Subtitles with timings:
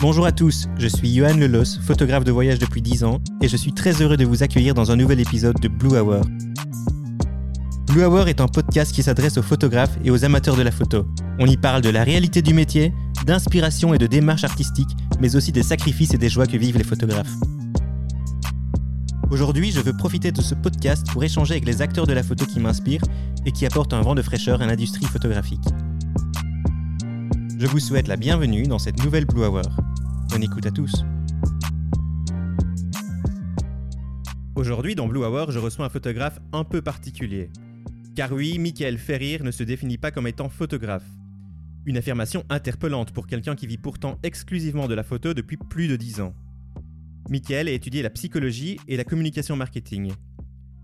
[0.00, 3.56] Bonjour à tous, je suis Johan Lelos, photographe de voyage depuis 10 ans, et je
[3.58, 6.22] suis très heureux de vous accueillir dans un nouvel épisode de Blue Hour.
[7.88, 11.06] Blue Hour est un podcast qui s'adresse aux photographes et aux amateurs de la photo.
[11.38, 12.94] On y parle de la réalité du métier,
[13.26, 14.88] d'inspiration et de démarche artistique,
[15.20, 17.34] mais aussi des sacrifices et des joies que vivent les photographes.
[19.30, 22.46] Aujourd'hui, je veux profiter de ce podcast pour échanger avec les acteurs de la photo
[22.46, 23.04] qui m'inspirent
[23.44, 25.68] et qui apportent un vent de fraîcheur à l'industrie photographique.
[27.60, 29.60] Je vous souhaite la bienvenue dans cette nouvelle Blue Hour.
[30.30, 31.04] Bonne écoute à tous.
[34.54, 37.50] Aujourd'hui, dans Blue Hour, je reçois un photographe un peu particulier.
[38.16, 41.04] Car oui, Michael Ferrir ne se définit pas comme étant photographe.
[41.84, 45.96] Une affirmation interpellante pour quelqu'un qui vit pourtant exclusivement de la photo depuis plus de
[45.96, 46.34] 10 ans.
[47.28, 50.14] Michael a étudié la psychologie et la communication marketing.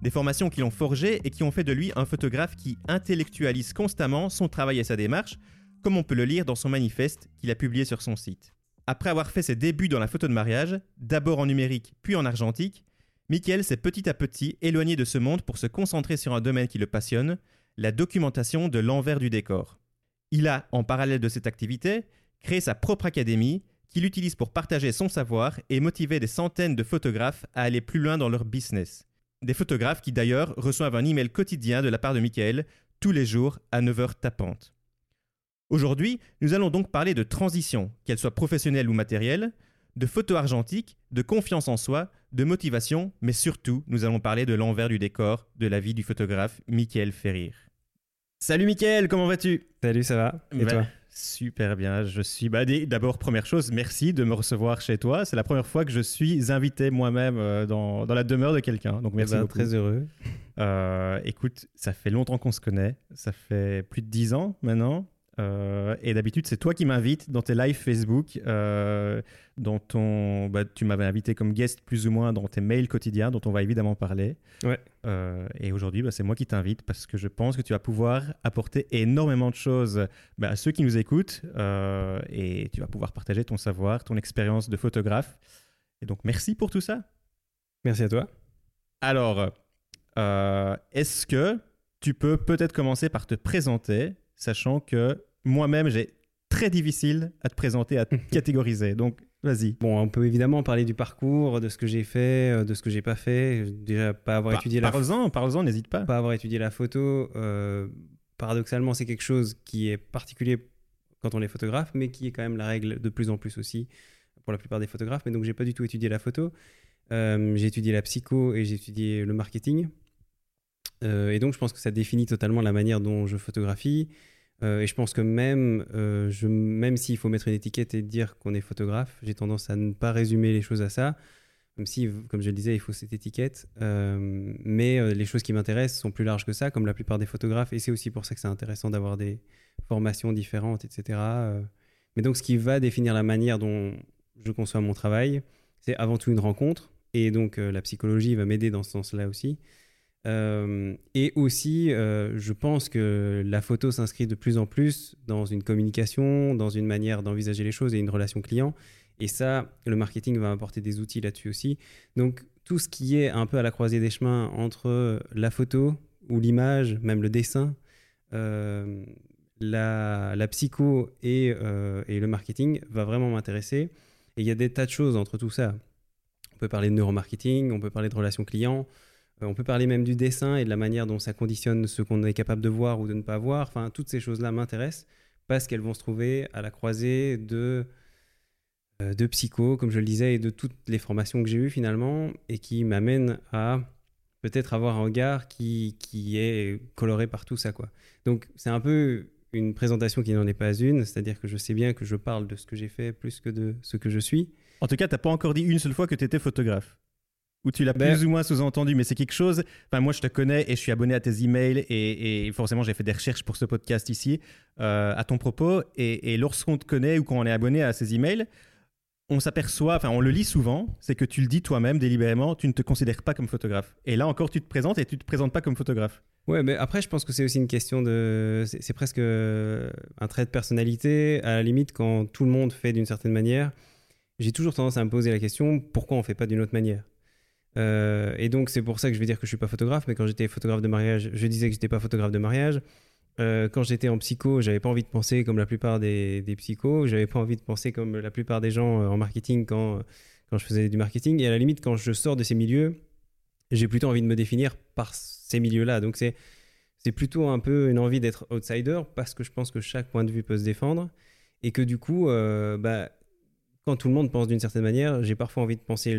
[0.03, 3.73] Des formations qui l'ont forgé et qui ont fait de lui un photographe qui intellectualise
[3.73, 5.39] constamment son travail et sa démarche,
[5.83, 8.53] comme on peut le lire dans son manifeste qu'il a publié sur son site.
[8.87, 12.25] Après avoir fait ses débuts dans la photo de mariage, d'abord en numérique puis en
[12.25, 12.85] argentique,
[13.29, 16.69] Michael s'est petit à petit éloigné de ce monde pour se concentrer sur un domaine
[16.69, 17.39] qui le passionne,
[17.77, 19.81] la documentation de l'envers du décor.
[20.31, 22.05] Il a, en parallèle de cette activité,
[22.41, 26.85] créé sa propre académie qu'il utilise pour partager son savoir et motiver des centaines de
[26.85, 29.07] photographes à aller plus loin dans leur business.
[29.43, 32.67] Des photographes qui d'ailleurs reçoivent un email quotidien de la part de Michael
[33.01, 34.76] tous les jours à 9h tapantes.
[35.69, 39.53] Aujourd'hui, nous allons donc parler de transition, qu'elle soit professionnelle ou matérielle,
[39.97, 44.55] de photo argentique, de confiance en soi, de motivation, mais surtout, nous allons parler de
[44.55, 47.55] l'envers du décor de la vie du photographe Michael Ferrir.
[48.39, 49.67] Salut Michael, comment vas-tu?
[49.83, 50.47] Salut, ça va?
[50.53, 50.87] Et Bah, toi?
[51.09, 52.49] Super bien, je suis...
[52.51, 55.25] bah, D'abord, première chose, merci de me recevoir chez toi.
[55.25, 58.61] C'est la première fois que je suis invité moi-même euh, dans, dans la demeure de
[58.61, 59.55] quelqu'un, donc merci ben, beaucoup.
[59.59, 60.07] Très heureux.
[60.59, 65.09] Euh, écoute, ça fait longtemps qu'on se connaît, ça fait plus de 10 ans maintenant.
[65.39, 69.21] Euh, et d'habitude, c'est toi qui m'invites dans tes lives Facebook, euh,
[69.59, 73.31] dans ton, bah, tu m'avais invité comme guest plus ou moins dans tes mails quotidiens,
[73.31, 74.37] dont on va évidemment parler.
[74.65, 74.81] Ouais.
[75.05, 77.79] Euh, et aujourd'hui, bah, c'est moi qui t'invite parce que je pense que tu vas
[77.79, 80.07] pouvoir apporter énormément de choses
[80.39, 84.17] bah, à ceux qui nous écoutent euh, et tu vas pouvoir partager ton savoir, ton
[84.17, 85.39] expérience de photographe.
[86.01, 87.03] Et donc, merci pour tout ça.
[87.85, 88.27] Merci à toi.
[89.03, 89.53] Alors,
[90.93, 91.59] est-ce que
[92.01, 96.15] tu peux peut-être commencer par te présenter, sachant que moi-même, j'ai
[96.49, 98.95] très difficile à te présenter, à te catégoriser.
[98.95, 99.73] Donc, vas-y.
[99.73, 102.83] Bon, on peut évidemment parler du parcours, de ce que j'ai fait, euh, de ce
[102.83, 103.65] que j'ai pas fait.
[103.71, 106.01] Déjà, pas avoir Par- étudié la Parle-en, parle-en, n'hésite pas.
[106.05, 107.31] pas avoir étudié la photo.
[107.37, 107.89] euh,
[108.39, 110.59] paradoxalement, c'est quelque chose qui est particulier
[111.23, 113.57] quand on est photographe, mais qui est quand même la règle de plus en plus
[113.59, 113.89] aussi
[114.45, 115.23] pour la plupart des photographes.
[115.27, 116.53] Mais donc, j'ai pas du tout étudié la photo.
[117.13, 119.89] Euh, j'ai étudié la psycho et j'ai étudié le marketing.
[121.05, 124.09] Euh, et donc, je pense que ça définit totalement la manière dont je photographie.
[124.63, 128.03] Euh, et je pense que même, euh, je, même s'il faut mettre une étiquette et
[128.03, 131.17] dire qu'on est photographe, j'ai tendance à ne pas résumer les choses à ça.
[131.77, 133.69] Même si, comme je le disais, il faut cette étiquette.
[133.83, 137.27] Euh, mais les choses qui m'intéressent sont plus larges que ça, comme la plupart des
[137.27, 137.73] photographes.
[137.75, 139.41] Et c'est aussi pour ça que c'est intéressant d'avoir des
[139.87, 141.19] formations différentes, etc.
[142.17, 143.95] Mais donc, ce qui va définir la manière dont
[144.43, 145.43] je conçois mon travail,
[145.81, 146.91] c'est avant tout une rencontre.
[147.13, 149.59] Et donc, la psychologie va m'aider dans ce sens-là aussi.
[150.27, 155.47] Euh, et aussi, euh, je pense que la photo s'inscrit de plus en plus dans
[155.47, 158.75] une communication, dans une manière d'envisager les choses et une relation client.
[159.21, 161.79] Et ça, le marketing va apporter des outils là-dessus aussi.
[162.17, 165.95] Donc, tout ce qui est un peu à la croisée des chemins entre la photo
[166.29, 167.77] ou l'image, même le dessin,
[168.33, 169.05] euh,
[169.61, 173.91] la, psycho et, et le marketing va vraiment m'intéresser.
[174.37, 175.77] Et il y a des tas de choses entre tout ça.
[176.55, 178.87] On peut parler de neuromarketing, on peut parler de relations clients,
[179.43, 182.23] on peut parler même du dessin et de la manière dont ça conditionne ce qu'on
[182.25, 183.69] est capable de voir ou de ne pas voir.
[183.69, 185.07] Enfin, toutes ces choses-là m'intéressent
[185.47, 187.87] parce qu'elles vont se trouver à la croisée de,
[189.03, 191.71] euh, de psycho, comme je le disais, et de toutes les formations que j'ai eues
[191.71, 193.81] finalement, et qui m'amènent à
[194.43, 197.73] peut-être avoir un regard qui, qui est coloré par tout ça.
[197.73, 197.91] Quoi.
[198.25, 201.75] Donc, c'est un peu une présentation qui n'en est pas une, c'est-à-dire que je sais
[201.75, 204.19] bien que je parle de ce que j'ai fait plus que de ce que je
[204.19, 204.51] suis.
[204.81, 206.97] En tout cas, t'as pas encore dit une seule fois que tu étais photographe.
[207.67, 209.65] Ou tu l'as Ben- plus ou moins sous-entendu, mais c'est quelque chose.
[209.91, 212.85] Enfin, moi, je te connais et je suis abonné à tes emails et, et forcément,
[212.85, 214.41] j'ai fait des recherches pour ce podcast ici
[214.81, 215.83] euh, à ton propos.
[215.97, 218.47] Et, et lorsqu'on te connaît ou quand on est abonné à ces emails,
[219.29, 222.69] on s'aperçoit, enfin, on le lit souvent, c'est que tu le dis toi-même délibérément, tu
[222.69, 223.97] ne te considères pas comme photographe.
[224.05, 226.23] Et là encore, tu te présentes et tu te présentes pas comme photographe.
[226.47, 228.63] Ouais, mais après, je pense que c'est aussi une question de.
[228.69, 229.91] C'est c'est presque euh,
[230.21, 231.43] un trait de personnalité.
[231.43, 233.73] À la limite, quand tout le monde fait d'une certaine manière,
[234.39, 237.03] j'ai toujours tendance à me poser la question pourquoi on fait pas d'une autre manière?
[237.77, 240.07] Euh, Et donc, c'est pour ça que je vais dire que je suis pas photographe.
[240.09, 242.81] Mais quand j'étais photographe de mariage, je disais que j'étais pas photographe de mariage.
[243.39, 246.57] Euh, quand j'étais en psycho, j'avais pas envie de penser comme la plupart des, des
[246.57, 247.07] psychos.
[247.07, 250.03] J'avais pas envie de penser comme la plupart des gens euh, en marketing quand,
[250.51, 251.41] quand je faisais du marketing.
[251.41, 252.97] Et à la limite, quand je sors de ces milieux,
[253.71, 256.01] j'ai plutôt envie de me définir par ces milieux-là.
[256.01, 256.35] Donc c'est
[256.99, 260.25] c'est plutôt un peu une envie d'être outsider parce que je pense que chaque point
[260.25, 261.09] de vue peut se défendre
[261.63, 263.11] et que du coup, bah,
[263.85, 266.19] quand tout le monde pense d'une certaine manière, j'ai parfois envie de penser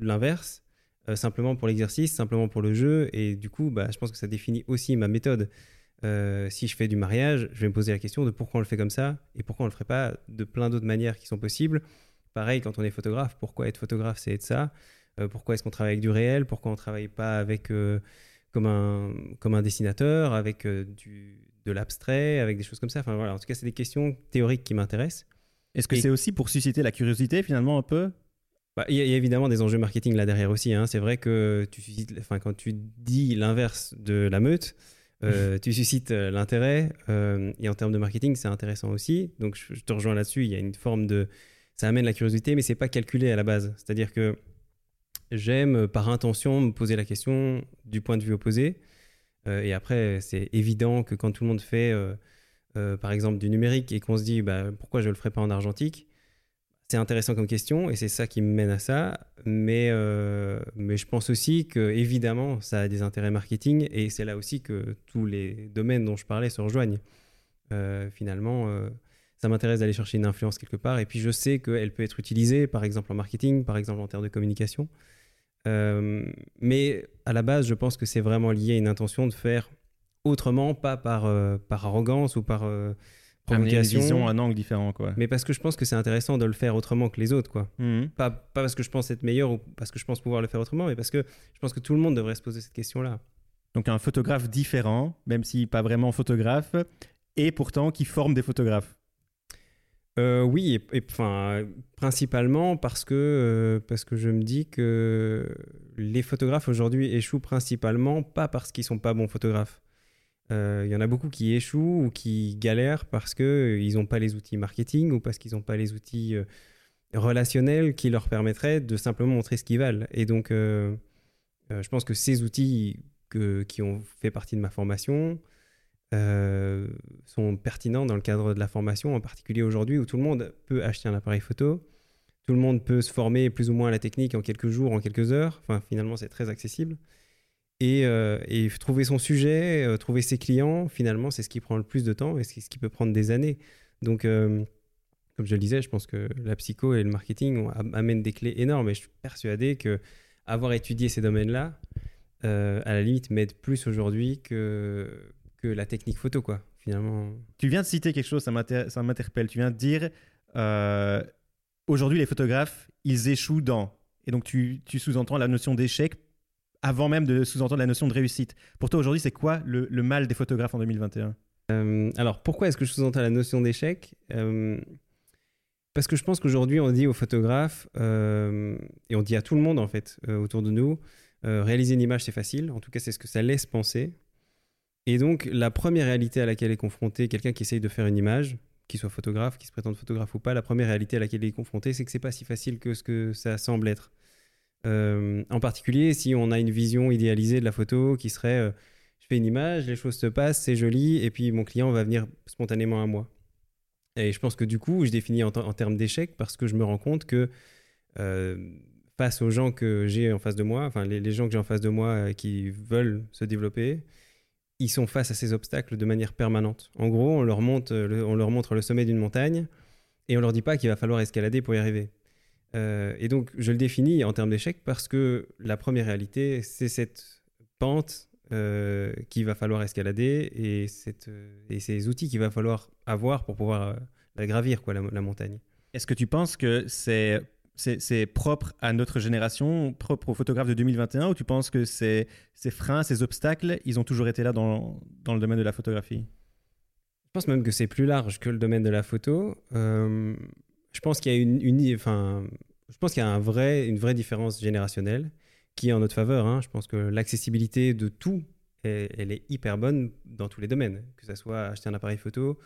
[0.00, 0.62] l'inverse,
[1.08, 4.18] euh, simplement pour l'exercice, simplement pour le jeu, et du coup, bah, je pense que
[4.18, 5.48] ça définit aussi ma méthode.
[6.04, 8.60] Euh, si je fais du mariage, je vais me poser la question de pourquoi on
[8.60, 11.26] le fait comme ça et pourquoi on le ferait pas de plein d'autres manières qui
[11.26, 11.82] sont possibles.
[12.34, 14.72] Pareil, quand on est photographe, pourquoi être photographe, c'est être ça
[15.30, 16.44] Pourquoi est-ce qu'on travaille avec du réel?
[16.46, 17.72] Pourquoi on travaille pas avec
[18.52, 23.00] comme un, comme un dessinateur, avec du, de l'abstrait, avec des choses comme ça?
[23.00, 25.26] Enfin voilà, en tout cas, c'est des questions théoriques qui m'intéressent.
[25.74, 28.12] Est-ce que c'est aussi pour susciter la curiosité finalement un peu?
[28.78, 30.72] Bah, il y, a évidemment des enjeux marketing là derrière aussi.
[30.72, 30.86] Hein.
[30.86, 34.76] C'est vrai que tu suscites, enfin, quand tu dis l'inverse de la meute,
[35.24, 36.92] euh, tu suscites euh, l'intérêt.
[37.08, 39.32] Euh, et en termes de marketing, c'est intéressant aussi.
[39.40, 40.44] Donc je, te rejoins là-dessus.
[40.44, 41.28] Il y a une forme de.
[41.74, 43.74] Ça amène la curiosité, mais c'est pas calculé à la base.
[43.78, 44.36] C'est-à-dire que
[45.32, 48.76] j'aime par intention me poser la question du point de vue opposé.
[49.48, 51.92] Euh, et après, c'est évident que quand tout le monde fait,
[53.00, 55.40] par exemple, du numérique et qu'on se dit bah, pourquoi je ne le ferais pas
[55.40, 56.07] en argentique,
[56.88, 59.20] c'est intéressant comme question et c'est ça qui me mène à ça.
[59.44, 59.92] Mais,
[60.74, 64.60] mais je pense aussi que, évidemment, ça a des intérêts marketing et c'est là aussi
[64.62, 66.98] que tous les domaines dont je parlais se rejoignent.
[68.12, 68.88] finalement,
[69.38, 72.18] ça m'intéresse d'aller chercher une influence quelque part et puis je sais qu'elle peut être
[72.18, 74.88] utilisée, par exemple en marketing, par exemple en termes de communication.
[75.66, 76.24] Euh,
[76.60, 79.70] mais à la base, je pense que c'est vraiment lié à une intention de faire
[80.24, 82.62] autrement, pas par, euh, par arrogance ou par
[83.56, 84.00] provocation.
[84.00, 85.12] vision, un angle différent, quoi.
[85.16, 87.50] Mais parce que je pense que c'est intéressant de le faire autrement que les autres,
[87.50, 87.68] quoi.
[87.78, 88.10] Mhm.
[88.10, 90.48] Pas, pas parce que je pense être meilleur ou parce que je pense pouvoir le
[90.48, 91.24] faire autrement, mais parce que
[91.54, 93.20] je pense que tout le monde devrait se poser cette question-là.
[93.74, 96.74] Donc un photographe différent, même si pas vraiment photographe,
[97.36, 98.96] et pourtant qui forme des photographes.
[100.18, 101.64] Euh, oui, et, enfin,
[101.96, 105.48] principalement parce que, euh, parce que je me dis que
[105.96, 109.80] les photographes aujourd'hui échouent principalement pas parce qu'ils sont pas bons photographes.
[110.50, 114.18] Euh, il y en a beaucoup qui échouent ou qui galèrent parce qu'ils n'ont pas
[114.18, 116.36] les outils marketing ou parce qu'ils n'ont pas les outils
[117.14, 120.06] relationnels qui leur permettraient de simplement montrer ce qu'ils valent.
[120.10, 120.98] Et donc, je
[121.90, 123.00] pense que ces outils
[123.68, 125.38] qui ont fait partie de ma formation,
[126.14, 126.88] euh,
[127.26, 130.54] sont pertinents dans le cadre de la formation, en particulier aujourd'hui où tout le monde
[130.64, 131.86] peut acheter un appareil photo,
[132.46, 134.92] tout le monde peut se former plus ou moins à la technique en quelques jours,
[134.92, 135.60] en quelques heures.
[135.62, 136.96] Enfin, finalement, c'est très accessible.
[137.80, 141.76] Et, euh, et, trouver son sujet, euh, trouver ses clients, finalement, c'est ce qui prend
[141.76, 143.58] le plus de temps et ce qui peut prendre des années.
[144.02, 144.66] Donc, comme
[145.46, 148.88] je le disais, je pense que la psycho et le marketing amènent des clés énormes
[148.88, 150.00] et je suis persuadé que
[150.46, 151.80] avoir étudié ces domaines-là,
[152.42, 157.32] à la limite, m'aide plus aujourd'hui que, que la technique photo, quoi, finalement.
[157.58, 159.48] Tu viens de citer quelque chose, ça m'interpelle.
[159.48, 160.10] Tu viens de dire,
[160.56, 161.22] euh,
[161.86, 163.94] aujourd'hui, les photographes, ils échouent dans.
[164.26, 166.14] Et donc, tu, sous-entends la notion d'échec
[166.82, 168.54] avant même de sous-entendre la notion de réussite.
[168.78, 171.34] Pour toi, aujourd'hui, c'est quoi le, mal des photographes en 2021
[171.70, 174.14] euh, Alors, pourquoi est-ce que je sous-entends la notion d'échec?
[174.32, 174.80] Euh,
[175.94, 179.60] Parce que je pense qu'aujourd'hui, on dit aux photographes, et on dit à tout le
[179.60, 180.98] monde, en fait, autour de nous,
[181.42, 182.70] réaliser une image, c'est facile.
[182.70, 184.12] En tout cas, c'est ce que ça laisse penser.
[185.08, 188.18] Et donc, la première réalité à laquelle est confronté quelqu'un qui essaye de faire une
[188.18, 188.58] image,
[188.88, 191.48] qu'il soit photographe, qui se prétende photographe ou pas, la première réalité à laquelle il
[191.48, 194.12] est confronté, c'est que c'est pas si facile que ce que ça semble être.
[194.86, 198.70] Euh, en particulier, si on a une vision idéalisée de la photo qui serait euh,
[199.20, 202.04] je fais une image, les choses se passent, c'est joli, et puis mon client va
[202.04, 203.28] venir spontanément à moi.
[204.16, 206.84] Et je pense que du coup, je définis en, termes d'échec parce que je me
[206.84, 207.50] rends compte que
[208.18, 208.56] euh,
[209.16, 211.64] face aux gens que j'ai en face de moi, enfin les, gens que j'ai en
[211.64, 214.02] face de moi qui veulent se développer,
[214.80, 216.90] ils sont face à ces obstacles de manière permanente.
[216.96, 219.68] En gros, on leur, on leur montre le sommet d'une montagne
[220.28, 222.10] et on leur dit pas qu'il va falloir escalader pour y arriver.
[222.74, 226.88] Euh, et donc, je le définis en termes d'échec parce que la première réalité, c'est
[226.88, 227.42] cette
[227.78, 231.30] pente euh, qu'il va falloir escalader et, cette,
[231.70, 233.96] et ces outils qu'il va falloir avoir pour pouvoir
[234.36, 235.58] la gravir, quoi, la montagne.
[235.94, 237.42] Est-ce que tu penses que c'est
[237.78, 242.26] c'est propre à notre génération, propre aux photographes de 2021, ou tu penses que ces,
[242.54, 245.72] ces freins, ces obstacles, ils ont toujours été là dans, dans le domaine de la
[245.72, 246.24] photographie?
[247.26, 249.54] Je pense même que c'est plus large que le domaine de la photo.
[249.74, 250.34] Euh,
[250.98, 252.44] je pense qu'il y a une, enfin,
[252.88, 255.30] je pense qu'il y a un vrai, une vraie différence générationnelle
[255.76, 256.44] qui est en notre faveur.
[256.44, 256.60] Hein.
[256.60, 258.42] Je pense que l'accessibilité de tout,
[258.82, 262.58] elle est hyper bonne dans tous les domaines, que ce soit acheter un appareil photo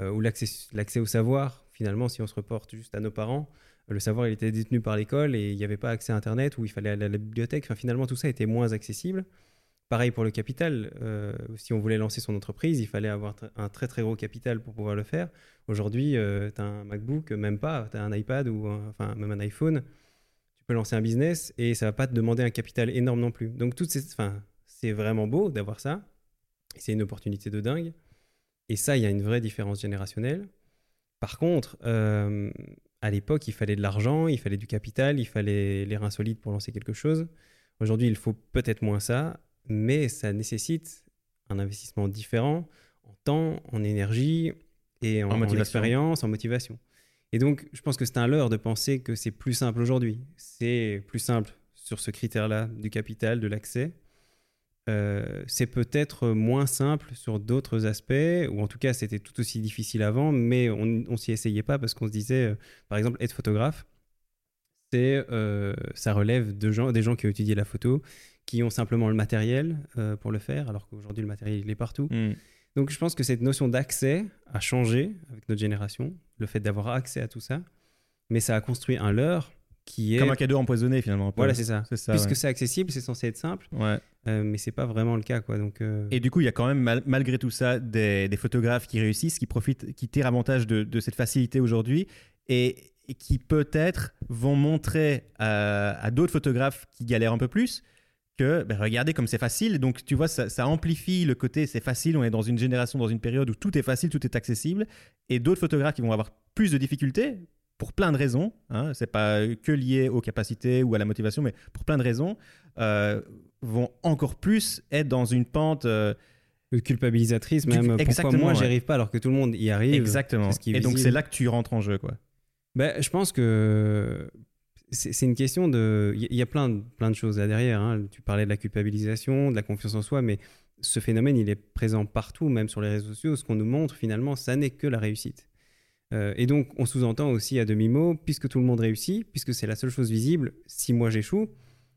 [0.00, 1.66] euh, ou l'accès au savoir.
[1.72, 3.50] Finalement, si on se reporte juste à nos parents,
[3.88, 6.58] le savoir il était détenu par l'école et il n'y avait pas accès à Internet
[6.58, 7.74] où il fallait aller à la bibliothèque.
[7.74, 9.24] Finalement, tout ça était moins accessible.
[9.88, 10.92] Pareil pour le capital.
[11.02, 14.60] Euh, si on voulait lancer son entreprise, il fallait avoir un très très gros capital
[14.60, 15.28] pour pouvoir le faire.
[15.68, 19.40] Aujourd'hui, tu as un MacBook, même pas, tu as un iPad ou enfin même un
[19.40, 19.82] iPhone.
[20.58, 23.30] Tu peux lancer un business et ça va pas te demander un capital énorme non
[23.30, 23.50] plus.
[23.50, 26.06] Donc toutes ces, enfin, c'est vraiment beau d'avoir ça.
[26.76, 27.92] C'est une opportunité de dingue.
[28.68, 30.48] Et ça, il y a une vraie différence générationnelle.
[31.20, 32.50] Par contre, euh,
[33.00, 36.38] à l'époque, il fallait de l'argent, il fallait du capital, il fallait les reins solides
[36.40, 37.26] pour lancer quelque chose.
[37.80, 41.04] Aujourd'hui, il faut peut-être moins ça, mais ça nécessite
[41.50, 42.68] un investissement différent
[43.02, 44.52] en temps, en énergie
[45.02, 46.78] et en, en expérience, en motivation.
[47.32, 50.20] Et donc, je pense que c'est un leurre de penser que c'est plus simple aujourd'hui.
[50.36, 53.92] C'est plus simple sur ce critère-là du capital, de l'accès.
[54.88, 59.60] Euh, c'est peut-être moins simple sur d'autres aspects, ou en tout cas c'était tout aussi
[59.60, 62.54] difficile avant, mais on, ne s'y essayait pas parce qu'on se disait, euh,
[62.88, 63.86] par exemple, être photographe,
[64.92, 68.02] c'est, euh, ça relève de gens, des gens qui ont étudié la photo,
[68.46, 69.78] qui ont simplement le matériel
[70.20, 72.08] pour le faire, alors qu'aujourd'hui le matériel il est partout.
[72.10, 72.32] Hmm.
[72.76, 76.88] Donc je pense que cette notion d'accès a changé avec notre génération, le fait d'avoir
[76.88, 77.62] accès à tout ça,
[78.30, 79.52] mais ça a construit un leurre
[79.84, 80.18] qui est...
[80.18, 81.32] Comme un cadeau empoisonné finalement.
[81.36, 81.84] Voilà, c'est ça.
[81.88, 83.68] Puisque c'est accessible, c'est censé être simple.
[83.72, 83.98] Ouais.
[84.26, 86.48] Euh, mais c'est pas vraiment le cas quoi donc euh, et du coup il y
[86.48, 90.66] a quand même malgré tout ça des, photographes qui réussissent qui profitent qui tirent avantage
[90.66, 92.08] de, cette facilité aujourd'hui
[92.48, 97.82] et, qui peut-être vont montrer à, d'autres photographes qui galèrent un peu plus
[98.36, 101.82] que ben, regardez comme c'est facile donc tu vois ça, ça amplifie le côté c'est
[101.82, 104.34] facile on est dans une génération dans une période où tout est facile tout est
[104.34, 104.86] accessible
[105.28, 107.38] et d'autres photographes qui vont avoir plus de difficultés
[107.78, 111.42] pour plein de raisons, hein, c'est pas que lié aux capacités ou à la motivation,
[111.42, 112.36] mais pour plein de raisons,
[112.78, 113.20] euh,
[113.62, 116.14] vont encore plus être dans une pente euh,
[116.84, 117.96] culpabilisatrice même.
[117.96, 120.50] Pourquoi moi j'y arrive pas alors que tout le monde y arrive Exactement.
[120.66, 122.12] et donc c'est là que tu rentres en jeu, quoi.
[122.74, 124.30] Ben, je pense que
[124.90, 126.14] c'est une question de.
[126.16, 127.80] Il y a plein plein de choses là derrière.
[127.80, 128.06] Hein.
[128.10, 130.38] Tu parlais de la culpabilisation, de la confiance en soi, mais
[130.80, 133.36] ce phénomène, il est présent partout, même sur les réseaux sociaux.
[133.36, 135.48] Ce qu'on nous montre, finalement, ça n'est que la réussite.
[136.12, 139.66] Euh, et donc, on sous-entend aussi à demi-mot, puisque tout le monde réussit, puisque c'est
[139.66, 141.48] la seule chose visible, si moi j'échoue,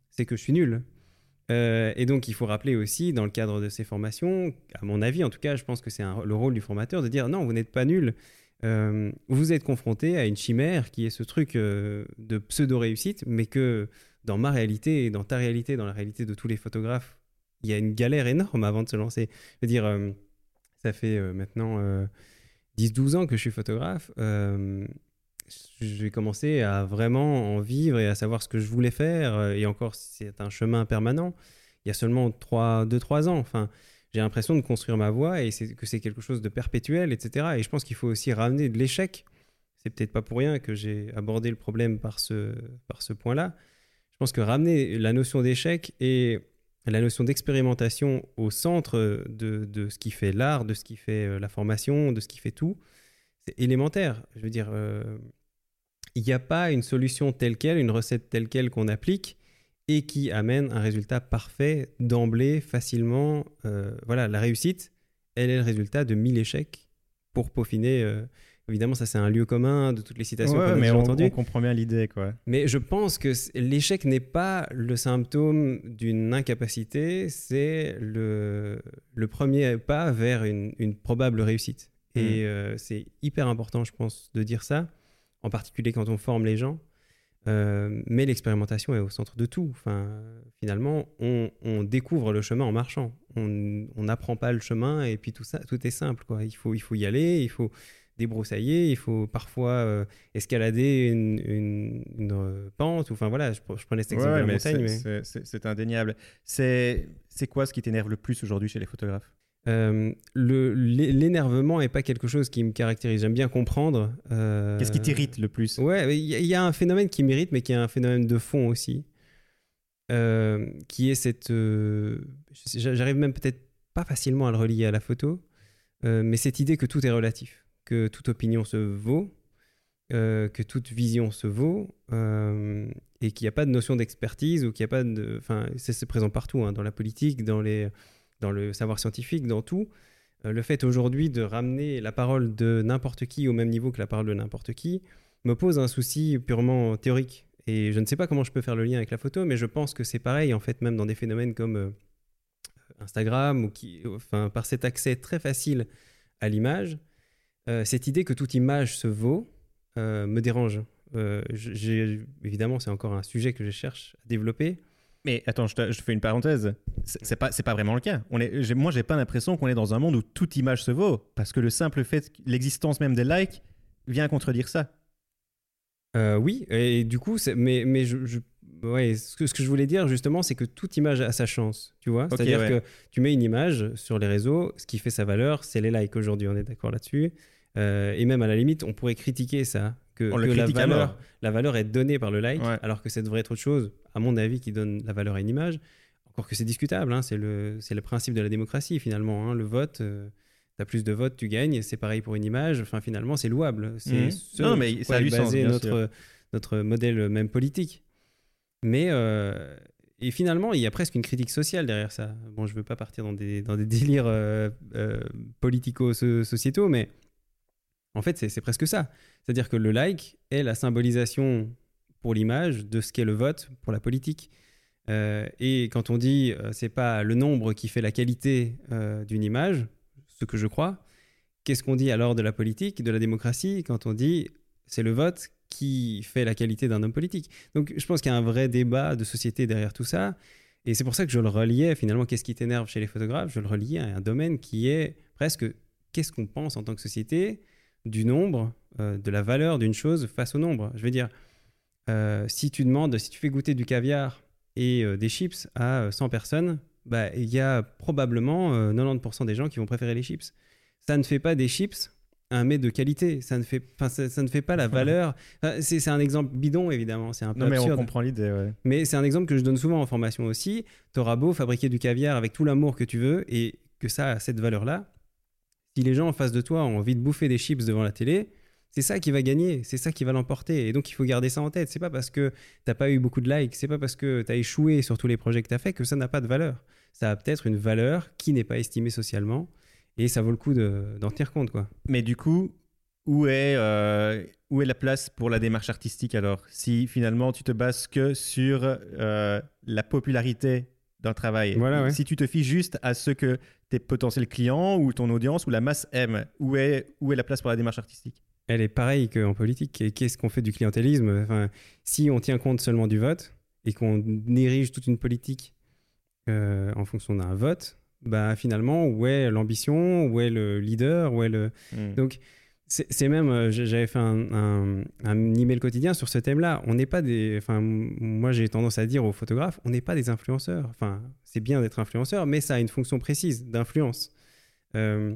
[0.10, 0.84] c'est que je suis nul.
[1.52, 5.02] Euh, et donc, il faut rappeler aussi, dans le cadre de ces formations, à mon
[5.02, 7.46] avis, en tout cas, je pense que c'est le rôle du formateur de dire non,
[7.46, 8.16] vous n'êtes pas nul.
[8.64, 13.90] Euh, vous êtes confronté à une chimère qui est ce truc de pseudo-réussite, mais que
[14.26, 17.18] dans ma réalité et dans ta réalité, dans la réalité de tous les photographes,
[17.64, 19.30] il y a une galère énorme avant de se lancer.
[19.32, 20.14] Je veux dire,
[20.82, 22.08] ça fait maintenant
[22.78, 24.86] 10-12 ans que je suis photographe, euh,
[25.80, 29.34] j'ai commencé à vraiment en vivre et à savoir ce que je voulais faire.
[29.34, 31.34] Euh, et encore, c'est un chemin permanent.
[31.86, 33.38] Il y a seulement 2-3 ans.
[33.38, 33.70] Enfin,
[34.14, 37.56] j'ai l'impression de construire ma voie et que c'est quelque chose de perpétuel, etc.
[37.58, 39.26] Et je pense qu'il faut aussi ramener de l'échec.
[39.84, 42.54] C'est peut-être pas pour rien que j'ai abordé le problème par ce,
[42.88, 43.56] par ce point-là.
[44.14, 46.40] Je pense que ramener la notion d'échec et
[46.86, 51.40] la notion d'expérimentation au centre de, ce qui fait l'art, de ce qui fait euh,
[51.40, 52.78] la formation, de ce qui fait tout,
[53.46, 54.24] c'est élémentaire.
[54.36, 55.18] Je veux dire, euh,
[56.16, 59.38] il n'y a pas une solution telle qu'elle, une recette telle qu'elle qu'on applique
[59.88, 63.46] et qui amène un résultat parfait d'emblée, facilement.
[63.66, 64.92] Euh, voilà, la réussite,
[65.36, 66.90] elle est le résultat de mille échecs
[67.34, 68.04] pour peaufiner
[68.70, 71.30] Évidemment, ça c'est un lieu commun de toutes les citations qu'on a mais on, on
[71.30, 72.34] comprend bien l'idée, quoi.
[72.46, 78.82] Mais je pense que l'échec n'est pas le symptôme d'une incapacité, c'est le,
[79.16, 81.92] le premier pas vers une, une probable réussite.
[82.16, 82.46] Et hmm.
[82.46, 84.90] euh, c'est hyper important, je pense, de dire ça,
[85.44, 86.78] en particulier quand on forme les gens.
[87.48, 89.70] Euh, mais l'expérimentation est au centre de tout.
[89.72, 90.22] Enfin,
[90.60, 93.16] finalement, on, on découvre le chemin en marchant.
[93.36, 96.24] On n'apprend pas le chemin et puis tout ça, tout est simple.
[96.26, 96.44] Quoi.
[96.44, 97.72] Il, faut, il faut y aller, il faut
[98.18, 101.40] débroussailler, il faut parfois euh, escalader une,
[102.18, 103.12] une, pente.
[103.12, 104.88] Enfin voilà, je, prenais cet exemple de la montagne.
[105.24, 106.16] C'est indéniable.
[106.44, 107.08] C'est
[107.50, 109.32] quoi ce qui t'énerve le plus aujourd'hui chez les photographes?
[109.68, 113.22] Euh, L'énervement n'est pas quelque chose qui me caractérise.
[113.22, 114.14] J'aime bien comprendre.
[114.32, 115.78] Euh, Qu'est-ce qui t'irrite le plus?
[115.78, 118.68] Ouais, il y, a un phénomène qui m'irrite, mais qui est un phénomène de fond
[118.68, 119.04] aussi.
[120.10, 121.52] qui est cette.
[122.76, 123.60] J'arrive même peut-être
[123.94, 125.42] pas facilement à le relier à la photo,
[126.04, 129.34] mais cette idée que tout est relatif que toute opinion se vaut,
[130.14, 132.90] euh, que toute vision se vaut, euh,
[133.22, 135.38] et qu'il n'y a pas de notion d'expertise, ou qu'il n'y a pas de...
[135.40, 137.88] Enfin, c'est présent partout, hein, dans la politique, dans, les,
[138.40, 139.90] dans le savoir scientifique, dans tout.
[140.46, 144.00] Euh, le fait aujourd'hui de ramener la parole de n'importe qui au même niveau que
[144.00, 145.02] la parole de n'importe qui
[145.46, 147.46] me pose un souci purement théorique.
[147.68, 149.58] Et je ne sais pas comment je peux faire le lien avec la photo, mais
[149.58, 151.94] je pense que c'est pareil, en fait, même dans des phénomènes comme
[153.00, 155.88] Instagram, ou qui, enfin, par cet accès très facile
[156.40, 156.98] à l'image,
[157.70, 159.52] euh, cette idée que toute image se vaut
[159.98, 160.82] euh, me dérange.
[161.16, 161.42] Euh,
[162.44, 164.84] évidemment, c'est encore un sujet que je cherche à développer,
[165.26, 166.74] Mais attends, je, te- je fais une parenthèse.
[167.04, 168.22] C'est pas, c'est pas vraiment le cas.
[168.30, 170.92] On est, moi, j'ai pas l'impression qu'on est dans un monde où toute image se
[170.92, 173.62] vaut, parce que le simple fait, l'existence même des likes
[174.08, 174.92] vient contredire ça.
[176.16, 178.40] Euh, oui, et du coup, mais, mais je, je-
[178.84, 181.46] ouais, ce, que, ce que je voulais dire justement, c'est que toute image a sa
[181.46, 182.28] chance, tu vois?
[182.32, 182.70] C'est-à-dire ouais.
[182.70, 182.82] que
[183.12, 186.16] tu mets une image sur les réseaux, ce qui fait sa valeur, c'est les likes
[186.16, 187.34] aujourd'hui, on est d'accord là-dessus.
[187.78, 190.24] Euh, et même à la limite, on pourrait critiquer ça, que,
[190.56, 191.18] la, valeur, mort.
[191.42, 192.78] la valeur est donnée par le like, Ouais.
[192.82, 195.40] alors que ça devrait être autre chose, à mon avis, qui donne la valeur à
[195.42, 195.80] une image.
[196.30, 199.50] Encore que c'est discutable, hein, c'est le, principe de la démocratie finalement.
[199.50, 199.54] hein.
[199.56, 202.80] Le vote, tu as plus de votes, tu gagnes, c'est pareil pour une image.
[202.82, 203.96] Enfin, finalement, c'est louable.
[203.98, 204.32] C'est Mhm.
[204.32, 205.64] ce Non, mais ça a sens, basé
[206.54, 208.04] notre, modèle même politique.
[208.84, 209.76] Mais euh,
[210.20, 212.36] et finalement, il y a presque une critique sociale derrière ça.
[212.56, 215.20] Bon, je veux pas partir dans des, dans des délires euh, euh,
[215.60, 217.10] politico-sociétaux, mais
[218.18, 219.12] en fait, c'est presque ça.
[219.44, 221.70] C'est-à-dire que le like est la symbolisation
[222.22, 224.50] pour l'image de ce qu'est le vote pour la politique.
[225.10, 229.24] Euh, et quand on dit euh, c'est pas le nombre qui fait la qualité euh,
[229.24, 229.86] d'une image,
[230.28, 231.06] ce que je crois,
[231.64, 234.50] qu'est-ce qu'on dit alors de la politique, de la démocratie, quand on dit
[234.88, 237.52] c'est le vote qui fait la qualité d'un homme politique?
[237.76, 240.36] Donc je pense qu'il y a un vrai débat de société derrière tout ça.
[240.86, 243.54] Et c'est pour ça que je le reliais finalement, qu'est-ce qui t'énerve chez les photographes?
[243.54, 245.66] Je le reliais à un domaine qui est presque
[246.14, 247.62] qu'est-ce qu'on pense en tant que société?
[248.08, 250.92] Du nombre, euh, de la valeur d'une chose face au nombre.
[250.96, 251.30] Je veux dire,
[252.10, 254.42] euh, si tu demandes, si tu fais goûter du caviar
[254.76, 259.46] et euh, des chips à euh, 100 personnes, bah, il y a probablement euh, 90%
[259.46, 260.54] des gens qui vont préférer les chips.
[261.08, 262.12] Ça ne fait pas des chips
[262.50, 263.42] un mets de qualité.
[263.42, 265.36] Ça ne fait, ça, ça ne fait pas la valeur.
[265.62, 267.34] Enfin, c'est c'est un exemple bidon, évidemment.
[267.34, 268.74] C'est un peu Non, mais on comprend l'idée, ouais.
[268.84, 270.86] Mais c'est un exemple que je donne souvent en formation aussi.
[271.14, 274.32] Tu auras beau fabriquer du caviar avec tout l'amour que tu veux et que ça
[274.32, 275.12] a cette valeur-là.
[275.98, 278.12] Si les gens en face de toi ont envie de bouffer des chips devant la
[278.12, 278.50] télé,
[278.92, 280.88] c'est ça qui va gagner, c'est ça qui va l'emporter.
[280.88, 281.90] Et donc il faut garder ça en tête.
[281.90, 282.52] C'est pas parce que
[282.86, 285.26] t'as pas eu beaucoup de likes, c'est pas parce que tu as échoué sur tous
[285.26, 286.84] les projets que tu as fait que ça n'a pas de valeur.
[287.14, 289.68] Ça a peut-être une valeur qui n'est pas estimée socialement
[290.18, 291.72] et ça vaut le coup de- d'en tenir compte.
[291.72, 291.90] quoi.
[292.08, 292.72] Mais du coup,
[293.26, 296.62] où est, euh, où est la place pour la démarche artistique alors?
[296.70, 300.86] Si finalement tu te bases que sur euh, la popularité
[301.22, 302.12] d'un travail, Voilà, ouais.
[302.12, 303.58] si tu te fies juste à ce que
[303.90, 307.44] tes potentiels clients ou ton audience ou la masse aime, où est, où est la
[307.44, 308.44] place pour la démarche artistique?
[308.68, 310.04] Elle est pareille qu'en politique.
[310.14, 311.44] Qu'est-ce qu'on fait du clientélisme?
[311.44, 311.70] Enfin,
[312.04, 314.22] Si on tient compte seulement du vote et qu'on
[314.56, 315.74] érige toute une politique
[316.50, 320.26] euh, en fonction d'un vote, bah, finalement, où est l'ambition?
[320.26, 321.34] Où est le leader?
[321.34, 321.72] Où est le...
[321.94, 322.14] Hmm.
[322.16, 322.40] Donc,
[322.90, 326.82] c'est même, euh, j'avais fait un, email quotidien sur ce thème-là.
[326.88, 330.16] On n'est pas des, enfin, moi j'ai tendance à dire aux photographes, on n'est pas
[330.16, 330.86] des influenceurs.
[330.90, 334.30] Enfin, c'est bien d'être influenceur, mais ça a une fonction précise d'influence.
[334.96, 335.36] Euh,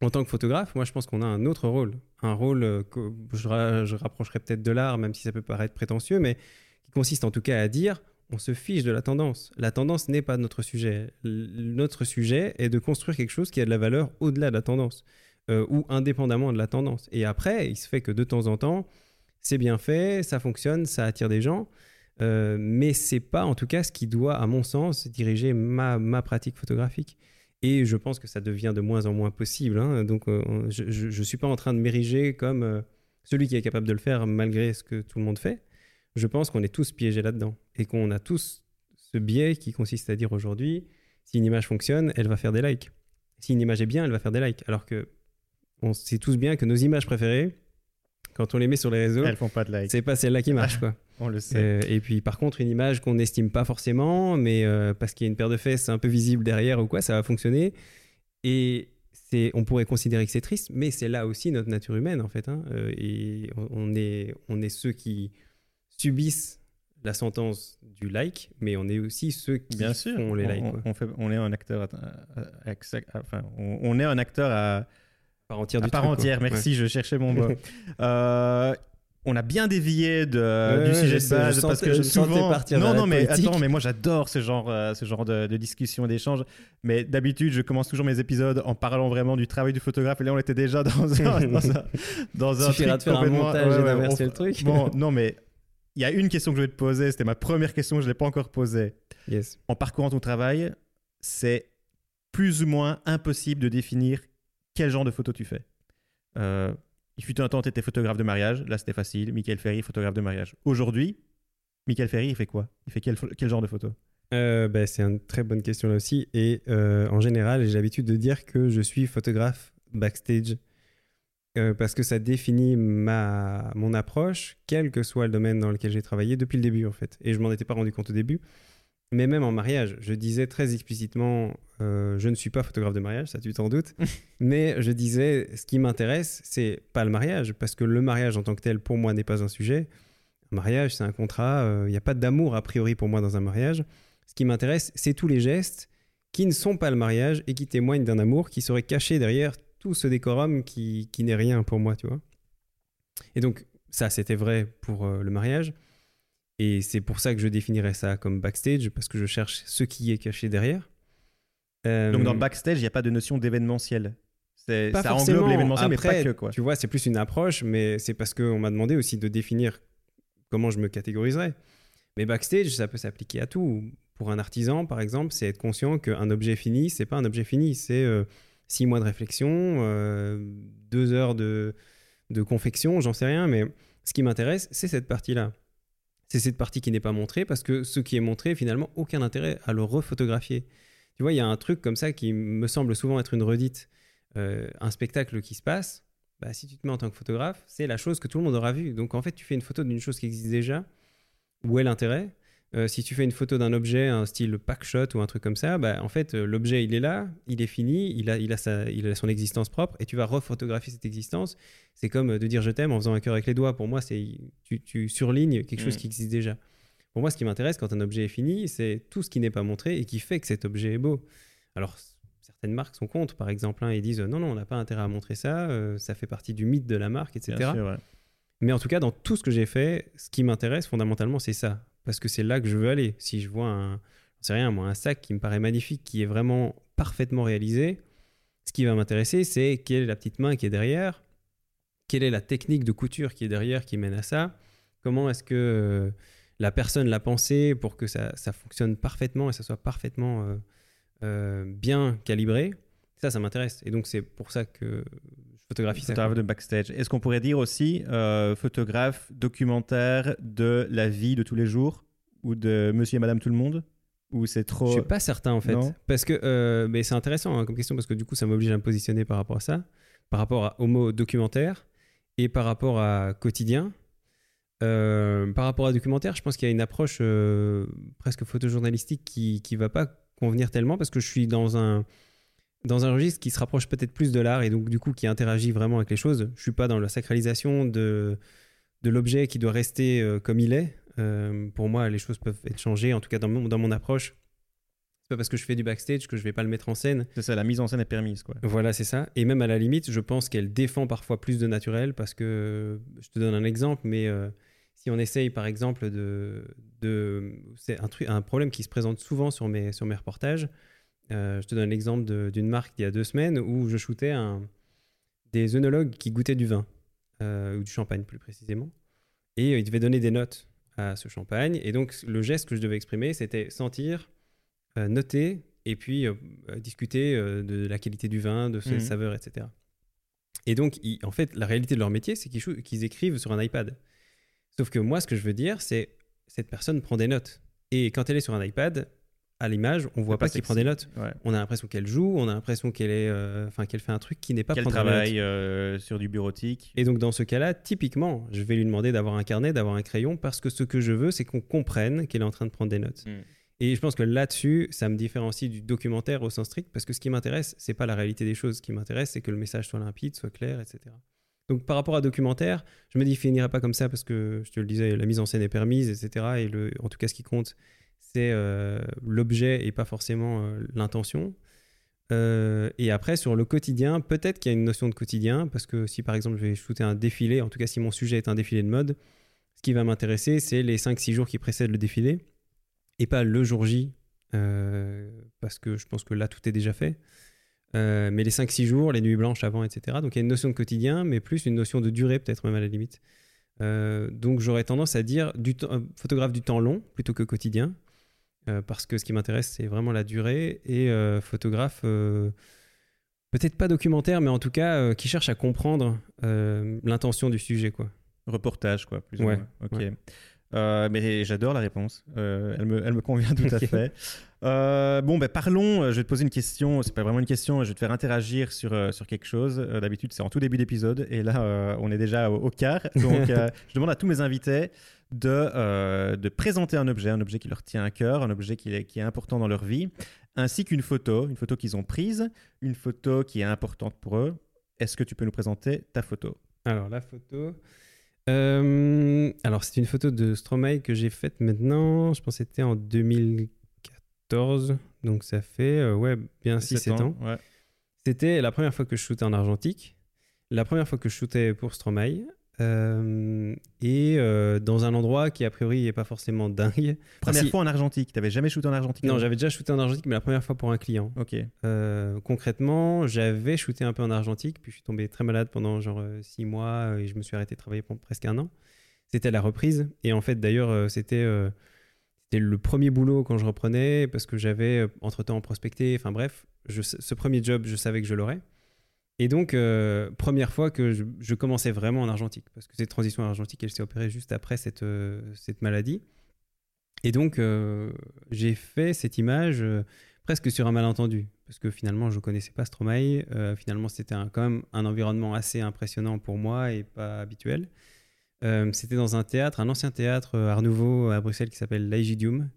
[0.00, 2.82] en tant que photographe, moi je pense qu'on a un autre rôle, un rôle euh,
[2.82, 3.48] que je,
[3.84, 6.36] je rapprocherai peut-être de l'art, même si ça peut paraître prétentieux, mais
[6.84, 9.52] qui consiste en tout cas à dire, on se fiche de la tendance.
[9.58, 11.12] La tendance n'est pas notre sujet.
[11.24, 14.62] Notre sujet est de construire quelque chose qui a de la valeur au-delà de la
[14.62, 15.04] tendance
[15.50, 17.08] euh, ou indépendamment de la tendance.
[17.12, 18.86] Et après, il se fait que de temps en temps,
[19.40, 21.68] c'est bien fait, ça fonctionne, ça attire des gens,
[22.20, 25.98] euh, mais c'est pas en tout cas ce qui doit, à mon sens, diriger ma,
[25.98, 27.16] ma pratique photographique.
[27.62, 29.78] Et je pense que ça devient de moins en moins possible.
[29.78, 30.04] hein.
[30.04, 32.82] Donc, euh, je ne suis pas en train de m'ériger comme euh,
[33.24, 35.64] celui qui est capable de le faire malgré ce que tout le monde fait.
[36.14, 38.62] Je pense qu'on est tous piégés là-dedans et qu'on a tous
[38.96, 40.86] ce biais qui consiste à dire aujourd'hui,
[41.24, 42.90] si une image fonctionne, elle va faire des likes.
[43.40, 44.62] Si une image est bien, elle va faire des likes.
[44.66, 45.08] Alors que
[45.82, 47.56] on sait tous bien que nos images préférées,
[48.34, 50.42] quand on les met sur les réseaux, Elles font pas de like, c'est pas celle-là
[50.42, 50.78] qui marche.
[50.78, 50.94] Quoi.
[51.20, 51.56] on le sait.
[51.58, 55.26] Euh, et puis par contre, une image qu'on n'estime pas forcément, mais euh, parce qu'il
[55.26, 57.72] y a une paire de fesses un peu visible derrière ou quoi, ça va fonctionner.
[58.44, 62.20] Et c'est, on pourrait considérer que c'est triste, mais c'est là aussi notre nature humaine
[62.20, 62.48] en fait.
[62.48, 62.62] hein.
[62.70, 65.32] Euh, et on, est, on est ceux qui
[65.88, 66.60] subissent
[67.04, 70.48] la sentence du like, mais on est aussi ceux qui Bien sûr, font les on,
[70.52, 70.64] likes.
[70.64, 70.82] on- quoi.
[70.84, 74.18] on fait, on est un acteur, à- à- à- à- enfin, on, on est un
[74.18, 74.86] acteur à,
[75.48, 76.18] part entière à du part truc, quoi.
[76.20, 76.40] entière.
[76.42, 77.48] Merci, je cherchais mon mot.
[78.00, 78.74] Euh,
[79.24, 80.38] on a bien dévié de,
[80.78, 83.06] Ouais, du sujet je de base parce que je me sentais souvent, partir non, non,
[83.06, 83.46] mais politique.
[83.48, 86.44] attends, mais moi j'adore ce genre, euh, ce genre de, de discussion et d'échange.
[86.82, 90.20] Mais d'habitude, je commence toujours mes épisodes en parlant vraiment du travail du photographe.
[90.20, 91.84] Et là, on était déjà dans un, dans un,
[92.34, 94.32] dans un Suffira truc de faire un complètement- montage ouais, et ouais, d'inverser on- le
[94.32, 94.64] truc.
[94.64, 95.36] Bon, non, mais
[95.96, 97.10] il y a une question que je vais te poser.
[97.10, 98.94] C'était ma première question, je ne l'ai pas encore posée
[99.28, 99.58] Yes.
[99.68, 100.72] en parcourant ton travail,
[101.20, 101.70] c'est
[102.32, 104.20] plus ou moins impossible de définir
[104.78, 105.62] quel genre de photo tu fais.
[106.38, 106.72] Euh,
[107.16, 108.64] il fut un temps, tu étais photographe de mariage.
[108.68, 109.32] Là, c'était facile.
[109.32, 110.54] Michael Ferry, photographe de mariage.
[110.64, 111.18] Aujourd'hui,
[111.88, 112.68] Michael Ferry, il fait quoi?
[112.86, 113.16] Il fait quel,
[113.48, 113.92] genre de photo?
[114.32, 116.28] Euh, bah, c'est une très bonne question là aussi.
[116.32, 120.58] Et euh, en général, j'ai l'habitude de dire que je suis photographe backstage
[121.56, 125.90] euh, parce que ça définit ma, mon approche, quel que soit le domaine dans lequel
[125.90, 127.18] j'ai travaillé depuis le début en fait.
[127.20, 128.40] Et je m'en étais pas rendu compte au début.
[129.10, 133.00] Mais même en mariage, je disais très explicitement, euh, je ne suis pas photographe de
[133.00, 133.94] mariage, ça tu t'en doutes,
[134.40, 138.42] mais je disais, ce qui m'intéresse, c'est pas le mariage, parce que le mariage en
[138.42, 139.88] tant que tel, pour moi, n'est pas un sujet.
[140.52, 143.36] Un mariage, c'est un contrat, il n'y a pas d'amour a priori pour moi dans
[143.36, 143.84] un mariage.
[144.26, 145.88] Ce qui m'intéresse, c'est tous les gestes
[146.32, 149.54] qui ne sont pas le mariage et qui témoignent d'un amour qui serait caché derrière
[149.78, 152.20] tout ce décorum qui, qui n'est rien pour moi, tu vois.
[153.34, 155.72] Et donc, ça, c'était vrai pour euh, le mariage.
[156.58, 159.84] Et c'est pour ça que je définirais ça comme backstage, parce que je cherche ce
[159.84, 160.90] qui est caché derrière.
[161.86, 164.16] Euh, Donc dans backstage, il n'y a pas de notion d'événementiel.
[164.56, 166.32] Ça englobe l'événementiel, mais pas que.
[166.32, 166.50] Quoi.
[166.50, 169.80] Tu vois, c'est plus une approche, mais c'est parce qu'on m'a demandé aussi de définir
[170.50, 171.54] comment je me catégoriserais.
[172.16, 173.84] Mais backstage, ça peut s'appliquer à tout.
[174.16, 177.44] Pour un artisan, par exemple, c'est être conscient qu'un objet fini, c'est pas un objet
[177.44, 178.24] fini, c'est euh,
[178.66, 180.38] six mois de réflexion, euh,
[180.90, 181.74] deux heures de,
[182.30, 183.64] de confection, j'en sais rien, mais
[184.04, 185.52] ce qui m'intéresse, c'est cette partie-là.
[186.28, 189.22] C'est cette partie qui n'est pas montrée parce que ce qui est montré, finalement, aucun
[189.22, 190.66] intérêt à le refotographier.
[191.14, 193.42] Tu vois, il y a un truc comme ça qui me semble souvent être une
[193.42, 193.88] redite.
[194.36, 196.04] Euh, un spectacle qui se passe,
[196.40, 198.44] bah, si tu te mets en tant que photographe, c'est la chose que tout le
[198.44, 198.92] monde aura vue.
[198.92, 200.84] Donc en fait, tu fais une photo d'une chose qui existe déjà.
[201.64, 202.36] Où est l'intérêt?
[202.74, 205.42] Euh, si tu fais une photo d'un objet, un style pack shot ou un truc
[205.42, 208.36] comme ça, bah, en fait, euh, l'objet, il est là, il est fini, il a,
[208.36, 211.56] il, a sa, il a son existence propre, et tu vas refotographier cette existence.
[211.94, 213.74] C'est comme de dire je t'aime en faisant un cœur avec les doigts.
[213.74, 214.22] Pour moi, c'est
[214.64, 215.98] tu, tu surlignes quelque chose mm.
[215.98, 216.58] qui existe déjà.
[217.14, 219.50] Pour moi, ce qui m'intéresse quand un objet est fini, c'est tout ce qui n'est
[219.50, 221.24] pas montré et qui fait que cet objet est beau.
[221.74, 221.96] Alors,
[222.42, 225.02] certaines marques sont contre, par exemple, hein, et disent non, non, on n'a pas intérêt
[225.02, 227.72] à montrer ça, euh, ça fait partie du mythe de la marque, etc.
[228.60, 231.54] Mais en tout cas, dans tout ce que j'ai fait, ce qui m'intéresse fondamentalement, c'est
[231.54, 233.14] ça parce que c'est là que je veux aller.
[233.18, 234.00] Si je vois un,
[234.48, 238.00] rien, moi, un sac qui me paraît magnifique, qui est vraiment parfaitement réalisé,
[238.64, 241.22] ce qui va m'intéresser, c'est quelle est la petite main qui est derrière,
[242.06, 244.58] quelle est la technique de couture qui est derrière qui mène à ça,
[245.02, 246.10] comment est-ce que euh,
[246.58, 250.56] la personne l'a pensé pour que ça, ça, fonctionne parfaitement et ça soit parfaitement euh,
[251.24, 252.72] euh, bien calibré.
[253.18, 253.82] Ça, ça m'intéresse.
[253.84, 255.04] Et donc, c'est pour ça que
[255.68, 256.00] photographie.
[256.02, 256.90] Photographe de backstage.
[256.90, 262.04] Est-ce qu'on pourrait dire aussi euh, photographe documentaire de la vie de tous les jours
[262.42, 263.84] ou de Monsieur et Madame tout le monde
[264.30, 265.76] ou c'est trop Je suis pas certain en fait,
[266.06, 268.70] parce que euh, mais c'est intéressant hein, comme question parce que du coup ça m'oblige
[268.70, 269.84] à me positionner par rapport à ça,
[270.28, 271.86] par rapport à, au mot documentaire
[272.36, 273.92] et par rapport à quotidien.
[274.82, 277.20] Euh, par rapport à documentaire, je pense qu'il y a une approche
[278.18, 282.04] presque photojournalistique qui qui va pas convenir tellement parce que je suis dans un
[282.84, 285.26] dans un registre qui se rapproche peut-être plus de l'art et donc du coup qui
[285.26, 286.50] interagit vraiment avec les choses.
[286.54, 288.38] Je suis pas dans la sacralisation de,
[289.02, 290.96] de l'objet qui doit rester euh, comme il est.
[291.18, 293.90] Euh, pour moi, les choses peuvent être changées, en tout cas dans mon, dans mon
[293.90, 294.36] approche.
[295.22, 296.94] C'est pas parce que je fais du backstage que je vais pas le mettre en
[296.94, 297.26] scène.
[297.34, 298.42] C'est ça, la mise en scène est permise.
[298.42, 298.54] Quoi.
[298.62, 299.28] Voilà, c'est ça.
[299.36, 302.98] Et même à la limite, je pense qu'elle défend parfois plus de naturel parce que,
[303.20, 304.48] je te donne un exemple, mais euh,
[304.94, 306.64] si on essaye par exemple de...
[307.02, 310.68] de c'est un, truc, un problème qui se présente souvent sur mes, sur mes reportages.
[311.30, 314.30] Euh, je te donne l'exemple d'une marque il y a deux semaines où je shootais
[314.30, 314.62] un,
[315.52, 316.86] des œnologues qui goûtaient du vin,
[317.42, 318.90] euh, ou du champagne plus précisément.
[319.56, 321.78] Et euh, ils devaient donner des notes à ce champagne.
[321.82, 324.30] Et donc le geste que je devais exprimer, c'était sentir,
[324.96, 326.26] noter et puis
[326.78, 329.00] discuter de la qualité du vin, de ses mmh.
[329.00, 329.66] saveurs, etc.
[330.66, 333.96] Et donc, en fait, la réalité de leur métier, c'est qu'ils écrivent sur un iPad.
[334.76, 336.16] Sauf que moi, ce que je veux dire, c'est
[336.48, 337.60] cette personne prend des notes.
[337.90, 339.08] Et quand elle est sur un iPad,
[339.60, 341.08] à l'image, on voit pas, qu'il prend des notes.
[341.44, 344.18] On a l'impression qu'elle joue, on a l'impression qu'elle est, euh, enfin qu'elle fait un
[344.18, 346.92] truc qui n'est pas qu'elle travaille euh, sur du bureautique.
[346.96, 350.02] Et donc dans ce cas-là, typiquement, je vais lui demander d'avoir un carnet, d'avoir un
[350.02, 352.70] crayon, parce que ce que je veux, c'est qu'on comprenne qu'elle est en train de
[352.70, 353.24] prendre des notes.
[353.26, 353.40] Hmm.
[353.80, 357.12] Et je pense que là-dessus, ça me différencie du documentaire au sens strict, parce que
[357.12, 358.78] ce qui m'intéresse, c'est pas la réalité des choses.
[358.78, 360.98] Ce qui m'intéresse, c'est que le message soit limpide, soit clair, etc.
[361.68, 364.80] Donc par rapport à documentaire, je me définirai pas comme ça parce que je te
[364.80, 366.46] le disais, la mise en scène est permise, etc.
[366.58, 367.76] Et le, en tout cas, ce qui compte,
[368.32, 371.54] c'est euh, l'objet et pas forcément euh, l'intention.
[372.30, 375.86] Euh, et après, sur le quotidien, peut-être qu'il y a une notion de quotidien, parce
[375.86, 378.36] que si par exemple je vais shooter un défilé, en tout cas si mon sujet
[378.36, 379.16] est un défilé de mode,
[379.76, 382.44] ce qui va m'intéresser, c'est les 5-6 jours qui précèdent le défilé,
[383.18, 384.12] et pas le jour J,
[384.50, 387.18] parce que je pense que là tout est déjà fait.
[387.94, 390.18] mais les 5-6 jours, les nuits blanches avant, etc.
[390.20, 392.66] Donc il y a une notion de quotidien, mais plus une notion de durée, peut-être
[392.66, 393.22] même à la limite.
[393.80, 395.54] donc j'aurais tendance à dire
[396.16, 397.94] photographe du temps long plutôt que quotidien.
[398.68, 400.80] Euh, parce que ce qui m'intéresse, c'est vraiment la durée.
[400.84, 402.50] Et euh, photographe, euh,
[403.50, 407.90] peut-être pas documentaire, mais en tout cas, qui cherche à comprendre l'intention du sujet.
[407.90, 408.10] Quoi.
[408.46, 409.66] Reportage, quoi, plus ou moins.
[409.82, 410.02] Ok.
[410.74, 412.24] Euh, mais j'adore la réponse.
[412.36, 414.12] Euh, elle, me, elle me convient tout à fait.
[414.64, 416.10] Euh, bon, ben parlons.
[416.10, 417.02] Je vais te poser une question.
[417.02, 417.82] C'est pas vraiment une question.
[417.84, 419.78] Je vais te faire interagir sur, sur quelque chose.
[419.78, 421.26] D'habitude, c'est en tout début d'épisode.
[421.30, 423.00] Et là, on est déjà au, au quart.
[423.16, 424.90] Donc, je demande à tous mes invités
[425.30, 428.76] de, euh, de présenter un objet, un objet qui leur tient à cœur, un objet
[428.76, 430.08] qui est, qui est important dans leur vie,
[430.56, 434.56] ainsi qu'une photo, une photo qu'ils ont prise, une photo qui est importante pour eux.
[434.98, 436.56] Est-ce que tu peux nous présenter ta photo?
[436.84, 437.74] Alors, la photo.
[438.48, 442.32] Euh, alors, c'est une photo de Stromae que j'ai faite maintenant.
[442.32, 444.96] Je pense que c'était en 2014.
[445.22, 447.36] Donc, ça fait euh, ouais, bien 6-7 ans.
[447.40, 447.58] Ouais.
[448.24, 450.16] C'était la première fois que je shootais en argentique.
[450.70, 452.46] La première fois que je shootais pour Stromae.
[452.80, 457.16] Euh, et euh, dans un endroit qui, a priori, n'est pas forcément dingue.
[457.40, 457.70] Première si.
[457.70, 458.32] fois en argentique.
[458.32, 460.62] Tu n'avais jamais shooté en argentique Non, j'avais déjà shooté en argentique, mais la première
[460.64, 461.32] fois pour un client.
[461.36, 461.54] Ok.
[461.84, 466.00] Euh, concrètement, j'avais shooté un peu en argentique, puis je suis tombé très malade pendant
[466.00, 468.70] genre 6 mois et je me suis arrêté de travailler pendant presque un an.
[469.26, 470.08] C'était la reprise.
[470.24, 471.44] Et en fait, d'ailleurs, c'était
[472.50, 476.16] c'était le premier boulot quand je reprenais parce que j'avais euh, entre-temps prospecté.
[476.18, 478.60] Enfin bref, je- ce premier job, je savais que je l'aurais.
[479.38, 483.44] Et donc, euh, première fois que je, commençais vraiment en argentique, parce que cette transition
[483.44, 486.20] en argentique, elle s'est opérée juste après cette, euh, cette maladie.
[487.22, 488.12] Et donc, euh,
[488.50, 489.84] j'ai fait cette image
[490.42, 493.44] presque sur un malentendu, parce que finalement, je ne connaissais pas Stromae.
[493.76, 497.88] Finalement, c'était quand même un environnement assez impressionnant pour moi et pas habituel.
[498.92, 502.70] C'était dans un théâtre, un ancien théâtre Art Nouveau à Bruxelles qui s'appelle l'Aegidium.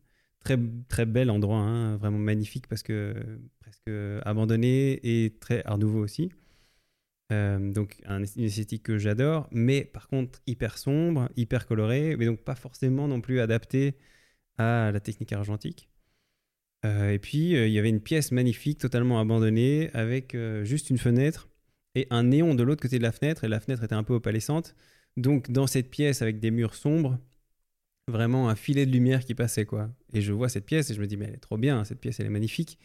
[0.43, 0.57] Très,
[0.89, 3.13] très bel endroit, hein, vraiment magnifique parce que
[3.59, 3.89] presque
[4.25, 6.31] abandonné et très Art Nouveau aussi.
[7.31, 12.25] Euh, donc un- une esthétique que j'adore, mais par contre hyper sombre, hyper coloré, mais
[12.25, 13.95] donc pas forcément non plus adapté
[14.57, 15.89] à la technique argentique.
[16.85, 20.97] Euh, et puis euh, il y avait une pièce magnifique, totalement abandonnée, avec juste une
[20.97, 21.49] fenêtre
[21.95, 24.13] et un néon de l'autre côté de la fenêtre, et la fenêtre était un peu
[24.15, 24.75] opalescente.
[25.17, 27.19] Donc dans cette pièce avec des murs sombres,
[28.07, 29.89] vraiment un filet de lumière qui passait quoi.
[30.13, 31.99] Et je vois cette pièce et je me dis mais elle est trop bien, cette
[31.99, 32.79] pièce elle est magnifique.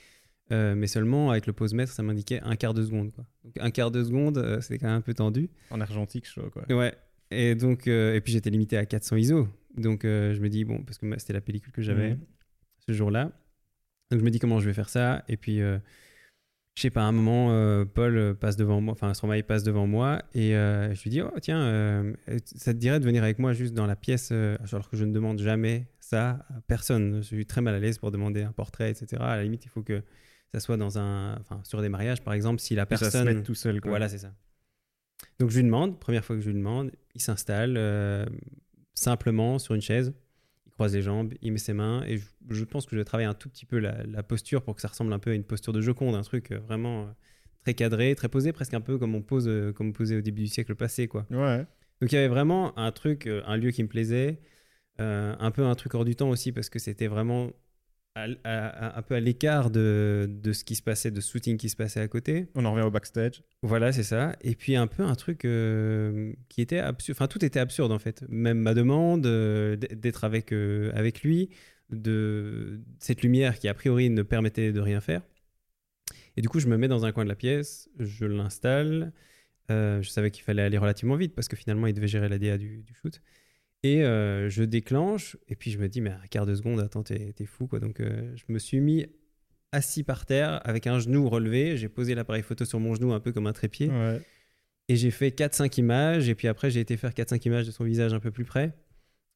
[0.52, 3.10] Euh, mais seulement avec le pose-mètre, ça m'indiquait un quart de seconde.
[3.12, 3.24] Quoi.
[3.44, 5.50] Donc un quart de seconde, euh, c'était quand même un peu tendu.
[5.70, 6.64] En argentique, chaud, quoi.
[6.72, 6.94] Ouais.
[7.32, 9.48] Et donc, euh, et puis j'étais limité à 400 ISO.
[9.76, 12.20] Donc euh, je me dis bon, parce que moi, c'était la pellicule que j'avais Mhm.
[12.86, 13.32] ce jour-là.
[14.12, 15.24] Donc je me dis comment je vais faire ça?
[15.28, 15.80] Et puis je
[16.82, 20.50] sais pas, à un moment, Paul passe devant moi, enfin Stromae passe devant moi et
[20.52, 22.04] je lui dis oh tiens,
[22.44, 25.12] ça te dirait de venir avec moi juste dans la pièce, alors que je ne
[25.12, 27.16] demande jamais ça à personne.
[27.16, 29.20] Je suis très mal à l'aise pour demander un portrait, etc.
[29.20, 30.02] À la limite, il faut que
[30.52, 33.24] ça soit dans un, enfin sur des mariages par exemple, si la Ça se personne
[33.36, 33.90] met tout seul, quoi.
[33.90, 34.32] voilà, c'est ça.
[35.38, 38.26] Donc je lui demande, première fois que je lui demande, il s'installe euh,
[38.94, 40.14] simplement sur une chaise,
[40.66, 43.04] il croise les jambes, il met ses mains, et je, je pense que je vais
[43.04, 45.34] travailler un tout petit peu la, la posture pour que ça ressemble un peu à
[45.34, 47.06] une posture de Joconde, un truc euh, vraiment euh,
[47.62, 50.42] très cadré, très posé, presque un peu comme on pose, comme on posait au début
[50.42, 51.26] du siècle passé, quoi.
[51.30, 51.66] Ouais.
[52.00, 54.38] Donc il y avait vraiment un truc, un lieu qui me plaisait,
[55.00, 57.50] euh, un peu un truc hors du temps aussi parce que c'était vraiment
[58.16, 61.56] à- à- à- un peu à l'écart de, de ce qui se passait, de shooting
[61.58, 62.48] qui se passait à côté.
[62.54, 63.42] On en revient au backstage.
[63.62, 64.34] Voilà, c'est ça.
[64.40, 67.16] Et puis un peu un truc euh, qui était absurde.
[67.16, 68.24] Enfin, tout était absurde en fait.
[68.28, 71.50] Même ma demande euh, d'être avec, euh, avec lui,
[71.90, 75.22] de cette lumière qui a priori ne permettait de rien faire.
[76.36, 79.12] Et du coup, je me mets dans un coin de la pièce, je l'installe.
[79.68, 82.56] Je savais qu'il fallait aller relativement vite parce que finalement, il devait gérer la DA
[82.58, 83.20] du, du shoot.
[83.86, 87.04] Et euh, je déclenche, et puis je me dis, mais un quart de seconde, attends,
[87.04, 87.78] t'es t'es fou quoi.
[87.78, 89.06] Donc euh, je me suis mis
[89.70, 91.76] assis par terre avec un genou relevé.
[91.76, 93.88] J'ai posé l'appareil photo sur mon genou un peu comme un trépied.
[93.88, 94.20] Ouais.
[94.88, 96.28] Et j'ai fait 4-5 images.
[96.28, 98.74] Et puis après, j'ai été faire 4-5 images de son visage un peu plus près.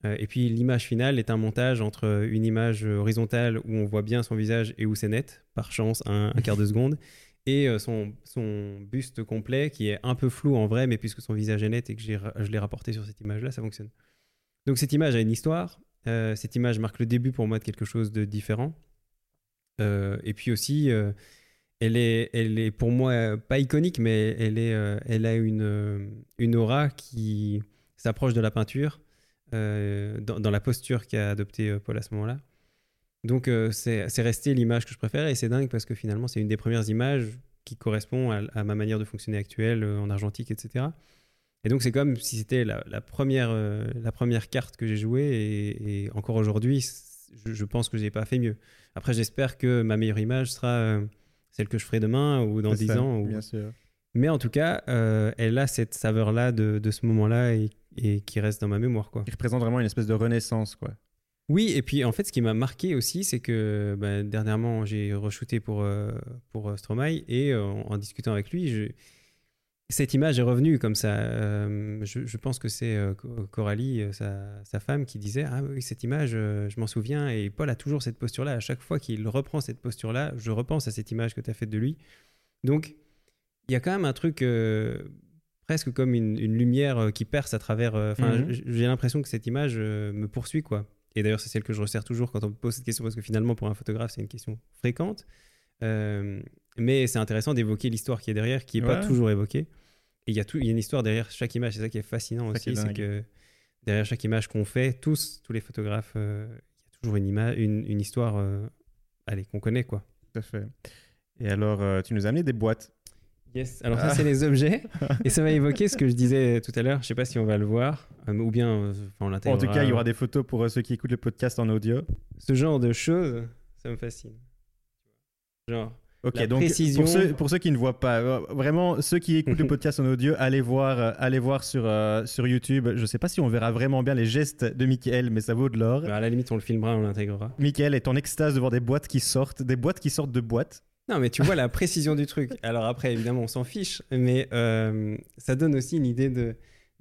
[0.04, 4.02] Euh, et puis l'image finale est un montage entre une image horizontale où on voit
[4.02, 6.98] bien son visage et où c'est net, par chance, un, un quart de seconde,
[7.46, 11.34] et son, son buste complet qui est un peu flou en vrai, mais puisque son
[11.34, 13.90] visage est net et que j'ai je l'ai rapporté sur cette image-là, ça fonctionne.
[14.66, 15.80] Donc cette image a une histoire.
[16.06, 18.74] Euh, cette image marque le début pour moi de quelque chose de différent.
[19.80, 21.12] Euh, et puis aussi, euh,
[21.80, 24.74] elle, est, elle est pour moi pas iconique, mais elle, est,
[25.06, 27.62] elle a une, une aura qui
[27.96, 29.00] s'approche de la peinture
[29.52, 32.40] dans, la posture qu'a adoptée Paul à ce moment-là.
[33.24, 36.48] Donc c'est resté l'image que je préfère et c'est dingue parce que finalement c'est une
[36.48, 37.26] des premières images
[37.64, 40.86] qui correspond à, ma manière de fonctionner actuelle en argentique, etc.
[41.64, 44.96] Et donc c'est comme si c'était la, la première, euh, la première carte que j'ai
[44.96, 46.80] jouée et, et encore aujourd'hui,
[47.44, 48.56] je, je pense que je n'ai pas fait mieux.
[48.94, 51.04] Après j'espère que ma meilleure image sera euh,
[51.50, 53.18] celle que je ferai demain ou dans C'est 10 ça, ans.
[53.20, 53.72] ou- Bien sûr.
[54.14, 58.20] Mais en tout cas, euh, elle a cette saveur-là de, de ce moment-là et, et
[58.22, 59.10] qui reste dans ma mémoire.
[59.12, 59.22] Quoi.
[59.26, 60.96] Il représente vraiment une espèce de renaissance, quoi.
[61.48, 65.12] Oui, et puis en fait, ce qui m'a marqué aussi, c'est que bah, dernièrement, j'ai
[65.14, 65.84] re-shooté pour,
[66.50, 68.88] pour Stromae et en, en discutant avec lui, je-
[69.90, 71.18] cette image est revenue comme ça.
[71.18, 75.44] Euh, je, je pense que c'est euh, Co- Coralie, euh, sa, sa femme, qui disait
[75.44, 77.28] Ah oui, cette image, je m'en souviens.
[77.28, 78.52] Et Paul a toujours cette posture-là.
[78.52, 81.54] À chaque fois qu'il reprend cette posture-là, je repense à cette image que tu as
[81.54, 81.96] faite de lui.
[82.64, 82.94] Donc,
[83.68, 84.44] il y a quand même un truc
[85.66, 87.94] presque comme une, une lumière qui perce à travers.
[87.94, 88.52] Enfin, Mhm.
[88.66, 90.86] j'ai l'impression que cette image me poursuit, quoi.
[91.16, 93.14] Et d'ailleurs, c'est celle que je resserre toujours quand on me pose cette question, parce
[93.16, 95.26] que finalement, pour un photographe, c'est une question fréquente.
[96.76, 99.66] Mais c'est intéressant d'évoquer l'histoire qui est derrière, qui n'est pas toujours évoquée.
[100.30, 101.74] Il y, a tout- y a une histoire derrière chaque image.
[101.74, 103.22] C'est ça qui est fascinant Ça aussi, c'est que
[103.84, 107.26] derrière chaque image qu'on fait, tous, tous les photographes, euh, il y a toujours une,
[107.26, 108.66] image, une, une histoire euh,
[109.26, 110.04] allez, qu'on connaît, quoi.
[110.32, 110.66] Tout à fait.
[111.40, 112.92] Et alors, euh, tu nous as amené des boîtes.
[113.54, 113.82] Yes.
[113.84, 114.10] Alors Ah.
[114.10, 114.84] ça, c'est les objets.
[115.24, 117.02] Et ça va évoquer ce que je disais tout à l'heure.
[117.02, 118.08] Je sais pas si on va le voir.
[118.28, 118.68] ou bien
[119.18, 119.58] on En l'intégrera.
[119.66, 122.02] tout cas, il y aura des photos pour ceux qui écoutent le podcast en audio.
[122.38, 124.34] Ce genre de choses, ça me fascine.
[125.66, 129.00] Genre, Ok, La donc précision- pour ceux, pour ceux qui ne voient pas, euh, vraiment
[129.00, 132.46] ceux qui écoutent le podcast en audio, allez voir, euh, allez voir sur, euh, sur
[132.46, 132.88] YouTube.
[132.94, 135.54] Je ne sais pas si on verra vraiment bien les gestes de Michael, mais ça
[135.54, 136.04] vaut de l'or.
[136.04, 137.52] à la limite, on le filmera, on l'intégrera.
[137.58, 140.40] Michael est en extase de voir des boîtes qui sortent, des boîtes qui sortent de
[140.40, 140.82] boîtes.
[141.08, 142.52] Non, mais tu vois la précision du truc.
[142.62, 146.54] Alors après, évidemment, on s'en fiche, mais euh, ça donne aussi une idée de.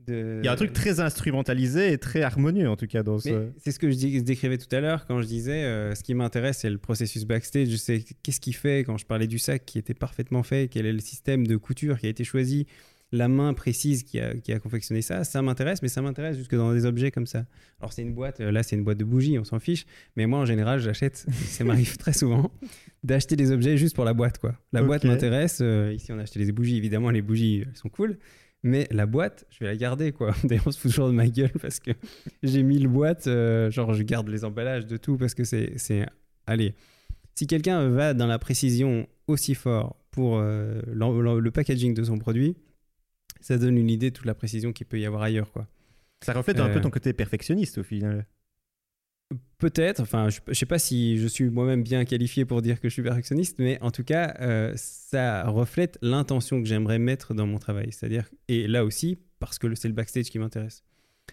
[0.07, 0.39] De...
[0.41, 3.47] Il y a un truc très instrumentalisé et très harmonieux en tout cas dans ce.
[3.57, 6.03] C'est ce que je, dis- je décrivais tout à l'heure quand je disais euh, ce
[6.03, 7.69] qui m'intéresse, c'est le processus backstage.
[7.69, 10.85] Je sais qu'est-ce qu'il fait quand je parlais du sac qui était parfaitement fait, quel
[10.85, 12.65] est le système de couture qui a été choisi,
[13.11, 15.23] la main précise qui a, qui a confectionné ça.
[15.23, 17.45] Ça m'intéresse, mais ça m'intéresse jusque dans des objets comme ça.
[17.79, 19.85] Alors, c'est une boîte, euh, là, c'est une boîte de bougies, on s'en fiche.
[20.15, 22.51] Mais moi, en général, j'achète, ça m'arrive très souvent,
[23.03, 24.55] d'acheter des objets juste pour la boîte, quoi.
[24.73, 25.57] La boîte m'intéresse.
[25.61, 28.19] euh, ici, on a acheté des bougies, évidemment, les bougies, elles sont cool.
[28.63, 30.33] Mais la boîte, je vais la garder, quoi.
[30.43, 31.91] D'ailleurs, on se fout toujours de ma gueule parce que
[32.43, 33.27] j'ai mille boîtes.
[33.27, 35.77] euh, genre, je garde les emballages de tout parce que c'est.
[35.77, 36.05] c'est-
[36.45, 36.73] Allez,
[37.35, 42.57] si quelqu'un va dans la précision aussi fort pour euh, le packaging de son produit,
[43.39, 45.67] ça donne une idée de toute la précision qu'il peut y avoir ailleurs, quoi.
[46.25, 48.25] Ça reflète un Euh, peu ton côté perfectionniste au final.
[49.59, 52.87] Peut-être, enfin, je, je sais pas si je suis moi-même bien qualifié pour dire que
[52.87, 57.45] je suis perfectionniste, mais en tout cas, euh, ça reflète l'intention que j'aimerais mettre dans
[57.45, 57.91] mon travail.
[57.91, 60.83] C'est-à-dire, et là aussi, parce que c'est le backstage qui m'intéresse.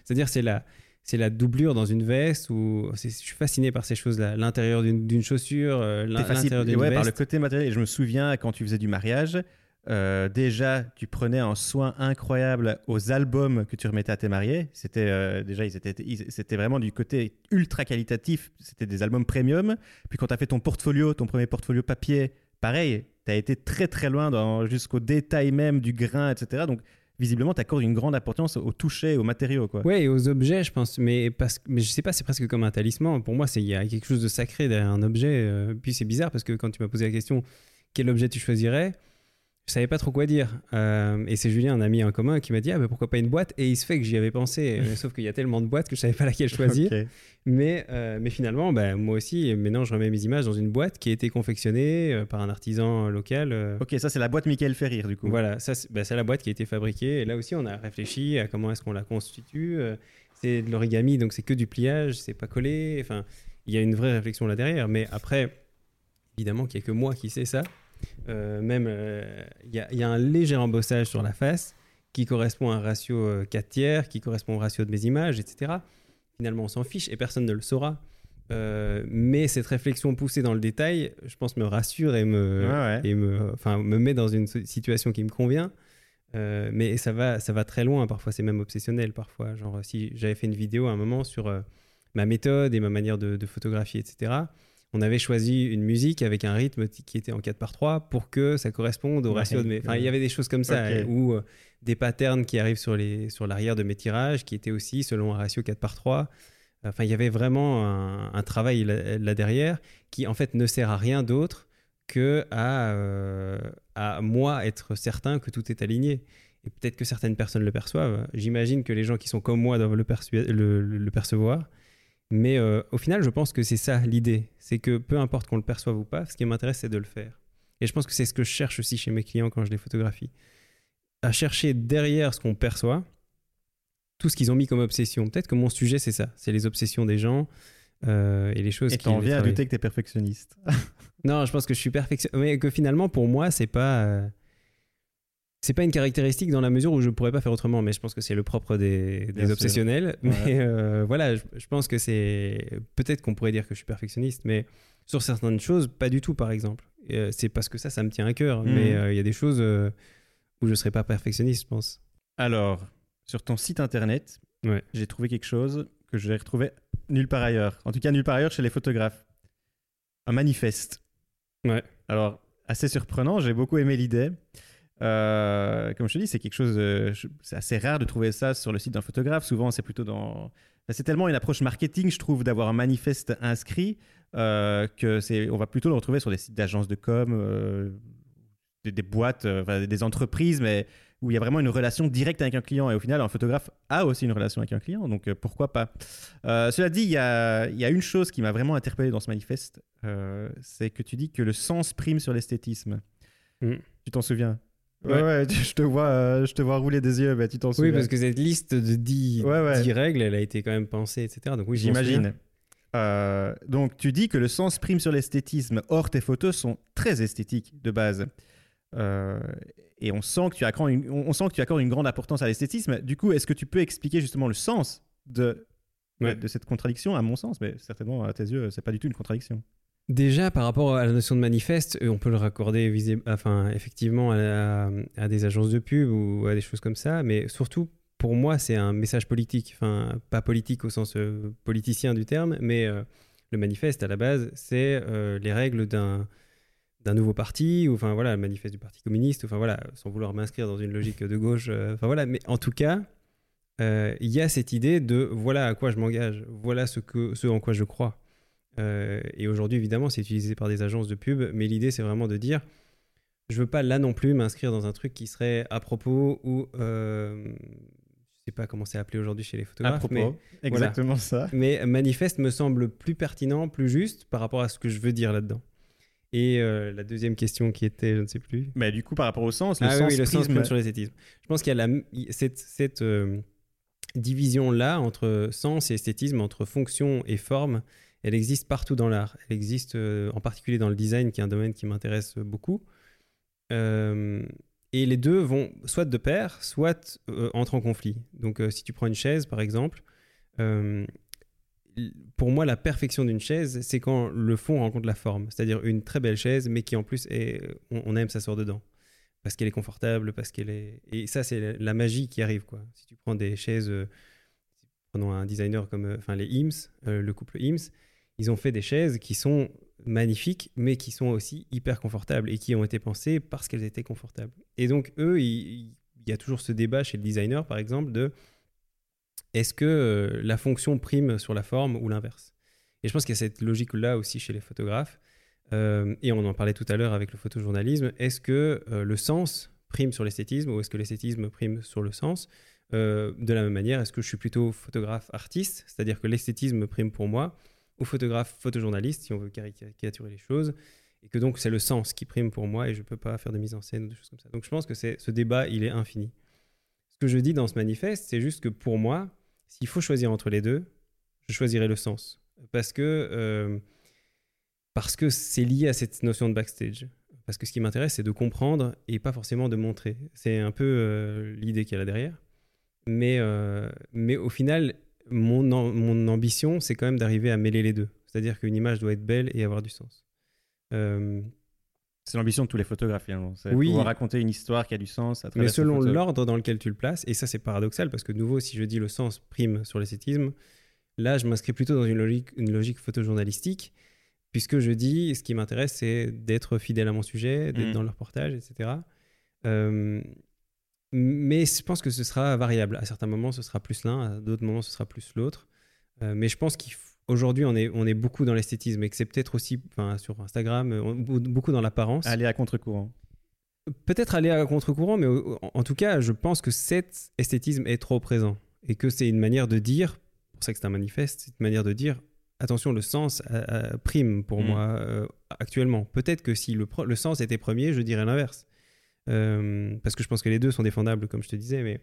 [0.03, 0.65] C'est-à-dire, c'est la,
[1.03, 4.35] c'est la doublure dans une veste ou je suis fasciné par ces choses-là.
[4.35, 7.17] L'intérieur d'une chaussure, euh, l'intérieur d'une ouais, par le veste.
[7.17, 7.69] côté matériel.
[7.69, 9.41] Et je me souviens quand tu faisais du mariage,
[9.89, 14.69] euh, déjà tu prenais un soin incroyable aux albums que tu remettais à tes mariés.
[14.73, 15.95] C'était euh, déjà ils étaient,
[16.29, 18.51] c'était vraiment du côté ultra qualitatif.
[18.59, 19.75] C'était des albums premium.
[20.09, 23.55] Puis quand tu as fait ton portfolio, ton premier portfolio papier, pareil, tu as été
[23.55, 26.65] très très loin jusqu'au détail même du grain, etc.
[26.67, 26.81] Donc
[27.19, 29.67] visiblement, tu accordes une grande importance au toucher, aux matériaux.
[29.67, 29.81] Quoi.
[29.85, 30.97] Aux objets, je pense.
[30.99, 33.23] Mais, parce, mais je sais pas, c'est presque comme un talisman.
[33.23, 35.27] Pour moi, il y a quelque chose de sacré derrière un objet.
[35.27, 37.43] euh, puis c'est bizarre parce que quand tu m'as posé la question,
[37.93, 38.93] quel objet tu choisirais
[39.67, 40.61] je savais pas trop quoi dire.
[40.73, 43.17] Euh, et c'est Julien, un ami en commun, qui m'a dit ah, mais pourquoi pas
[43.17, 43.53] une boîte?
[43.57, 44.79] Et il se fait que j'y avais pensé.
[44.79, 46.89] Euh, Sauf qu'il y a tellement de boîtes que je savais pas laquelle choisir.
[47.45, 50.99] Mais, euh, mais finalement, bah, moi aussi, maintenant, je remets mes images dans une boîte
[50.99, 53.77] qui a été confectionnée euh, par un artisan local.
[53.81, 55.29] Ok, ça c'est la boîte Michael Ferrir du coup.
[55.29, 57.21] voilà, ça, c'est bah, c'est la boîte qui a été fabriquée.
[57.21, 59.79] Et là aussi, on a réfléchi à comment est-ce qu'on la constitue.
[60.41, 62.99] C'est de l'origami, donc c'est que du pliage, c'est pas collé.
[63.01, 63.25] Enfin,
[63.65, 64.87] il y a une vraie réflexion là derrière.
[64.87, 65.63] Mais après,
[66.37, 67.63] évidemment qu'il n'y a que moi qui sais ça.
[68.29, 71.75] Euh, même, euh, il y, a- il y a un léger embossage sur la face
[72.13, 75.39] qui correspond à un ratio euh, 4 tiers, qui correspond au ratio de mes images,
[75.39, 75.73] etc.
[76.37, 78.01] Finalement, on s'en fiche et personne ne le saura.
[78.51, 83.01] Euh, mais cette réflexion poussée dans le détail, je pense, me rassure et me, ouais.
[83.03, 85.71] et me, enfin, me met dans une situation qui me convient.
[86.35, 88.07] Euh, mais ça va, ça va très loin.
[88.07, 89.13] Parfois, c'est même obsessionnel.
[89.13, 91.61] Parfois, genre si j'avais fait une vidéo à un moment sur euh,
[92.15, 94.31] ma méthode et ma manière de, de photographier, etc.
[94.93, 98.29] On avait choisi une musique avec un rythme qui était en 4 par 3 pour
[98.29, 99.79] que ça corresponde au Ouais, ratio de mes.
[99.79, 101.41] Enfin, il y avait des choses comme ça ou euh,
[101.83, 105.33] des patterns qui arrivent sur les sur l'arrière de mes tirages qui étaient aussi selon
[105.33, 106.29] un ratio 4 par 3
[106.85, 109.79] Enfin, il y avait vraiment un, un travail là, là derrière
[110.11, 111.67] qui en fait ne sert à rien d'autre
[112.07, 113.59] que à, euh,
[113.95, 116.23] à moi être certain que tout est aligné.
[116.63, 118.27] Et peut-être que certaines personnes le perçoivent.
[118.33, 121.67] J'imagine que les gens qui sont comme moi doivent le, perçu- le- le- le percevoir.
[122.29, 124.49] Mais euh, au final, je pense que c'est ça l'idée.
[124.59, 127.05] C'est que peu importe qu'on le perçoive ou pas, ce qui m'intéresse, c'est de le
[127.05, 127.39] faire.
[127.79, 129.71] Et je pense que c'est ce que je cherche aussi chez mes clients quand je
[129.71, 130.31] les photographie.
[131.21, 133.03] À chercher derrière ce qu'on perçoit,
[134.17, 135.27] tout ce qu'ils ont mis comme obsession.
[135.29, 136.33] Peut-être que mon sujet, c'est ça.
[136.35, 137.47] C'est les obsessions des gens
[138.05, 140.57] euh, et les choses Et qui t'en les viens à douter que t'es perfectionniste.
[141.23, 142.35] Non, je pense que je suis perfectionniste.
[142.35, 144.05] Mais que finalement, pour moi, c'est pas.
[144.05, 144.27] euh,
[145.67, 147.99] C'est pas une caractéristique dans la mesure où je pourrais pas faire autrement, mais je
[147.99, 150.17] pense que c'est le propre des, obsessionnels.
[150.23, 150.31] Ouais.
[150.45, 152.69] Mais euh, voilà, je, je pense que c'est.
[152.95, 154.65] Peut-être qu'on pourrait dire que je suis perfectionniste, mais
[155.05, 156.85] sur certaines choses, pas du tout, par exemple.
[157.11, 158.63] Euh, c'est parce que ça, ça me tient à cœur.
[158.63, 158.73] Mhm.
[158.73, 162.01] Mais euh, il y a des choses où je serais pas perfectionniste, je pense.
[162.37, 162.87] Alors,
[163.25, 164.85] sur ton site internet, Ouais.
[164.93, 166.71] j'ai trouvé quelque chose que je n'ai retrouvé
[167.09, 167.77] nulle part ailleurs.
[167.83, 169.25] En tout cas, nulle part ailleurs chez les photographes.
[170.27, 171.03] Un manifeste.
[171.65, 171.83] Ouais.
[172.07, 174.31] Alors, assez surprenant, j'ai beaucoup aimé l'idée.
[175.01, 176.75] Euh, comme je te dis, c'est quelque chose.
[176.75, 179.43] de- je- c'est assez rare de trouver ça sur le site d'un photographe.
[179.43, 180.51] Souvent, c'est plutôt dans.
[180.89, 183.97] C'est tellement une approche marketing, je trouve, d'avoir un manifeste inscrit
[184.35, 185.49] euh, que c'est.
[185.49, 187.91] On va plutôt le retrouver sur des sites d'agences de com, euh,
[188.83, 190.87] des, des boîtes, euh, enfin, des entreprises, mais
[191.21, 192.89] où il y a vraiment une relation directe avec un client.
[192.91, 195.73] Et au final, un photographe a aussi une relation avec un client, donc euh, pourquoi
[195.73, 195.91] pas.
[196.45, 199.09] Euh, cela dit, il y a, il y a une chose qui m'a vraiment interpellé
[199.09, 203.01] dans ce manifeste, euh, c'est que tu dis que le sens prime sur l'esthétisme.
[203.61, 203.73] Mm.
[204.05, 204.59] Tu t'en souviens?
[205.07, 205.21] Ouais.
[205.23, 207.91] Ouais, je te vois, euh, je te vois rouler des yeux, mais tu t'en souviens.
[207.91, 209.81] Oui, parce que cette liste de 10, Ouais, ouais.
[209.81, 211.55] 10 règles, elle a été quand même pensée, etc.
[211.55, 211.77] Donc oui.
[211.77, 212.33] J'imagine.
[212.95, 215.81] Euh, donc, tu dis que le sens prime sur l'esthétisme.
[215.89, 218.25] Or, tes photos sont très esthétiques de base.
[218.95, 219.39] Euh,
[219.99, 222.41] et on sent, que tu accordes une, on sent que tu accordes une grande importance
[222.41, 223.01] à l'esthétisme.
[223.01, 225.67] Du coup, est-ce que tu peux expliquer justement le sens de,
[226.21, 226.35] Ouais.
[226.35, 227.59] de cette contradiction, à mon sens?
[227.61, 229.61] Mais certainement, à tes yeux, c'est pas du tout une contradiction.
[230.09, 234.31] Déjà, par rapport à la notion de manifeste, euh, on peut le raccorder enfin, effectivement
[234.31, 238.57] à, des agences de pub ou à des choses comme ça, mais surtout, pour moi,
[238.57, 239.73] c'est un message politique.
[239.75, 243.03] Enfin, pas politique au sens euh, politicien du terme, mais euh,
[243.51, 245.01] le manifeste, à la base, c'est
[245.39, 246.27] les règles d'un
[247.13, 250.67] nouveau parti, ou enfin voilà, le manifeste du Parti communiste, enfin voilà, sans vouloir m'inscrire
[250.67, 253.01] dans une logique de gauche, enfin voilà, mais en tout cas,
[253.79, 257.73] il y a cette idée de voilà à quoi je m'engage, voilà ce en quoi
[257.73, 258.17] je crois.
[258.79, 262.27] Euh, et aujourd'hui, évidemment, c'est utilisé par des agences de pub, mais l'idée, c'est vraiment
[262.27, 262.61] de dire
[263.49, 266.67] je veux pas là non plus m'inscrire dans un truc qui serait à propos ou
[266.75, 271.15] euh, je sais pas comment c'est appelé aujourd'hui chez les À photographes, propos, mais, exactement
[271.15, 271.47] ça.
[271.53, 275.13] mais manifeste me semble plus pertinent, plus juste par rapport à ce que je veux
[275.13, 275.61] dire là-dedans.
[276.33, 278.69] Et euh, la deuxième question qui était, je ne sais plus.
[278.75, 280.75] Mais du coup, par rapport au sens, le Ah sens oui, le sens prisme- sur
[280.75, 281.13] l'esthétisme.
[281.41, 281.93] Je pense qu'il y a la,
[282.31, 283.39] cette, cette euh,
[284.15, 287.81] division-là entre sens et esthétisme, entre fonction et forme,
[288.23, 289.37] elle existe partout dans l'art.
[289.47, 292.83] Elle existe euh, en particulier dans le design, qui est un domaine qui m'intéresse beaucoup.
[293.71, 294.45] Euh,
[294.93, 298.15] et les deux vont soit de pair, soit euh, entrent en conflit.
[298.33, 300.03] Donc euh, si tu prends une chaise, par exemple,
[300.59, 301.05] euh,
[302.35, 305.49] pour moi, la perfection d'une chaise, c'est quand le fond rencontre la forme.
[305.49, 308.81] C'est-à-dire une très belle chaise, mais qui en plus, est, on, on aime s'asseoir dedans.
[309.43, 311.01] Parce qu'elle est confortable, parce qu'elle est...
[311.11, 312.85] Et ça, c'est la- magie qui arrive, quoi.
[312.93, 313.89] Si tu prends des chaises...
[313.89, 314.07] euh,
[315.11, 316.05] prenons un designer comme...
[316.05, 316.47] euh, Enfin, les
[317.07, 317.77] euh, le couple Eames,
[318.37, 319.69] ils ont fait des chaises qui sont
[320.05, 324.03] magnifiques, mais qui sont aussi hyper confortables et qui ont été pensées parce qu'elles étaient
[324.03, 324.53] confortables.
[324.77, 328.31] Et donc, eux, il y a toujours ce débat chez le designer, par exemple, de
[329.53, 332.53] est-ce que euh, la fonction prime sur la forme ou l'inverse?
[333.03, 335.19] Et je pense qu'il y a cette logique-là aussi chez les photographes.
[335.73, 338.11] Euh, et on en parlait tout à l'heure avec le photojournalisme.
[338.17, 342.11] Est-ce que euh, le sens prime sur l'esthétisme ou est-ce que l'esthétisme prime sur le
[342.11, 342.47] sens?
[342.93, 347.27] De la même manière, est-ce que je suis plutôt photographe-artiste, c'est-à-dire que l'esthétisme prime pour
[347.27, 347.57] moi,
[347.99, 350.73] ou photographe photojournaliste, si on veut caricaturer les choses,
[351.23, 353.37] et que donc c'est le sens qui prime pour moi et je ne peux pas
[353.37, 354.49] faire de mise en scène ou des choses comme ça.
[354.49, 356.31] Donc je pense que ce débat, il est infini.
[357.09, 359.29] Ce que je dis dans ce manifeste, c'est juste que pour moi,
[359.67, 360.85] s'il faut choisir entre les deux,
[361.49, 362.39] je choisirais le sens.
[362.71, 363.79] Parce que euh,
[364.93, 367.07] parce que c'est lié à cette notion de backstage.
[367.45, 370.17] Parce que ce qui m'intéresse, c'est de comprendre et pas forcément de montrer.
[370.33, 372.41] C'est un peu euh, l'idée qu'il y a là derrière.
[373.05, 374.95] Mais, euh, mais au final,
[375.29, 378.09] mon, mon ambition, c'est quand même d'arriver à mêler les deux.
[378.27, 380.25] C'est-à-dire qu'une image doit être belle et avoir du sens.
[380.93, 381.41] Euh,
[382.25, 383.55] C'est l'ambition de tous les photographes, finalement.
[383.55, 383.87] C'est Oui.
[383.87, 386.89] pouvoir raconter une histoire qui a du sens à mais selon l'ordre dans lequel tu
[386.89, 389.39] le places, et ça c'est paradoxal parce que de nouveau, si je dis le sens
[389.39, 390.51] prime sur l'esthétisme,
[391.17, 393.93] là je m'inscris plutôt dans une logique, une logique photojournalistique,
[394.51, 397.93] puisque je dis ce qui m'intéresse c'est d'être fidèle à mon sujet, d'être Mhm.
[397.93, 398.89] dans le reportage, etc.
[399.65, 400.21] Euh,
[401.11, 402.97] mais je pense que ce sera variable.
[402.97, 405.67] À certains moments, ce sera plus l'un, à d'autres moments, ce sera plus l'autre.
[406.21, 409.25] Euh, mais je pense qu'aujourd'hui, on est, on est beaucoup dans l'esthétisme et que c'est
[409.25, 412.25] peut-être aussi, enfin, sur Instagram, on- beaucoup dans l'apparence.
[412.25, 413.11] Aller à contre-courant.
[414.05, 417.99] Peut-être aller à contre-courant, mais en en tout cas, je pense que cet esthétisme est
[418.01, 420.19] trop présent et que c'est une manière de dire,
[420.53, 422.21] pour ça que c'est un manifeste, c'est une manière de dire
[422.59, 424.65] attention, le sens euh, euh, prime pour Mm.
[424.65, 425.25] moi euh,
[425.59, 426.03] actuellement.
[426.05, 428.65] Peut-être que si le sens était premier, je dirais l'inverse.
[429.29, 431.99] Euh, parce que je pense que les deux sont défendables, comme je te disais, mais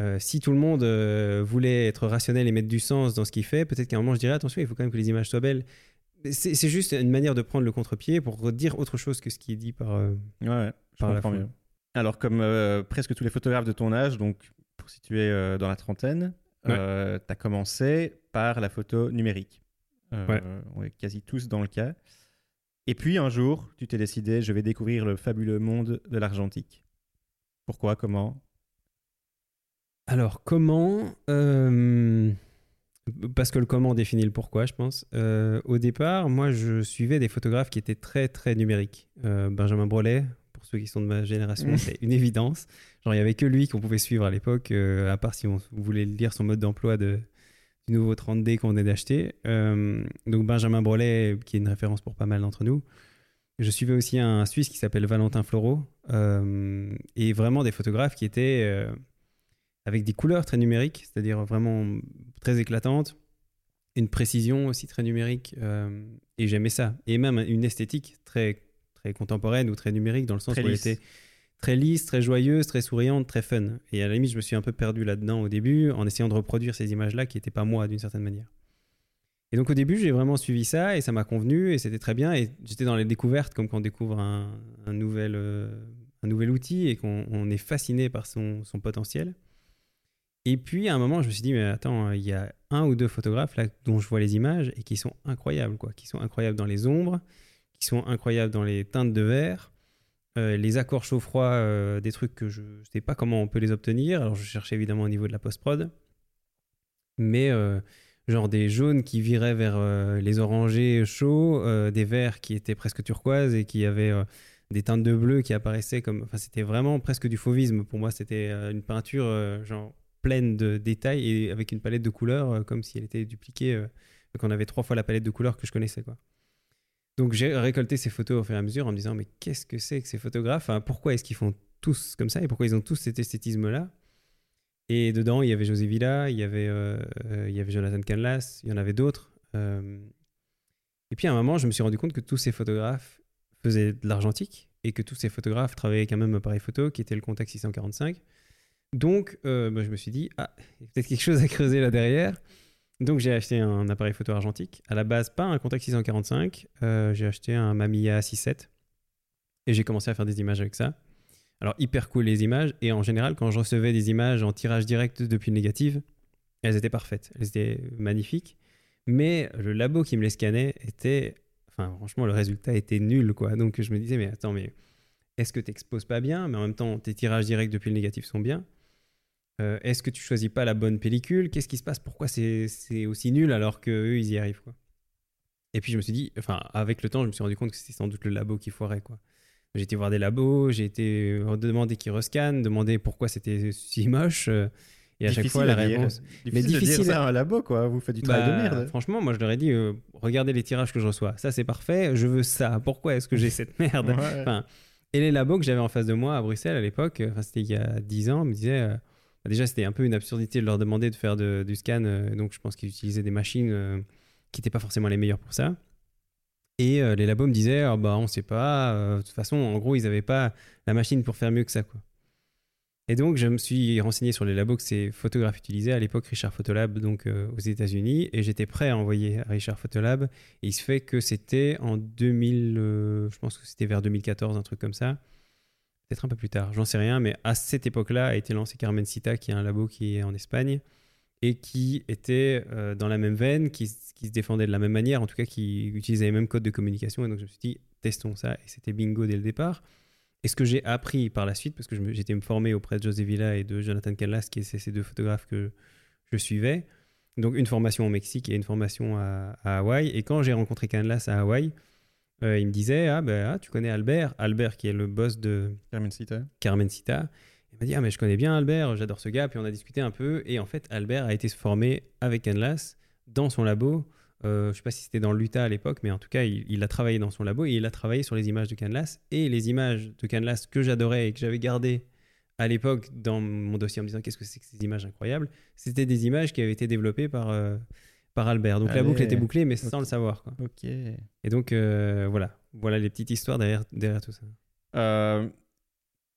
[0.00, 3.32] euh, si tout le monde euh, voulait être rationnel et mettre du sens dans ce
[3.32, 5.08] qu'il fait, peut-être qu'à un moment je dirais attention, il faut quand même que les
[5.08, 5.64] images soient belles.
[6.32, 9.52] C'est juste une manière de prendre le contre-pied pour dire autre chose que ce qui
[9.52, 9.92] est dit par.
[9.94, 11.48] euh, Ouais, ouais, je Par la comprends mieux.
[11.94, 12.44] Alors, comme
[12.88, 16.32] presque tous les photographes de ton âge, donc pour situer dans la trentaine,
[16.64, 19.62] tu as commencé par la photo numérique.
[20.10, 20.42] Ouais.
[20.74, 21.94] On est quasi tous dans le cas.
[22.88, 26.82] Et puis un jour, tu t'es décidé, je vais découvrir le fabuleux monde de l'argentique.
[27.66, 28.42] Pourquoi Comment?
[30.06, 32.32] Alors, comment euh,
[33.34, 35.04] Parce que le comment définit le pourquoi, je pense.
[35.12, 39.06] Euh, au départ, moi, je suivais des photographes qui étaient très, très numériques.
[39.22, 40.24] Euh, Benjamin Brolet,
[40.54, 41.76] pour ceux qui sont de ma génération, Mmh.
[41.76, 42.66] c'est une évidence.
[43.04, 45.46] Genre, il n'y avait que lui qu'on pouvait suivre à l'époque, euh, à part si
[45.46, 47.20] on voulait lire son mode d'emploi de,
[47.88, 49.34] du nouveau 30D qu'on venait d'acheter.
[49.46, 52.82] Euh, donc, Benjamin Brolet, qui est une référence pour pas mal d'entre nous.
[53.58, 58.24] Je suivais aussi un Suisse qui s'appelle Valentin Floreau, euh, et vraiment des photographes qui
[58.24, 58.92] étaient euh,
[59.84, 61.98] avec des couleurs très numériques, c'est-à-dire vraiment
[62.40, 63.16] très éclatantes,
[63.96, 65.56] une précision aussi très numérique,
[66.36, 66.96] et j'aimais ça.
[67.08, 68.62] Et même une esthétique très,
[68.94, 70.86] très contemporaine ou très numérique, dans le sens Très où elle lisse.
[70.86, 71.00] était
[71.60, 73.78] très lisse, très joyeuse, très souriante, très fun.
[73.92, 76.28] Et à la limite, je me suis un peu perdu là-dedans au début, en essayant
[76.28, 78.52] de reproduire ces images-là qui n'étaient pas moi d'une certaine manière.
[79.50, 82.14] Et donc au début, j'ai vraiment suivi ça et ça m'a convenu et c'était très
[82.14, 82.34] bien.
[82.34, 84.50] Et j'étais dans les découvertes, comme quand on découvre un,
[84.92, 85.70] nouvel, euh,
[86.22, 89.34] un nouvel outil et qu'on on est fasciné par son, son potentiel.
[90.44, 92.84] Et puis à un moment, je me suis dit, mais attends, il y a un
[92.86, 95.92] ou deux photographes là dont je vois les images et qui sont incroyables, quoi.
[95.94, 97.20] Qui sont incroyables dans les ombres,
[97.78, 99.72] qui sont incroyables dans les teintes de verre.
[100.38, 103.58] Euh, les accords chaud-froid, euh, des trucs que je ne sais pas comment on peut
[103.58, 104.22] les obtenir.
[104.22, 105.90] Alors je cherchais évidemment au niveau de la post-prod.
[107.18, 107.80] Mais euh,
[108.28, 109.78] genre des jaunes qui viraient vers
[110.20, 114.12] les orangés chauds, des verts qui étaient presque turquoises et qui avaient
[114.70, 116.22] des teintes de bleu qui apparaissaient comme.
[116.22, 117.84] Enfin, c'était vraiment presque du fauvisme.
[117.84, 119.24] Pour moi, c'était une peinture
[119.64, 123.84] genre pleine de détails et avec une palette de couleurs comme si elle était dupliquée.
[124.38, 126.16] qu'on avait trois fois la palette de couleurs que je connaissais, quoi.
[127.18, 129.66] Donc j'ai récolté ces photos au fur et à mesure en me disant mais qu'est-ce
[129.66, 130.70] que c'est que ces photographes?
[130.86, 133.90] Pourquoi est-ce qu'ils font tous comme ça et pourquoi ils ont tous cet esthétisme-là?
[134.88, 137.72] Et dedans, il y avait José Villa, il y avait, euh, euh, il y avait
[137.72, 139.32] Jonathan Canlas, il y en avait d'autres.
[139.56, 139.98] Euh,
[141.10, 143.20] et puis à un moment, je me suis rendu compte que tous ces photographes
[143.64, 147.00] faisaient de l'argentique et que tous ces photographes travaillaient avec un même appareil photo qui
[147.00, 148.22] était le Contact 645.
[148.92, 151.80] Donc bah, je me suis dit, ah, il y a peut-être quelque chose à creuser
[151.80, 152.40] là derrière.
[153.00, 154.82] Donc j'ai acheté un appareil photo argentique.
[154.88, 158.68] À la base, pas un Contact 645, euh, j'ai acheté un Mamiya 6.7
[159.66, 160.98] et j'ai commencé à faire des images avec ça.
[161.60, 164.84] Alors hyper cool les images et en général quand je recevais des images en tirage
[164.84, 166.02] direct depuis le négative,
[166.62, 168.56] elles étaient parfaites, elles étaient magnifiques.
[169.06, 171.36] Mais le labo qui me les scannait était,
[171.68, 173.54] enfin franchement le résultat était nul quoi.
[173.54, 174.74] Donc je me disais mais attends mais
[175.36, 177.94] est-ce que tu n'exposes pas bien, mais en même temps tes tirages directs depuis le
[177.94, 178.64] négatif sont bien
[179.60, 181.50] Euh, Est-ce que tu choisis pas la bonne pellicule?
[181.50, 181.98] Qu'est-ce qui se passe?
[181.98, 184.74] Pourquoi c'est aussi nul alors que eux ils y arrivent quoi?
[185.74, 187.70] Et puis je me suis dit, enfin avec le temps je me suis rendu compte
[187.70, 189.18] que c'était sans doute le labo qui foirait quoi.
[189.74, 194.08] J'ai été voir des labos, j'ai été euh, demander qu'ils rescannent, demander pourquoi c'était si
[194.08, 194.48] moche.
[194.48, 194.68] euh,
[195.20, 196.22] et à chaque fois, la à réponse.
[196.22, 197.86] Difficile, Mais de difficile ça à- un labo, quoi.
[197.88, 198.88] Vous faites du travail de Bah, merde.
[198.88, 201.34] Franchement, moi, je leur ai dit euh, regardez les tirages que je reçois.
[201.36, 202.16] Ça, c'est parfait.
[202.16, 202.80] Je veux ça.
[202.82, 204.08] Pourquoi est-ce que j'ai cette merde?
[204.08, 204.40] Ouais.
[204.40, 204.64] Enfin,
[205.12, 207.60] Et les labos que j'avais en face de moi à Bruxelles à l'époque, enfin, c'était
[207.60, 208.88] il y a 10 ans, me disaient.
[209.48, 212.04] Bah, déjà, c'était un peu une absurdité de leur demander de faire du scan.
[212.04, 213.98] euh, donc, je pense qu'ils utilisaient des machines euh,
[214.52, 215.74] qui n'étaient pas forcément les meilleures pour ça.
[216.78, 219.16] Et euh, les labos me disaient Ah bah, on sait pas.
[219.16, 220.54] de toute façon, en gros, ils n'avaient pas
[220.86, 221.82] la machine pour faire mieux que ça.
[221.82, 222.00] Quoi.
[223.08, 225.92] Et donc, je me suis renseigné sur les labos que ces photographes utilisaient.
[225.92, 228.28] À l'époque, Richard Photolab, donc aux États-Unis.
[228.34, 230.24] Et j'étais prêt à envoyer à Richard Photolab.
[230.62, 234.58] Et il se fait que c'était en 2000, euh, je pense que c'était vers 2014,
[234.58, 235.18] un truc comme ça.
[236.08, 237.20] Peut-être un peu plus tard, j'en sais rien.
[237.20, 240.22] Mais à cette époque-là a été lancé Carmen Cita, qui est un labo qui est
[240.22, 240.80] en Espagne.
[241.40, 245.22] Et qui était euh, dans la même veine, qui, se défendait de la même manière,
[245.22, 247.24] en tout cas qui utilisait les mêmes codes de communication.
[247.24, 248.54] Et donc, je me suis dit, testons ça.
[248.54, 249.82] Et c'était bingo dès le départ.
[250.42, 253.02] Et ce que j'ai appris par la suite, parce que j'étais me former auprès de
[253.04, 255.70] José Villa et de Jonathan Callas, qui étaient ces deux photographes que
[256.32, 256.86] je suivais.
[257.38, 260.08] Donc une formation au Mexique et une formation à, Hawaï.
[260.08, 261.72] Et quand j'ai rencontré Canlas à Hawaï,
[262.42, 265.76] il me disait ah ben ah, tu connais Albert, Albert qui est le boss de
[265.90, 266.42] Carmen Cita.
[266.60, 267.30] Carmen Cita.
[267.72, 269.48] Il m'a dit ah mais je connais bien Albert, j'adore ce gars.
[269.48, 272.42] Puis on a discuté un peu et en fait Albert a été se former avec
[272.42, 274.06] Canlas dans son labo.
[274.44, 276.64] Euh, je sais pas si c'était dans l'Utah à l'époque, mais en tout cas il,
[276.68, 279.18] il a travaillé dans son labo et il a travaillé sur les images de Canlas
[279.32, 282.04] et les images de Canlas que j'adorais et que j'avais gardées
[282.58, 285.48] à l'époque dans mon dossier en me disant qu'est-ce que c'est que ces images incroyables?
[285.76, 287.76] C'était des images qui avaient été développées par euh,
[288.38, 288.78] par Albert.
[288.78, 290.44] Donc la boucle était bouclée mais sans le savoir.
[290.44, 290.54] Quoi.
[290.60, 290.84] Ok.
[290.84, 294.42] Et donc euh, voilà, voilà les petites histoires derrière derrière tout ça.
[294.94, 295.48] Euh,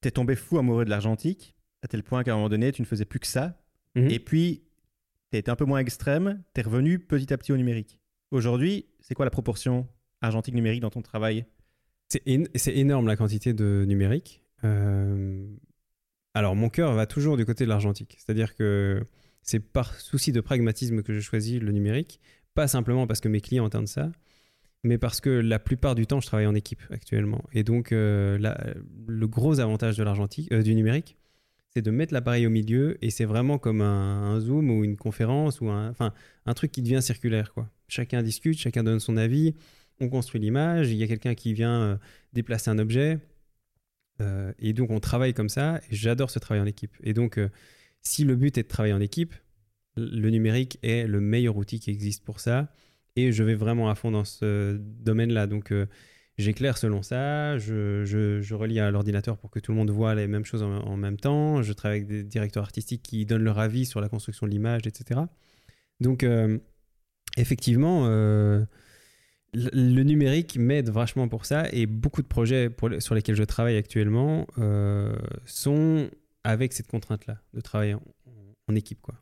[0.02, 2.88] T'es tombé fou amoureux de l'argentique, à tel point qu'à un moment donné, tu ne
[2.88, 3.62] faisais plus que ça.
[3.93, 4.10] Mhm.
[4.10, 4.64] Et puis,
[5.30, 7.99] t'as été un peu moins extrême, t'es revenu petit à petit au numérique.
[8.32, 9.88] Aujourd'hui, c'est quoi la proportion
[10.22, 11.45] argentique-numérique dans ton travail?
[12.10, 14.41] C'est énorme la quantité de numérique.
[14.64, 15.45] Euh,
[16.34, 18.16] Alors, mon cœur va toujours du côté de l'argentique.
[18.18, 19.06] C'est-à-dire que
[19.42, 22.20] c'est par souci de pragmatisme que je choisis le numérique.
[22.54, 24.12] Pas simplement parce que mes clients entendent ça,
[24.84, 27.44] mais parce que la plupart du temps, je travaille en équipe actuellement.
[27.54, 28.38] Et donc, euh,
[29.08, 30.04] le gros avantage de
[30.54, 31.18] euh, du numérique,
[31.70, 35.62] c'est de mettre l'appareil au milieu et c'est vraiment comme un, Zoom ou une conférence
[35.62, 36.14] ou un, enfin,
[36.46, 37.54] un truc qui devient circulaire.
[37.54, 37.70] Quoi.
[37.88, 39.56] Chacun discute, chacun donne son avis,
[40.02, 41.98] on construit l'image, il y a quelqu'un qui vient euh,
[42.34, 43.20] déplacer un objet.
[44.60, 46.96] Et donc on travaille comme ça et j'adore ce travail en équipe.
[47.02, 47.39] Et donc
[48.02, 49.34] si le but est de travailler en équipe,
[49.97, 52.72] le numérique est le meilleur outil qui existe pour ça.
[53.16, 55.47] Et je vais vraiment à fond dans ce domaine-là.
[55.47, 55.74] Donc
[56.41, 60.28] j'éclaire selon ça, je, je, relie à l'ordinateur pour que tout le monde voit les
[60.28, 63.86] mêmes choses en, même temps, je travaille avec des directeurs artistiques qui donnent leur avis
[63.86, 65.22] sur la construction de l'image, etc.
[65.99, 66.58] Donc, euh,
[67.38, 68.66] effectivement, euh,
[69.54, 74.47] le numérique m'aide vachement pour ça et beaucoup de projets sur lesquels je travaille actuellement
[74.58, 76.10] euh, sont
[76.44, 79.02] avec cette contrainte-là, de travailler en, équipe.
[79.02, 79.16] Quoi.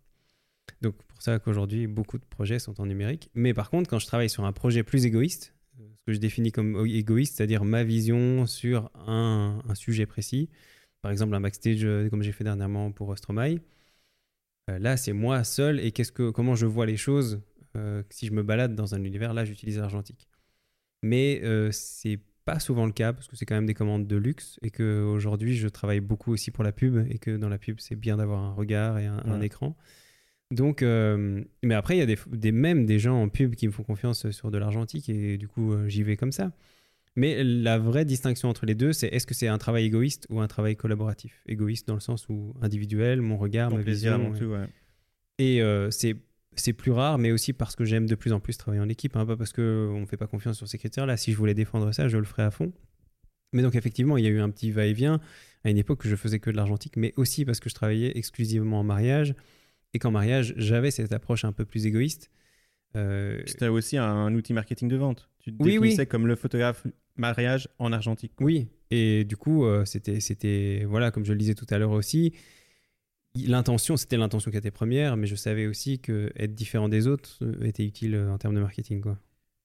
[0.82, 3.32] Donc, pour ça qu'aujourd'hui, beaucoup de projets sont en numérique.
[3.34, 5.56] Mais par contre, quand je travaille sur un projet plus égoïste,
[5.96, 10.50] ce que je définis comme égoïste, c'est-à-dire ma vision sur un, sujet précis.
[11.02, 13.60] Par exemple, un backstage, euh, comme j'ai fait dernièrement pour Stromae.
[14.70, 17.42] Euh, là, c'est moi seul et qu'est-ce que, comment je vois les choses.
[17.78, 20.28] Euh, si je me balade dans un univers, là, j'utilise l'argentique.
[21.02, 21.42] Mais
[21.72, 22.20] c'est
[22.54, 25.56] pas souvent le cas parce que c'est quand même des commandes de luxe et qu'aujourd'hui,
[25.56, 28.44] je travaille beaucoup aussi pour la pub et que dans la pub, c'est bien d'avoir
[28.44, 29.76] un regard et un écran.
[30.52, 33.68] Donc, euh, mais après, il y a des, des, même des gens en pub qui
[33.68, 36.52] me font confiance sur de l'argentique et du coup, euh, j'y vais comme ça.
[37.16, 40.42] Mais la vraie distinction entre les deux, c'est est-ce que c'est un travail égoïste ou
[40.42, 41.44] un travail collaboratif?
[41.48, 43.84] Égoïste dans le sens où individuel, mon regard, mon
[44.34, 44.68] tout, ouais.
[45.38, 46.16] Et euh, c'est
[46.60, 49.16] c'est plus rare, mais aussi parce que j'aime de plus en plus travailler en équipe,
[49.16, 51.18] hein, pas parce qu'on ne me fait pas confiance sur ces critères-là.
[51.18, 52.72] Si je voulais défendre ça, je le ferais à fond.
[53.54, 55.20] Mais donc effectivement, il y a eu un petit va-et-vient
[55.64, 58.18] à une époque où je faisais que de l'argentique, mais aussi parce que je travaillais
[58.18, 59.34] exclusivement en mariage
[59.94, 62.30] et qu'en mariage, j'avais cette approche un peu plus égoïste.
[62.96, 63.42] Euh...
[63.46, 65.30] C'était aussi un, outil marketing de vente.
[65.40, 66.86] Tu te oui, définissais comme le photographe
[67.18, 68.34] mariage en argentique.
[68.40, 71.92] Oui, et du coup, euh, c'était, c'était, voilà, comme je le disais tout à l'heure
[71.92, 72.34] aussi,
[73.36, 77.38] l'intention, c'était l'intention qui était première, mais je savais aussi que être différent des autres
[77.42, 79.02] euh, était utile euh, en termes de marketing.
[79.02, 79.18] Quoi.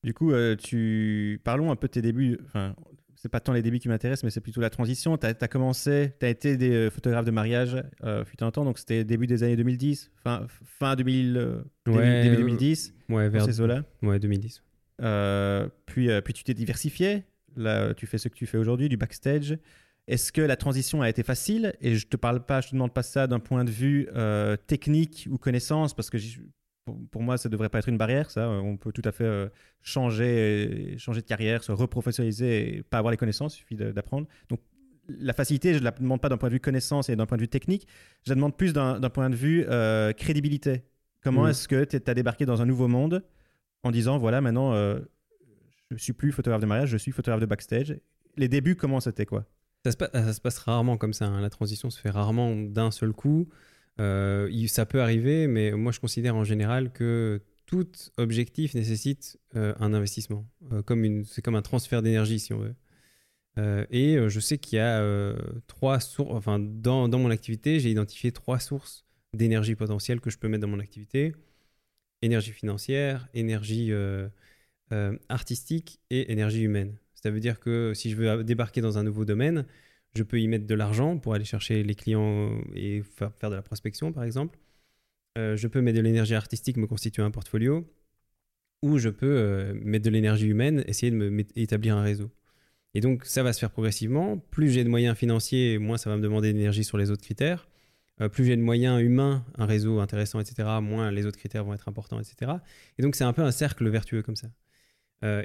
[0.02, 1.40] Du coup, tu...
[1.44, 2.38] parlons un peu de tes débuts.
[2.44, 2.76] Enfin,
[3.24, 5.16] c'est pas tant les débuts qui m'intéressent, mais c'est plutôt la transition.
[5.16, 8.66] Tu as, commencé, tu as été des euh, photographes de mariage, euh, fut un temps,
[8.66, 10.46] donc c'était début des années 2010, fin,
[10.78, 13.82] fin 2000, euh, début, 2010, ouais, vers ces eaux-là.
[14.02, 14.62] Ouais, 2010.
[15.86, 17.24] puis, puis tu t'es diversifié.
[17.56, 19.58] Là, tu fais ce que tu fais aujourd'hui, du backstage.
[20.06, 21.74] Est-ce que la transition a été facile?
[21.80, 24.08] Et je te parle pas, je te demande pas ça d'un point de vue
[24.66, 26.18] technique ou connaissance, parce que
[27.10, 28.48] pour, moi, ça ne devrait pas être une barrière, ça.
[28.48, 29.48] On peut tout à fait euh,
[29.82, 34.26] changer, changer de carrière, se reprofessionnaliser et pas avoir les connaissances, il suffit d'apprendre.
[34.48, 34.60] Donc,
[35.08, 37.36] la facilité, je ne la demande pas d'un point de vue connaissance et d'un point
[37.36, 37.86] de vue technique,
[38.24, 40.82] je la demande plus d'un point de vue euh, crédibilité.
[41.22, 41.48] Comment mmh.
[41.48, 43.24] est-ce que tu as débarqué dans un nouveau monde
[43.82, 45.00] en disant, voilà, maintenant, euh,
[45.90, 47.98] je suis plus photographe de mariage, je suis photographe de backstage.
[48.36, 49.46] Les débuts, comment c'était quoi?
[49.84, 51.26] Ça se, passe, ça se, passe rarement comme ça.
[51.26, 51.40] Hein.
[51.40, 53.48] La transition se fait rarement d'un seul coup.
[54.00, 59.74] Euh, ça peut arriver, mais moi je considère en général que tout objectif nécessite euh,
[59.78, 60.46] un investissement.
[60.72, 62.74] Euh, comme c'est comme un transfert d'énergie, si on veut.
[63.90, 65.00] et je sais qu'il y a
[65.66, 70.38] trois sources, enfin, dans, dans mon activité, j'ai identifié trois sources d'énergie potentielle que je
[70.38, 71.34] peux mettre dans mon activité
[72.22, 73.92] énergie financière, énergie
[75.28, 76.96] artistique et énergie humaine.
[77.24, 79.64] Ça veut dire que si je veux débarquer dans un nouveau domaine,
[80.14, 83.62] je peux y mettre de l'argent pour aller chercher les clients et faire, de la
[83.62, 84.58] prospection, par exemple.
[85.38, 87.90] Euh, je peux mettre de l'énergie artistique, me constituer un portfolio.
[88.82, 92.30] Ou je peux euh, mettre de l'énergie humaine, essayer de me établir un réseau.
[92.92, 94.36] Et donc, ça va se faire progressivement.
[94.50, 97.66] Plus j'ai de moyens financiers, moins ça va me demander d'énergie sur les autres critères.
[98.20, 101.72] Euh, plus j'ai de moyens humains, un réseau intéressant, etc., moins les autres critères vont
[101.72, 102.52] être importants, etc.
[102.98, 104.48] Et donc, c'est un peu un cercle vertueux comme ça.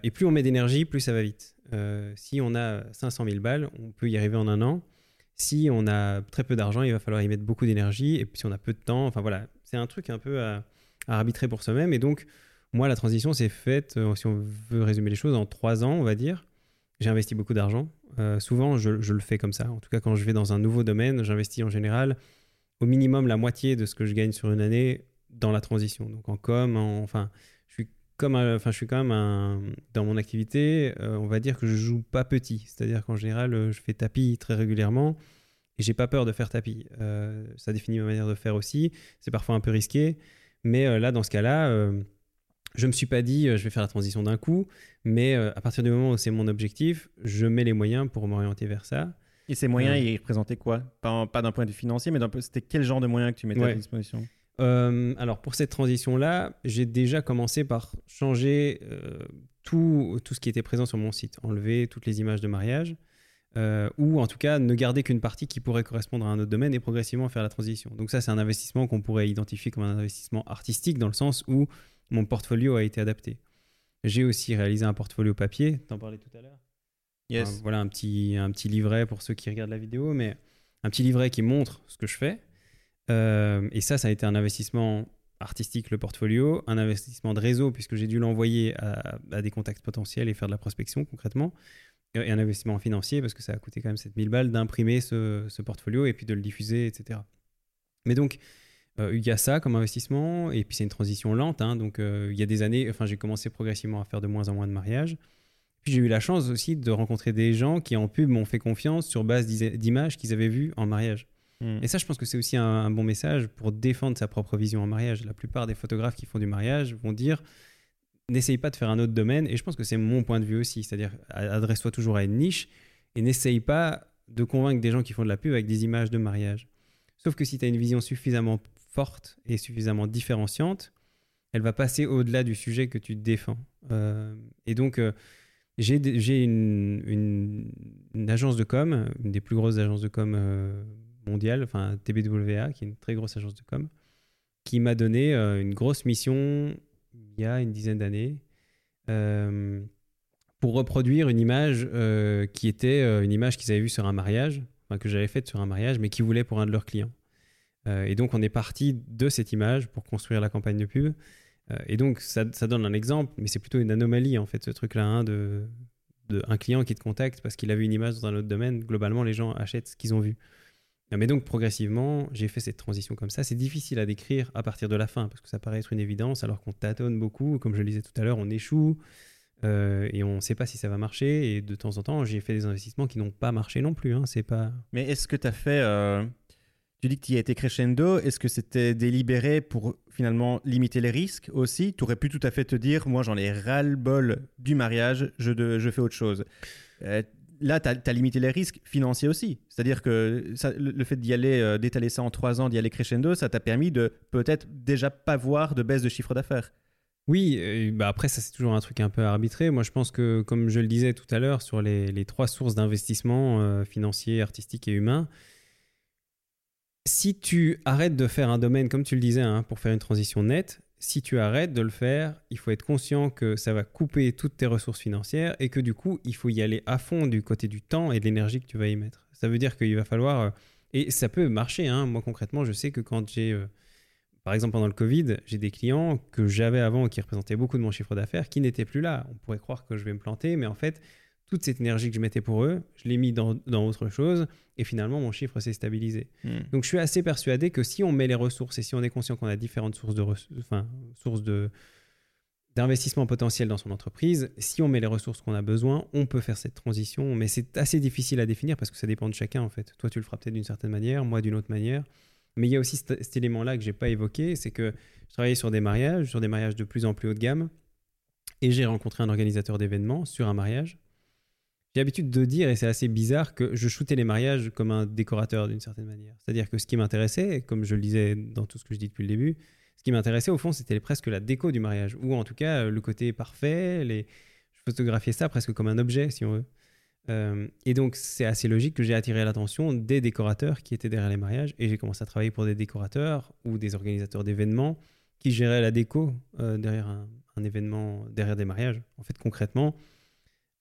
[0.04, 1.56] Et plus on met d'énergie, plus ça va vite.
[1.74, 4.82] Euh, si on a 500 000 balles, on peut y arriver en un an.
[5.36, 8.16] Si on a très peu d'argent, il va falloir y mettre beaucoup d'énergie.
[8.16, 10.42] Et puis si on a peu de temps, enfin voilà, c'est un truc un peu
[10.42, 10.64] à,
[11.08, 11.94] arbitrer pour soi-même.
[11.94, 12.26] Et donc,
[12.74, 15.94] moi, la transition s'est faite, euh, si on veut résumer les choses, en trois ans,
[15.94, 16.46] on va dire.
[17.00, 17.90] J'ai investi beaucoup d'argent.
[18.20, 19.72] Euh, souvent, je, le fais comme ça.
[19.72, 22.18] En tout cas, quand je vais dans un nouveau domaine, j'investis en général
[22.82, 26.10] au minimum la moitié de ce que je gagne sur une année dans la transition.
[26.10, 27.30] Donc en com, enfin,
[28.20, 31.76] comme enfin, je suis quand même dans mon activité, euh, on va dire que je
[31.76, 32.66] joue pas petit.
[32.68, 35.18] C'est-à-dire qu'en général, euh, je fais tapis très régulièrement
[35.78, 36.86] et j'ai pas peur de faire tapis.
[37.00, 38.92] Euh, ça définit ma manière de faire aussi.
[39.22, 40.18] C'est parfois un peu risqué,
[40.66, 41.92] mais là, dans ce cas-là,
[42.76, 44.68] je me suis pas dit je vais faire la transition d'un coup,
[45.06, 48.66] mais à partir du moment où c'est mon objectif, je mets les moyens pour m'orienter
[48.68, 49.18] vers ça.
[49.48, 50.80] Et ces moyens, ils représentaient quoi?
[51.00, 53.48] Pas, pas d'un point de vue financier, mais c'était quel genre de moyens que tu
[53.48, 54.22] mettais à disposition?
[54.60, 59.20] Euh, alors pour cette transition-là, j'ai déjà commencé par changer euh,
[59.64, 62.96] tout, tout ce qui était présent sur mon site, enlever toutes les images de mariage,
[63.58, 66.50] euh, ou en tout cas ne garder qu'une partie qui pourrait correspondre à un autre
[66.50, 67.92] domaine et progressivement faire la transition.
[67.96, 71.44] Donc ça, c'est un investissement qu'on pourrait identifier comme un investissement artistique dans le sens
[71.48, 71.68] où
[72.10, 73.38] mon portfolio a été adapté.
[74.04, 76.60] J'ai aussi réalisé un portfolio papier, t'en parlais tout à l'heure.
[77.30, 77.62] Yes.
[77.62, 80.36] voilà un petit, un petit livret pour ceux qui regardent la vidéo, mais
[80.84, 82.40] un petit livret qui montre ce que je fais.
[83.10, 85.08] Euh, et ça, ça a été un investissement
[85.40, 90.28] artistique, le portfolio, un investissement de réseau, puisque j'ai dû l'envoyer à, des contacts potentiels
[90.30, 91.54] et faire de la prospection concrètement
[92.16, 95.62] et un investissement financier parce que ça a coûté quand même 7000 balles d'imprimer ce,
[95.62, 97.20] portfolio et puis de le diffuser, etc.
[98.06, 98.40] Mais donc,
[99.00, 101.62] euh, il y a ça comme investissement et puis c'est une transition lente.
[101.62, 104.28] Hein, donc, euh, il y a des années, enfin, j'ai commencé progressivement à faire de
[104.28, 105.18] moins en moins de mariages.
[105.84, 108.60] Puis j'ai eu la chance aussi de rencontrer des gens qui en pub m'ont fait
[108.60, 111.28] confiance sur base d'images qu'ils avaient vues en mariage.
[111.62, 111.80] Mmh.
[111.82, 114.82] Et ça, je pense que c'est aussi un, bon message pour défendre sa propre vision
[114.82, 115.26] en mariage.
[115.26, 117.44] La plupart des photographes qui font du mariage vont dire
[118.30, 119.48] n'essaye pas de faire un autre domaine.
[119.48, 120.84] Et je pense que c'est mon point de vue aussi.
[120.84, 122.70] C'est-à-dire, adresse-toi toujours à une niche
[123.16, 126.12] et n'essaye pas de convaincre des gens qui font de la pub avec des images
[126.12, 126.68] de mariage.
[127.18, 130.94] Sauf que si tu as une vision suffisamment forte et suffisamment différenciante,
[131.52, 133.58] elle va passer au-delà du sujet que tu défends.
[133.92, 134.36] Euh,
[134.66, 135.12] et donc, euh,
[135.78, 137.72] j'ai une,
[138.28, 140.84] agence de com, une des plus grosses agences de com euh,
[141.30, 143.88] mondiales, enfin TBWA, qui est une très grosse agence de com,
[144.64, 146.76] qui m'a donné euh, une grosse mission
[147.14, 148.38] il y a une dizaine d'années
[149.10, 149.82] euh,
[150.60, 154.62] pour reproduire une image euh, qui était une image qu'ils avaient vue sur un mariage,
[154.86, 157.12] enfin, que j'avais faite sur un mariage, mais qu'ils voulaient pour un de leurs clients.
[158.06, 161.14] Et donc on est parti de cette image pour construire la campagne de pub.
[161.88, 165.04] Et donc ça, donne un exemple, mais c'est plutôt une anomalie en fait, ce truc-là,
[165.04, 165.68] hein, de,
[166.48, 168.82] un client qui te contacte parce qu'il a vu une image dans un autre domaine.
[168.82, 170.38] Globalement, les gens achètent ce qu'ils ont vu.
[171.12, 173.44] Mais donc progressivement, j'ai fait cette transition comme ça.
[173.44, 176.00] C'est difficile à décrire à partir de la fin parce que ça paraît être une
[176.00, 177.58] évidence alors qu'on tâtonne beaucoup.
[177.58, 178.98] Comme je le disais tout à l'heure, on échoue
[179.64, 181.56] euh, et on ne sait pas si ça va marcher.
[181.56, 184.14] Et de temps en temps, j'ai fait des investissements qui n'ont pas marché non plus.
[184.14, 184.26] Hein.
[184.26, 184.72] C'est pas.
[184.94, 186.26] Mais est-ce que tu as fait euh...
[187.02, 188.20] Tu dis que tu y as été crescendo.
[188.20, 191.94] Est-ce que c'était délibéré pour finalement limiter les risques aussi?
[191.94, 195.90] Tu aurais pu tout à fait te dire moi, j'en ai ras-le-bol du mariage, je,
[195.92, 196.44] fais autre chose.
[197.04, 197.24] Euh,
[197.62, 199.60] là, tu as, limité les risques financiers aussi.
[199.70, 203.36] C'est-à-dire que le, fait d'y aller, euh, d'étaler ça en trois ans, d'y aller crescendo,
[203.36, 206.72] ça t'a permis de peut-être déjà pas voir de baisse de chiffre d'affaires.
[207.30, 209.70] Oui, bah après, ça c'est toujours un truc un peu arbitré.
[209.70, 212.48] Moi, je pense que, comme je le disais tout à l'heure, sur les, les, trois
[212.48, 215.28] sources d'investissement euh, financier, artistique et humain,
[217.06, 220.00] si tu arrêtes de faire un domaine, comme tu le disais, hein, pour faire une
[220.00, 223.84] transition nette, si tu arrêtes de le faire, il faut être conscient que ça va
[223.84, 227.26] couper toutes tes ressources financières et que du coup, il faut y aller à fond
[227.26, 229.26] du côté du temps et de l'énergie que tu vas y mettre.
[229.32, 230.42] Ça veut dire qu'il va falloir...
[230.42, 230.50] Euh,
[230.92, 231.88] et ça peut marcher.
[231.88, 232.06] Hein.
[232.06, 233.54] Moi, concrètement, je sais que quand j'ai...
[233.54, 233.68] Euh,
[234.44, 237.84] par exemple, pendant le Covid, j'ai des clients que j'avais avant qui représentaient beaucoup de
[237.84, 239.26] mon chiffre d'affaires qui n'étaient plus là.
[239.30, 241.02] On pourrait croire que je vais me planter, mais en fait,
[241.50, 244.48] toute cette énergie que je mettais pour eux, je l'ai mis dans, dans, autre chose
[244.78, 246.28] et finalement mon chiffre s'est stabilisé.
[246.44, 246.50] Mmh.
[246.72, 249.10] Donc je suis assez persuadé que si on met les ressources et si on est
[249.10, 251.70] conscient qu'on a différentes sources de enfin, sources de
[252.76, 256.40] d'investissement potentiel dans son entreprise, si on met les ressources qu'on a besoin, on peut
[256.40, 259.62] faire cette transition, mais c'est assez difficile à définir parce que ça dépend de chacun
[259.62, 259.94] en fait.
[259.98, 262.04] Toi tu le feras peut-être d'une certaine manière, moi d'une autre manière.
[262.56, 264.94] Mais il y a aussi cet, cet élément-là que j'ai pas évoqué, c'est que
[265.28, 267.70] je travaillais sur des mariages, sur des mariages de plus en plus haut de gamme,
[268.62, 270.98] et j'ai rencontré un organisateur d'événements sur un mariage
[272.00, 275.06] j'ai l'habitude de dire, et c'est assez bizarre, que je shootais les mariages comme un
[275.06, 276.34] décorateur d'une certaine manière.
[276.40, 279.10] C'est-à-dire que ce qui m'intéressait, comme je le disais dans tout ce que je dis
[279.10, 279.58] depuis le début,
[279.98, 282.86] ce qui m'intéressait au fond, c'était presque la déco du mariage, ou en tout cas
[282.86, 284.06] le côté parfait.
[284.06, 284.28] Les...
[284.72, 286.66] Je photographiais ça presque comme un objet, si on veut.
[287.30, 291.30] Euh, et donc, c'est assez logique que j'ai attiré l'attention des décorateurs qui étaient derrière
[291.30, 294.98] les mariages, et j'ai commencé à travailler pour des décorateurs ou des organisateurs d'événements
[295.40, 297.10] qui géraient la déco euh, derrière
[297.58, 299.02] un événement, derrière des mariages.
[299.18, 299.98] En fait, concrètement,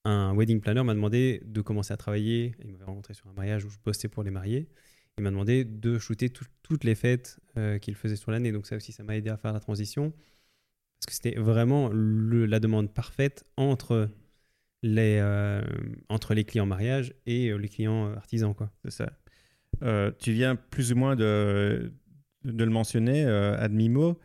[0.05, 2.55] un wedding planner m'a demandé de commencer à travailler.
[2.65, 4.69] Il m'avait rencontré sur un mariage où je bossais pour les mariés.
[5.19, 8.53] Il m'a demandé de shooter tout, toutes les fêtes euh, qu'il faisait sur l'année.
[8.53, 10.11] Donc ça aussi, ça m'a aidé à faire la transition.
[10.11, 14.11] Parce que c'était vraiment le, la demande parfaite entre
[14.83, 15.63] les, euh,
[16.09, 18.55] entre les clients mariage et euh, les clients artisans.
[18.85, 19.13] C'est ça.
[19.83, 21.93] Euh, tu viens plus ou moins de,
[22.45, 24.19] de le mentionner, Admimo.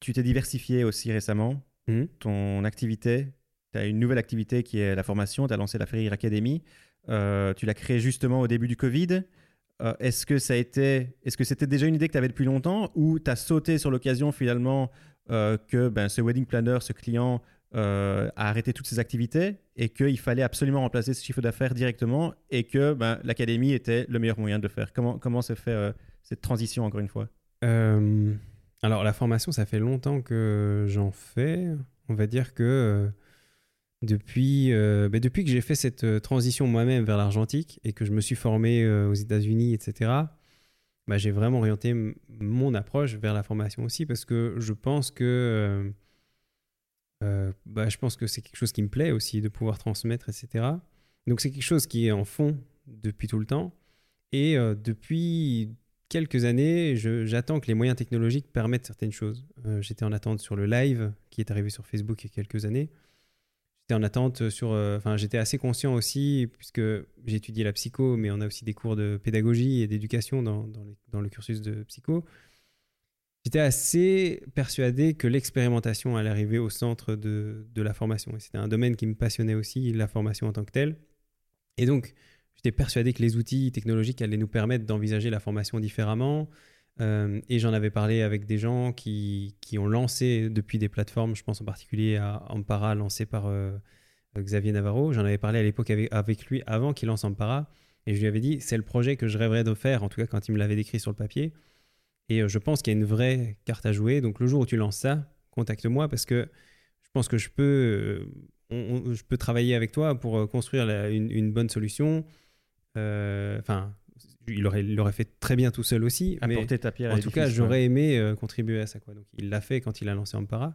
[0.00, 1.62] tu t'es diversifié aussi récemment.
[1.86, 2.04] Mmh.
[2.18, 3.28] Ton activité,
[3.72, 6.62] tu as une nouvelle activité qui est la formation, tu as lancé la Ferrier Academy.
[7.08, 9.22] Euh, tu l'as créée justement au début du Covid.
[9.80, 12.44] Euh, est-ce que ça a est-ce que c'était déjà une idée que tu avais depuis
[12.44, 14.90] longtemps ou tu as sauté sur l'occasion finalement
[15.30, 17.42] euh, que ben, ce wedding planner, ce client
[17.74, 22.64] a arrêté toutes ses activités et qu'il fallait absolument remplacer ce chiffre d'affaires directement et
[22.64, 24.94] que ben, l'académie était le meilleur moyen de le faire?
[24.94, 25.92] Comment, comment se fait
[26.22, 27.28] cette transition encore une fois?
[27.60, 31.68] Alors la formation, ça fait longtemps que j'en fais.
[32.08, 33.10] On va dire que
[34.02, 38.04] depuis, euh, bah, depuis que j'ai fait cette euh, transition moi-même vers l'argentique et que
[38.04, 40.10] je me suis formé euh, aux États-Unis, etc.,
[41.08, 41.94] bah, j'ai vraiment orienté
[42.28, 44.56] mon approche vers la formation aussi parce que
[47.66, 50.66] bah, je pense que c'est quelque chose qui me plaît aussi de pouvoir transmettre, etc.
[51.26, 53.74] Donc c'est quelque chose qui est en fond depuis tout le temps
[54.32, 55.74] et depuis
[56.10, 59.46] quelques années, j'attends que les moyens technologiques permettent certaines choses.
[59.80, 62.66] J'étais en attente sur le live qui est arrivé sur Facebook il y a quelques
[62.66, 62.90] années
[63.94, 64.72] en attente sur.
[64.72, 66.80] Euh, enfin, j'étais assez conscient aussi, puisque
[67.26, 70.68] j'ai étudié la psycho, mais on a aussi des cours de pédagogie et d'éducation dans,
[71.08, 72.24] dans, le cursus de psycho.
[73.44, 78.32] J'étais assez persuadé que l'expérimentation allait arriver au centre de, de la formation.
[78.38, 80.96] C'était un domaine qui me passionnait aussi, la formation en tant que telle.
[81.78, 82.14] Et donc,
[82.56, 86.50] j'étais persuadé que les outils technologiques allaient nous permettre d'envisager la formation différemment,
[87.00, 91.36] euh, et j'en avais parlé avec des gens qui, qui, ont lancé depuis des plateformes,
[91.36, 93.76] je pense en particulier à Ampara, lancé par euh,
[94.36, 95.12] Xavier Navarro.
[95.12, 97.70] J'en avais parlé à l'époque avec, lui avant qu'il lance Ampara.
[98.06, 100.20] Et je lui avais dit, c'est le projet que je rêverais de faire, en tout
[100.20, 101.52] cas quand il me l'avait décrit sur le papier.
[102.28, 104.20] Et euh, je pense qu'il y a une vraie carte à jouer.
[104.20, 106.48] Donc le jour où tu lances ça, contacte-moi parce que
[107.02, 108.28] je pense que je peux,
[108.70, 112.24] je peux travailler avec toi pour construire une, bonne solution.
[112.96, 113.94] Enfin,
[114.48, 116.38] il aurait, il fait très bien tout seul aussi.
[116.40, 117.14] Apporter ta pierre.
[117.14, 119.00] En tout cas, j'aurais aimé euh, contribuer à ça.
[119.00, 119.14] Quoi.
[119.14, 120.74] Donc, il l'a fait quand il a lancé Ampara.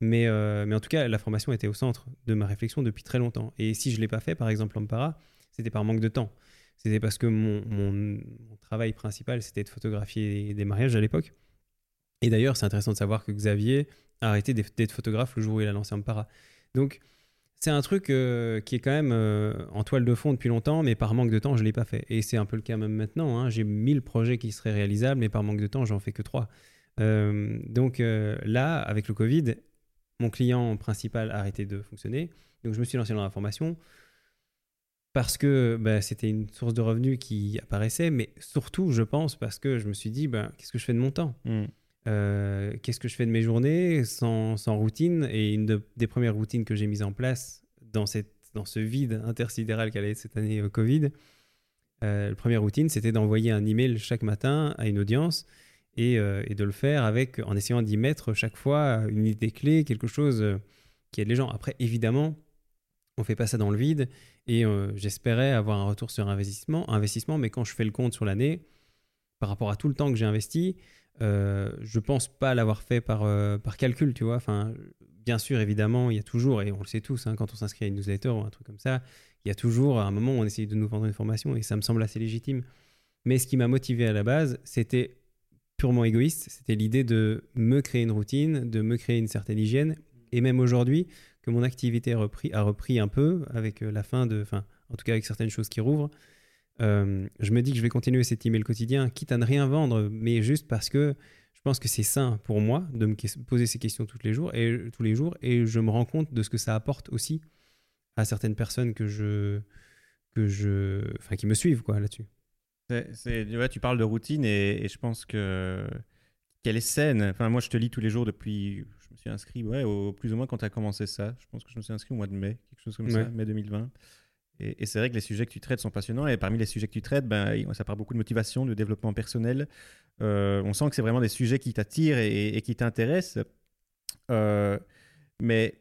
[0.00, 3.02] Mais, euh, mais en tout cas, la formation était au centre de ma réflexion depuis
[3.02, 3.54] très longtemps.
[3.58, 5.18] Et si je ne l'ai pas fait, par exemple, Ampara,
[5.52, 6.32] c'était par manque de temps.
[6.76, 8.18] C'était parce que mon, mon,
[8.60, 11.32] travail principal, c'était de photographier des mariages à l'époque.
[12.20, 13.88] Et d'ailleurs, c'est intéressant de savoir que Xavier
[14.20, 16.28] a arrêté d'être photographe le jour où il a lancé Ampara.
[16.74, 17.00] Donc,
[17.64, 20.82] c'est un truc euh, qui est quand même euh, en toile de fond depuis longtemps,
[20.82, 22.04] mais par manque de temps, je ne l'ai pas fait.
[22.10, 23.38] Et c'est un peu le cas même maintenant.
[23.38, 23.48] Hein.
[23.48, 26.46] J'ai 1000 projets qui seraient réalisables, mais par manque de temps, j'en fais que 3.
[27.00, 29.54] Euh, donc là, avec le Covid,
[30.20, 32.28] mon client principal a arrêté de fonctionner.
[32.64, 33.78] Donc je me suis lancé dans la formation
[35.14, 39.58] parce que bah, c'était une source de revenus qui apparaissait, mais surtout, je pense, parce
[39.58, 41.34] que je me suis dit, bah, qu'est-ce que je fais de mon temps?
[41.46, 41.64] Mmh.
[42.06, 45.28] Euh, qu'est-ce que je fais de mes journées sans, routine?
[45.30, 49.22] Et une des premières routines que j'ai mises en place dans, cette, dans ce vide
[49.24, 51.10] intersidéral qu'elle a cette année euh, Covid,
[52.02, 55.46] euh, la première routine, c'était d'envoyer un email chaque matin à une audience
[55.96, 60.08] et, de le faire avec, en essayant d'y mettre chaque fois une idée clé, quelque
[60.08, 60.44] chose
[61.12, 61.48] qui aide les gens.
[61.48, 62.36] Après, évidemment,
[63.16, 64.08] on fait pas ça dans le vide
[64.48, 64.64] et
[64.96, 68.66] j'espérais avoir un retour sur investissement, investissement, mais quand je fais le compte sur l'année,
[69.38, 70.76] par rapport à tout le temps que j'ai investi,
[71.20, 74.36] je pense pas l'avoir fait par, euh, par calcul, tu vois.
[74.36, 74.72] Enfin,
[75.24, 77.56] bien sûr, évidemment, il y a toujours, et on le sait tous, hein, quand on
[77.56, 79.02] s'inscrit à une newsletter ou un truc comme ça,
[79.44, 81.76] il y a toujours un moment on essaye de nous vendre une formation et ça
[81.76, 82.62] me semble assez légitime.
[83.24, 85.18] Mais ce qui m'a motivé à la base, c'était
[85.76, 86.46] purement égoïste.
[86.50, 89.96] C'était l'idée de me créer une routine, de me créer une certaine hygiène.
[90.32, 91.06] Et même aujourd'hui,
[91.42, 94.40] que mon activité a repris, a repris un peu avec euh, la fin de.
[94.42, 96.10] Enfin, en tout cas, avec certaines choses qui rouvrent.
[96.80, 99.66] Euh, je me dis que je vais continuer cet email quotidien, quitte à ne rien
[99.66, 101.14] vendre, mais juste parce que
[101.52, 103.14] je pense que c'est sain pour moi de me
[103.44, 106.32] poser ces questions tous les jours et tous les jours, et je me rends compte
[106.32, 107.40] de ce que ça apporte aussi
[108.16, 109.60] à certaines personnes que je,
[110.34, 112.26] que je, enfin, qui me suivent quoi là-dessus.
[113.12, 115.86] C'est, tu parles de routine et, je pense que
[116.62, 117.22] qu'elle est saine.
[117.22, 118.78] Enfin, moi, je te lis tous les jours depuis.
[118.78, 121.34] Je me suis inscrit, ouais, au, plus ou moins quand tu as commencé ça.
[121.38, 123.24] Je pense que je me suis inscrit au mois de mai, quelque chose comme ça,
[123.30, 123.90] mai 2020.
[124.60, 126.26] Et, c'est vrai que les sujets que tu traites sont passionnants.
[126.26, 129.12] Et parmi les sujets que tu traites, ben, ça parle beaucoup de motivation, de développement
[129.12, 129.68] personnel.
[130.22, 133.44] Euh, on sent que c'est vraiment des sujets qui t'attirent et, qui t'intéressent.
[134.30, 134.78] Euh,
[135.42, 135.80] mais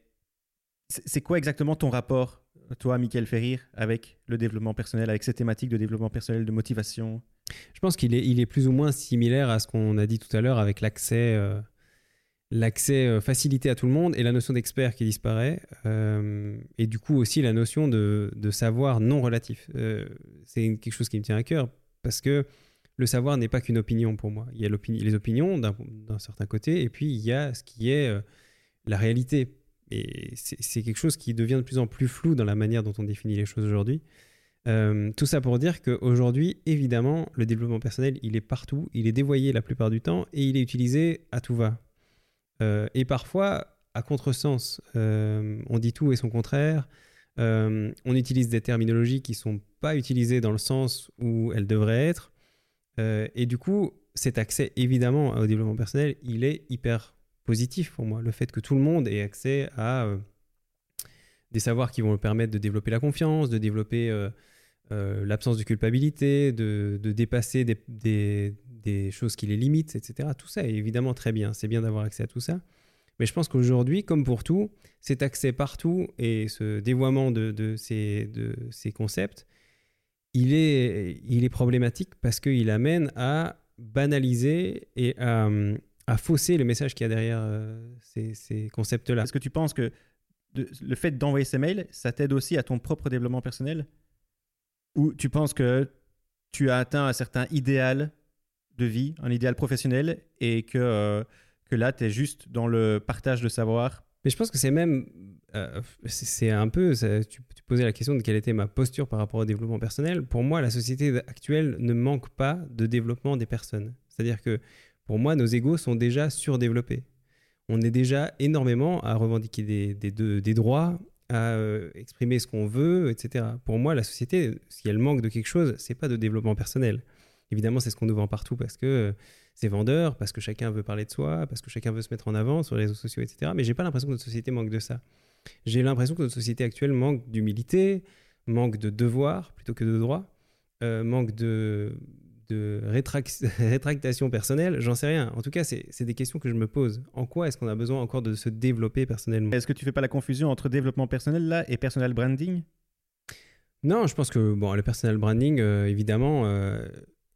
[0.90, 2.42] c'est quoi exactement ton rapport,
[2.80, 7.22] toi, Michael Ferrir, avec le développement personnel, avec ces thématiques de développement personnel, de motivation?
[7.74, 10.18] Je pense qu'il est, il est plus ou moins similaire à ce qu'on a dit
[10.18, 11.36] tout à l'heure avec l'accès.
[11.36, 11.60] Euh,
[12.54, 16.88] l'accès euh, facilité à tout le monde et la notion d'expert qui disparaît, euh, et
[16.88, 19.70] du coup aussi la notion de, savoir non relatif.
[19.76, 20.08] Euh,
[20.46, 21.70] c'est quelque chose qui me tient à cœur
[22.04, 22.46] parce que
[22.98, 24.46] le savoir n'est pas qu'une opinion pour moi.
[24.54, 27.90] Il y a les opinions d'un certain côté et puis il y a ce qui
[27.90, 28.14] est
[28.86, 29.56] la réalité.
[29.90, 32.94] Et c'est quelque chose qui devient de plus en plus flou dans la manière dont
[33.00, 34.04] on définit les choses aujourd'hui.
[34.66, 39.54] tout ça pour dire qu'aujourd'hui, évidemment, le développement personnel, il est partout, il est dévoyé
[39.54, 41.82] la plupart du temps et il est utilisé à tout va.
[42.64, 46.88] Euh, et parfois, à contresens, euh, on dit tout et son contraire.
[47.40, 51.68] Euh, on utilise des terminologies qui ne sont pas utilisées dans le sens où elles
[51.68, 52.32] devraient être.
[52.98, 58.22] et du coup, cet accès, évidemment, au développement personnel, il est hyper positif pour moi.
[58.22, 60.08] Le fait que tout le monde ait accès à
[61.52, 64.12] des savoirs qui vont permettre de développer la confiance, de développer
[64.90, 70.30] l'absence de culpabilité, de, dépasser des, des choses qui les limitent, etc.
[70.38, 71.54] Tout ça est évidemment très bien.
[71.54, 72.62] C'est bien d'avoir accès à tout ça.
[73.20, 77.76] Mais je pense qu'aujourd'hui, comme pour tout, cet accès partout et ce dévoiement de, de,
[77.76, 79.46] ces, de ces concepts,
[80.34, 85.50] il est, il est problématique parce qu'il amène à banaliser et à,
[86.18, 89.24] fausser le message qu'il y a derrière euh, ces, concepts-là.
[89.24, 89.92] Est-ce que tu penses que
[90.54, 93.86] de- le fait d'envoyer ces mails, ça t'aide aussi à ton propre développement personnel?
[94.96, 95.90] Ou tu penses que
[96.52, 98.12] tu as atteint un certain idéal
[98.78, 101.24] de vie, un idéal professionnel, et que, euh,
[101.70, 104.04] que là, tu es juste dans le partage de savoir?
[104.24, 105.06] Mais je pense que c'est même.
[105.56, 106.94] euh, c'est un peu.
[107.30, 110.24] tu, posais la question de quelle était ma posture par rapport au développement personnel.
[110.24, 113.94] Pour moi, la société actuelle ne manque pas de développement des personnes.
[114.08, 114.60] C'est-à-dire que
[115.06, 117.04] pour moi, nos égos sont déjà surdéveloppés.
[117.70, 121.00] On est déjà énormément à revendiquer des, des, de- des droits,
[121.34, 123.46] à euh, exprimer ce qu'on veut, etc.
[123.66, 127.04] Pour moi, la société, si elle manque de quelque chose, c'est pas de développement personnel.
[127.52, 129.14] Évidemment, c'est ce qu'on nous vend partout parce que euh,
[129.56, 132.28] c'est vendeur, parce que chacun veut parler de soi, parce que chacun veut se mettre
[132.28, 133.52] en avant sur les réseaux sociaux, etc.
[133.56, 135.02] Mais j'ai pas l'impression que notre société manque de ça.
[135.66, 138.04] J'ai l'impression que notre société actuelle manque d'humilité,
[138.48, 140.32] manque de devoir plutôt que de droit,
[140.84, 141.98] euh, manque de,
[142.50, 145.32] de rétrac- rétractation personnelle, j'en sais rien.
[145.36, 147.04] En tout cas, c'est c'est des questions que je me pose.
[147.14, 149.52] En quoi est-ce qu'on a besoin encore de se développer personnellement?
[149.52, 152.64] Est-ce que tu fais pas la confusion entre développement personnel là et personal branding?
[153.84, 156.86] Non, je pense que bon, le personal branding, euh, évidemment, euh,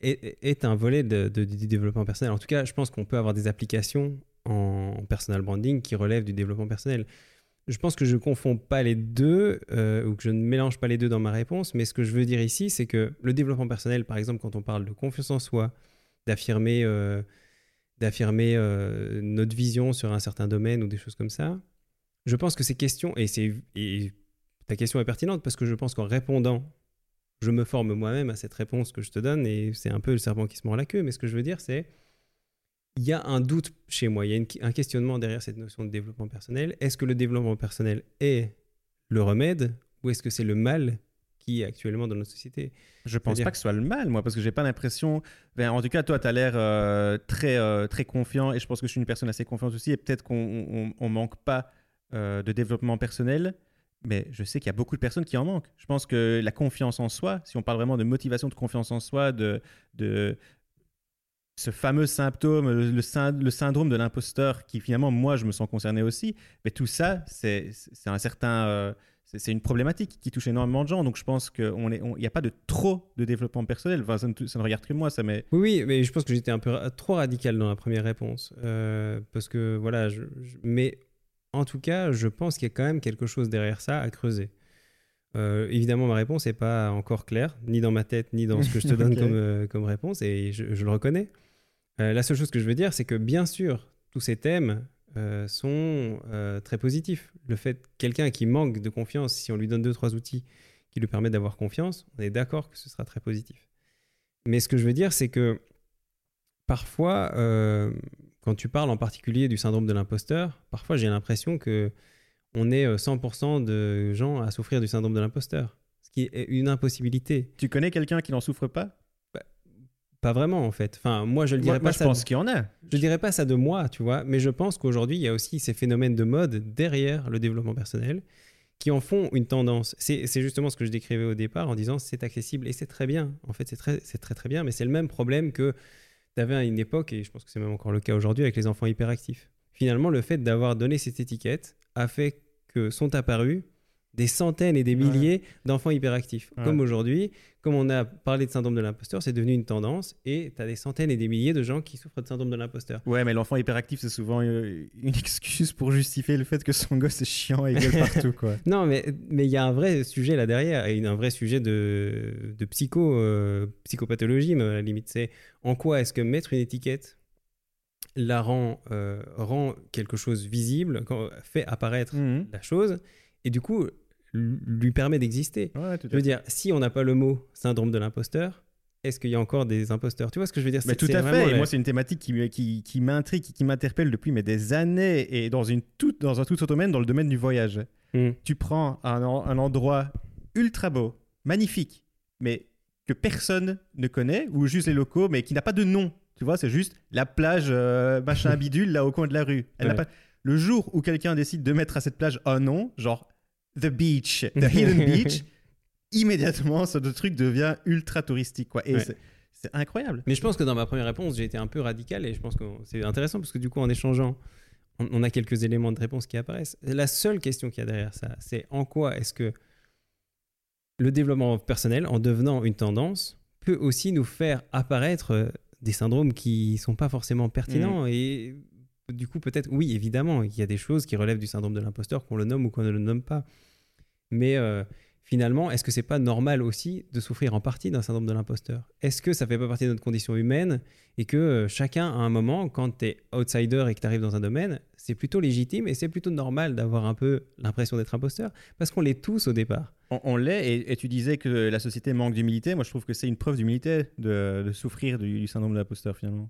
[0.01, 2.31] est, est un volet de, de- du développement personnel.
[2.31, 6.23] En tout cas, je pense qu'on peut avoir des applications en personal branding qui relèvent
[6.23, 7.05] du développement personnel.
[7.67, 10.77] Je pense que je ne confonds pas les deux euh, ou que je ne mélange
[10.79, 13.13] pas les deux dans ma réponse, mais ce que je veux dire ici, c'est que
[13.21, 15.73] le développement personnel, par exemple, quand on parle de confiance en soi,
[16.27, 17.21] d'affirmer euh,
[17.99, 21.59] d'affirmer euh, notre vision sur un certain domaine ou des choses comme ça,
[22.25, 23.25] je pense que ces questions, et,
[23.75, 24.13] et
[24.67, 26.71] ta question est pertinente parce que je pense qu'en répondant,
[27.41, 30.11] je me forme moi-même à cette réponse que je te donne et c'est un peu
[30.11, 31.85] le serpent qui se mord la queue, mais ce que je veux dire, c'est
[32.97, 35.57] il y a un doute chez moi, il y a une- un questionnement derrière cette
[35.57, 36.75] notion de développement personnel.
[36.79, 38.55] Est-ce que le développement personnel est
[39.09, 40.97] le remède ou est-ce que c'est le mal
[41.39, 42.73] qui est actuellement dans notre société?
[43.05, 45.21] Je pense C'est-à-dire- pas que ce soit le mal, moi, parce que j'ai pas l'impression.
[45.59, 48.81] En tout cas, toi, tu as l'air euh, très, euh, très confiant et je pense
[48.81, 49.91] que je suis une personne assez confiante aussi.
[49.91, 51.71] Et peut-être qu'on on, on manque pas
[52.13, 53.53] euh, de développement personnel,
[54.05, 55.67] mais je sais qu'il y a beaucoup de personnes qui en manquent.
[55.77, 58.91] Je pense que la confiance en soi, si on parle vraiment de motivation de confiance
[58.91, 59.61] en soi, de,
[59.93, 60.37] de
[61.59, 65.51] ce fameux symptôme, le, le syn- le syndrome de l'imposteur, qui finalement, moi, je me
[65.51, 67.71] sens concerné aussi, mais tout ça, c'est
[68.05, 68.67] un certain.
[68.67, 68.93] euh,
[69.25, 71.03] c'est une problématique qui touche énormément de gens.
[71.03, 71.73] Donc je pense qu'il
[72.17, 74.01] n'y a pas de trop de développement personnel.
[74.01, 75.21] Enfin, ça, ne, ça ne regarde que moi, ça.
[75.21, 78.05] Mais Oui, oui, mais je pense que j'étais un peu trop radical dans la première
[78.05, 78.53] réponse.
[78.63, 80.99] Euh, parce que voilà, je- je- mais
[81.51, 84.09] en tout cas, je pense qu'il y a quand même quelque chose derrière ça à
[84.11, 84.49] creuser.
[85.35, 88.69] Euh, évidemment, ma réponse n'est pas encore claire, ni dans ma tête, ni dans ce
[88.75, 91.29] que je te donne comme, euh, comme réponse, et je, je le reconnais.
[91.99, 94.87] Euh, la seule chose que je veux dire, c'est que bien sûr, tous ces thèmes
[95.17, 97.33] euh, sont euh, très positifs.
[97.47, 100.43] Le fait quelqu'un qui manque de confiance, si on lui donne deux, trois outils
[100.91, 103.67] qui lui permettent d'avoir confiance, on est d'accord que ce sera très positif.
[104.45, 105.59] Mais ce que je veux dire, c'est que
[106.67, 107.31] parfois,
[108.41, 111.91] quand tu parles en particulier du syndrome de l'imposteur, parfois j'ai l'impression que
[112.53, 116.45] on est euh, 100% de gens à souffrir du syndrome de l'imposteur, ce qui est
[116.45, 117.53] une impossibilité.
[117.57, 118.97] tu connais quelqu'un qui n'en souffre pas?
[120.21, 120.95] Pas vraiment en fait.
[120.97, 122.05] Enfin, moi je le Moi, dirais moi, pas je ça.
[122.05, 122.65] pense qu'il y en a.
[122.91, 125.33] Je dirais pas ça de moi, tu vois, mais je pense qu'aujourd'hui, il y a
[125.33, 128.23] aussi ces phénomènes de mode derrière le développement personnel
[128.79, 129.95] qui en font une tendance.
[129.99, 133.07] C'est justement ce que je décrivais au départ en disant c'est accessible et c'est très
[133.07, 133.33] bien.
[133.47, 135.73] En fait, c'est très, c'est très très bien, mais c'est le même problème que
[136.35, 138.43] tu avais à une époque, et je pense que c'est même encore le cas aujourd'hui
[138.43, 139.49] avec les enfants hyperactifs.
[139.73, 143.63] Finalement, le fait d'avoir donné cette étiquette a fait que sont apparus
[144.17, 146.51] des centaines et des milliers d'enfants hyperactifs.
[146.57, 146.63] Ouais.
[146.63, 150.53] Comme aujourd'hui, comme on a parlé de syndrome de l'imposteur, c'est devenu une tendance et
[150.55, 153.01] tu as des centaines et des milliers de gens qui souffrent de syndrome de l'imposteur.
[153.05, 156.97] Ouais, mais l'enfant hyperactif, c'est souvent euh, une excuse pour justifier le fait que son
[156.97, 158.55] gosse est chiant et gueule partout, quoi.
[158.65, 161.59] Non, mais mais il y a un vrai sujet là derrière, et un vrai sujet
[161.59, 165.09] de, de psycho, euh, psychopathologie, mais à la limite.
[165.09, 165.29] C'est
[165.63, 167.17] en quoi est-ce que mettre une étiquette
[168.15, 172.47] la rend, euh, rend quelque chose visible, quand- fait apparaître Mhm.
[172.51, 172.99] la chose,
[173.43, 173.87] et du coup
[174.33, 175.71] lui permet d'exister.
[175.75, 178.63] Ouais, Je veux dire, si on n'a pas le mot syndrome de l'imposteur,
[179.03, 180.31] est-ce qu'il y a encore des imposteurs?
[180.31, 180.81] Tu vois ce que je veux dire?
[180.85, 181.51] Mais C'est- tout à fait.
[181.51, 185.27] Et moi, c'est une thématique qui, qui, qui m'intrigue, qui, m'interpelle depuis mais des années
[185.45, 187.79] et dans, une toute, dans un tout autre domaine, dans le domaine du voyage.
[188.13, 188.31] Hmm.
[188.43, 190.11] Tu prends un, en- un endroit
[190.55, 191.15] ultra beau,
[191.45, 192.03] magnifique,
[192.39, 192.67] mais
[193.07, 196.11] que personne ne connaît, ou juste les locaux, mais qui n'a pas de nom.
[196.35, 199.67] Tu vois, c'est juste la plage euh, machin bidule là au coin de la rue.
[199.77, 200.05] Elle n'a Ouais.
[200.05, 200.09] pas...
[200.43, 203.27] Le jour où quelqu'un décide de mettre à cette plage un nom, genre
[203.79, 205.43] The Beach, The Hidden Beach,
[206.11, 208.69] immédiatement ce truc devient ultra touristique.
[208.69, 208.87] Quoi.
[208.87, 208.99] Et Ouais.
[209.03, 209.17] c'est-
[209.73, 210.23] incroyable.
[210.27, 212.39] Mais je pense que dans ma première réponse, j'ai été un peu radical et je
[212.39, 214.37] pense que c'est intéressant parce que du coup, en échangeant,
[214.99, 216.77] on, on a quelques éléments de réponse qui apparaissent.
[216.83, 219.51] La seule question qu'il y a derrière ça, c'est en quoi est-ce que
[220.99, 225.49] le développement personnel, en devenant une tendance, peut aussi nous faire apparaître euh,
[225.81, 228.05] des syndromes qui sont pas forcément pertinents.
[228.07, 228.55] Et
[229.13, 231.79] du coup, peut-être, oui, évidemment, il y a des choses qui relèvent du syndrome de
[231.79, 233.45] l'imposteur, qu'on le nomme ou qu'on ne le nomme pas.
[234.31, 234.83] Mais euh,
[235.23, 238.89] finalement, est-ce que c'est pas normal aussi de souffrir en partie d'un syndrome de l'imposteur?
[239.01, 240.81] Est-ce que ça fait pas partie de notre condition humaine
[241.17, 244.21] et que euh, chacun, à un moment, quand tu es outsider et que tu arrives
[244.21, 248.13] dans un domaine, c'est plutôt légitime et c'est plutôt normal d'avoir un peu l'impression d'être
[248.13, 248.51] imposteur?
[248.77, 249.93] Parce qu'on l'est tous au départ.
[250.09, 252.75] On, l'est, et, tu disais que la société manque d'humilité.
[252.75, 255.77] Moi, je trouve que c'est une preuve d'humilité de, de souffrir du, du syndrome de
[255.77, 256.49] l'imposteur, finalement.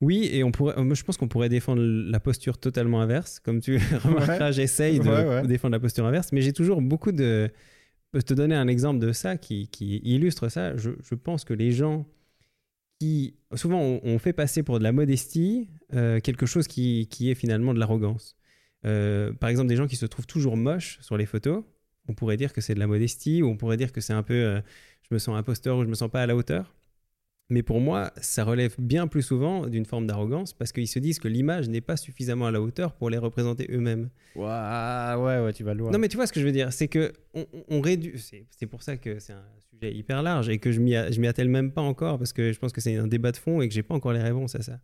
[0.00, 3.38] Oui, et on pourrait, euh, moi, je pense qu'on pourrait défendre la posture totalement inverse.
[3.38, 5.46] Comme tu remarqueras, j'essaye de Ouais, ouais.
[5.46, 7.50] défendre la posture inverse, mais j'ai toujours beaucoup de.
[8.12, 10.76] Je peux te donner un exemple de ça qui, qui illustre ça.
[10.76, 12.06] Je, je pense que les gens
[12.98, 13.36] qui.
[13.54, 17.34] Souvent, on, on fait passer pour de la modestie euh, quelque chose qui, qui est
[17.34, 18.36] finalement de l'arrogance.
[18.86, 21.64] Euh, par exemple, des gens qui se trouvent toujours moches sur les photos,
[22.08, 24.22] on pourrait dire que c'est de la modestie, ou on pourrait dire que c'est un
[24.22, 24.34] peu.
[24.34, 24.60] euh,
[25.02, 26.74] je me sens imposteur ou je me sens pas à la hauteur.
[27.50, 31.18] Mais pour moi, ça relève bien plus souvent d'une forme d'arrogance parce qu'ils se disent
[31.18, 34.08] que l'image n'est pas suffisamment à la hauteur pour les représenter eux-mêmes.
[34.36, 35.90] Ouah, ouais, ouais, tu vas loin.
[35.90, 38.12] Non, mais tu vois ce que je veux dire, c'est que on, on réduit.
[38.50, 41.20] C'est pour ça que c'est un sujet hyper large et que je m'y a- je
[41.20, 43.60] m'y attelle même pas encore parce que je pense que c'est un débat de fond
[43.60, 44.78] et que j'ai pas encore les réponses à ça.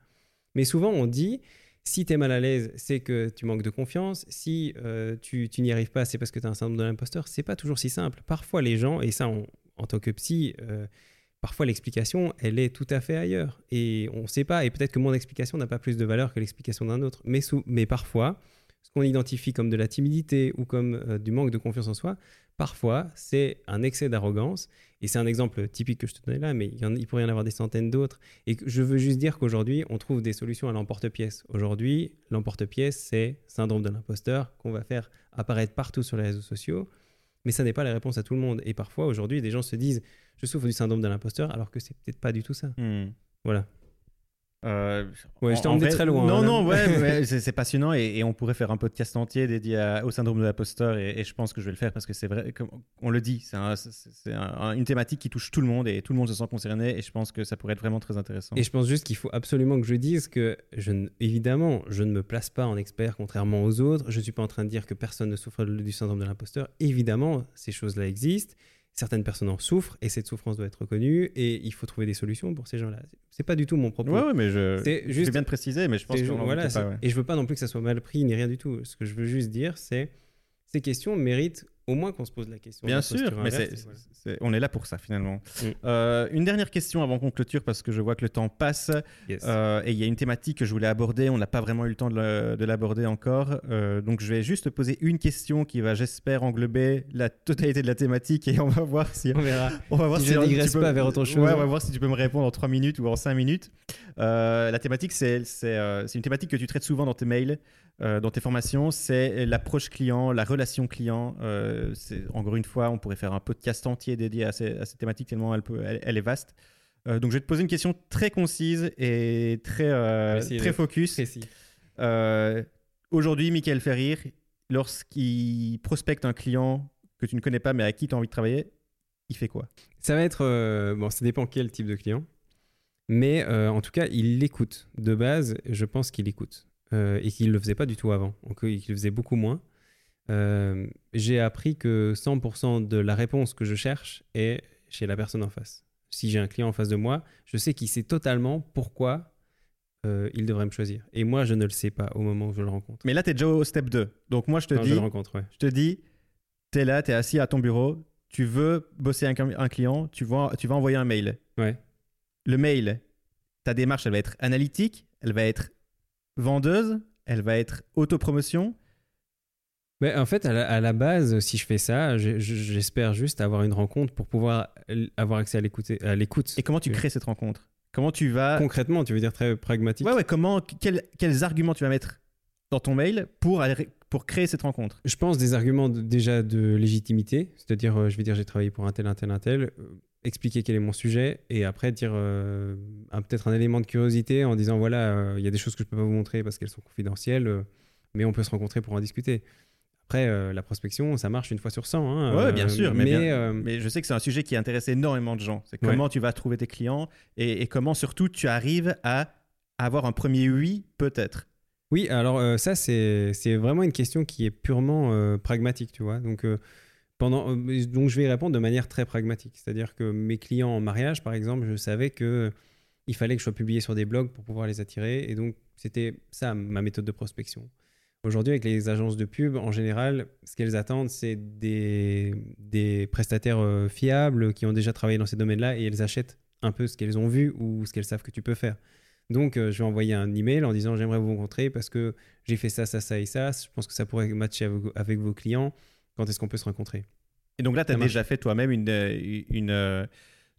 [0.55, 1.41] Mais souvent, on dit
[1.85, 4.27] si tu es mal à l'aise, c'est que tu manques de confiance.
[4.29, 6.83] Si euh, tu, tu n'y arrives pas, c'est parce que tu as un syndrome de
[6.83, 7.29] l'imposteur.
[7.29, 8.23] C'est pas toujours si simple.
[8.27, 9.47] Parfois, les gens, et ça, on-
[9.77, 10.87] en tant que psy, euh,
[11.47, 13.63] parfois l'explication, elle est tout à fait ailleurs.
[13.71, 14.65] Et on ne sait pas.
[14.65, 17.23] Et peut-être que mon explication n'a pas plus de valeur que l'explication d'un autre.
[17.25, 18.41] Mais, parfois,
[18.83, 21.95] ce qu'on identifie comme de la timidité ou comme euh, du manque de confiance en
[21.95, 22.17] soi,
[22.57, 24.69] parfois, c'est un excès d'arrogance.
[25.03, 27.25] Et c'est un exemple typique que je te donnais là, mais il, il pourrait y
[27.25, 28.19] en avoir des centaines d'autres.
[28.49, 31.45] Et je veux juste dire qu'aujourd'hui, on trouve des solutions à l'emporte-pièce.
[31.49, 36.89] Aujourd'hui, l'emporte-pièce, c'est syndrome de l'imposteur qu'on va faire apparaître partout sur les réseaux sociaux.
[37.47, 38.61] Mais ça n'est pas la réponse à tout le monde.
[38.65, 40.03] Et parfois, aujourd'hui, des gens se disent
[40.37, 42.73] Je souffre du syndrome de l'imposteur, alors que c'est peut-être pas du tout ça.
[42.77, 43.13] Hmm.
[43.45, 43.67] Voilà.
[44.65, 45.05] Euh,
[45.43, 48.25] Ouais, je t'ai en emmené très loin, Non, hein, non, ouais, c'est passionnant et, et
[48.25, 51.35] on pourrait faire un podcast entier dédié à- au syndrome de l'imposteur et, et je
[51.35, 52.71] pense que je vais le faire parce que c'est vrai, comme
[53.03, 55.87] on le dit, c'est un- c'est- c'est un- une thématique qui touche tout le monde
[55.89, 58.01] et tout le monde se sent concerné et je pense que ça pourrait être vraiment
[58.01, 58.57] très intéressant.
[58.57, 62.03] Et je pense juste qu'il faut absolument que je dise que, je ne- évidemment, je
[62.03, 64.11] ne me place pas en expert contrairement aux autres.
[64.11, 66.25] Je ne suis pas en train de dire que personne ne souffre du syndrome de
[66.25, 66.69] l'imposteur.
[66.81, 68.55] Évidemment, ces choses-là existent.
[68.99, 72.15] Certaines personnes en souffrent et cette souffrance doit être reconnue et il faut trouver des
[72.15, 73.03] solutions pour ces gens-là.
[73.31, 74.13] C'est pas du tout mon propos.
[74.13, 76.89] Ouais, ouais, mais je, C'est juste- bien de préciser, mais je pense que voilà, pas.
[76.89, 76.97] ouais.
[77.03, 78.83] Et je veux pas non plus que ça soit mal pris ni rien du tout.
[78.85, 80.11] Ce que je veux juste dire, c'est
[80.65, 82.85] ces questions méritent au moins qu'on se pose la question.
[82.87, 83.87] Bien sûr, mais inverse,
[84.25, 84.39] voilà.
[84.41, 85.41] on est là pour ça finalement.
[85.63, 85.67] Mm.
[85.85, 88.91] Euh, une dernière question avant qu'on clôture parce que je vois que le temps passe
[89.29, 89.45] Yes.
[89.47, 91.31] euh, et il y a une thématique que je voulais aborder.
[91.31, 93.61] On n'a pas vraiment eu le temps de l'aborder encore.
[93.71, 97.83] Euh, donc je vais juste te poser une question qui va, j'espère, englober la totalité
[97.83, 99.71] de la thématique et on va voir si On verra.
[99.91, 101.39] on va voir Si je digresse peux- pas vers autre chose.
[101.45, 103.35] Ouais, on va voir si tu peux me répondre en 3 minutes ou en 5
[103.35, 103.71] minutes.
[104.17, 105.37] La thématique, c'est
[106.15, 107.59] une thématique que tu traites souvent dans tes mails,
[108.03, 108.91] euh, dans tes formations.
[108.91, 111.37] C'est l'approche client, la relation client.
[111.41, 111.95] Euh,
[112.35, 115.29] encore une fois, on pourrait faire un podcast entier dédié à, ces- à cette thématique
[115.29, 116.55] tellement elle, peut, elle, elle est vaste.
[117.09, 119.91] Euh, donc, je vais te poser une question très concise et très,
[120.59, 121.21] très focus.
[123.11, 124.19] Aujourd'hui, Michael Ferrir,
[124.71, 128.27] lorsqu'il prospecte un client que tu ne connais pas mais à qui tu as envie
[128.27, 128.73] de travailler,
[129.29, 129.69] il fait quoi?
[130.01, 130.95] Ça va être.
[130.95, 132.25] bon, ça dépend quel type de client.
[133.09, 134.89] Mais euh, en tout cas, il l'écoute.
[134.99, 136.67] De base, je pense qu'il écoute.
[136.93, 138.35] Euh, et qu'il ne le faisait pas du tout avant.
[138.47, 139.61] Donc, il le faisait beaucoup moins.
[140.31, 145.43] Euh, J'ai appris que 100% de la réponse que je cherche est chez la personne
[145.43, 145.85] en face.
[146.11, 149.35] Si j'ai un client en face de moi, je sais qu'il sait totalement pourquoi
[150.07, 151.05] euh, il devrait me choisir.
[151.13, 153.05] Et moi, je ne le sais pas au moment où je le rencontre.
[153.05, 154.09] Mais là, tu es déjà au step 2.
[154.31, 155.45] Donc moi, je te dis, je le rencontre, ouais.
[155.51, 156.01] je te dis,
[156.71, 159.69] tu es là, tu es assis à ton bureau, tu veux bosser avec un, un
[159.69, 161.39] client, tu vas, tu vas envoyer un mail.
[161.59, 161.77] Ouais.
[162.45, 163.01] Le mail,
[163.65, 165.71] ta démarche, elle va être analytique, elle va être
[166.37, 168.75] vendeuse, elle va être autopromotion?
[170.01, 173.15] Mais en fait, à la, à la base, si je fais ça, je- je- j'espère
[173.15, 174.69] juste avoir une rencontre pour pouvoir
[175.17, 175.91] avoir accès à l'écoute.
[176.59, 177.71] Et comment tu crées cette rencontre?
[177.93, 178.59] Comment tu vas...
[178.59, 180.07] Concrètement, tu veux dire très pragmatique?
[180.07, 182.21] Ouais, ouais, comment, quels, quels arguments tu vas mettre
[182.71, 183.65] dans ton mail pour,
[184.27, 185.01] créer cette rencontre?
[185.07, 188.71] Je pense des arguments de- déjà de légitimité, c'est-à-dire, euh, je vais dire, j'ai travaillé
[188.71, 191.93] pour un tel, un tel, un tel, euh, expliquer quel est mon sujet, et après
[191.93, 192.75] dire euh,
[193.13, 195.85] peut-être un élément de curiosité en disant, voilà, euh, il y a des choses que
[195.85, 197.63] je peux pas vous montrer parce qu'elles sont confidentielles, euh,
[198.15, 199.43] mais on peut se rencontrer pour en discuter.
[200.09, 202.09] Après, la prospection, ça marche une fois sur 100.
[202.09, 204.55] Hein, euh, bien sûr, mais, mais, bien- mais je sais que c'est un sujet qui
[204.55, 205.65] intéresse énormément de gens.
[205.67, 205.89] C'est Ouais.
[205.91, 209.35] comment tu vas trouver tes clients et, et comment surtout tu arrives à
[209.79, 211.49] avoir un premier oui, peut-être.
[211.91, 216.05] Oui, alors euh, ça, c'est c'est vraiment une question qui est purement euh, pragmatique, tu
[216.05, 216.19] vois.
[216.21, 216.59] Donc, euh,
[217.23, 219.55] euh, donc, je vais y répondre de manière très pragmatique.
[219.57, 222.53] C'est-à-dire que mes clients en mariage, par exemple, je savais que
[223.07, 225.25] il fallait que je sois publié sur des blogs pour pouvoir les attirer.
[225.31, 227.71] Et donc, c'était ça ma méthode de prospection.
[228.25, 233.89] Aujourd'hui, avec les agences de pub, en général, ce qu'elles attendent, c'est des, prestataires euh,
[233.89, 237.19] fiables qui ont déjà travaillé dans ces domaines-là et elles achètent un peu ce qu'elles
[237.19, 238.77] ont vu ou ce qu'elles savent que tu peux faire.
[239.31, 242.57] Donc, euh, je vais envoyer un email en disant j'aimerais vous rencontrer parce que j'ai
[242.57, 243.53] fait ça, ça, ça et ça.
[243.53, 245.73] Je pense que ça pourrait matcher avec vos clients.
[246.17, 247.05] Quand est-ce qu'on peut se rencontrer
[247.59, 250.07] Et donc là, tu as déjà fait toi-même une, euh, une, euh,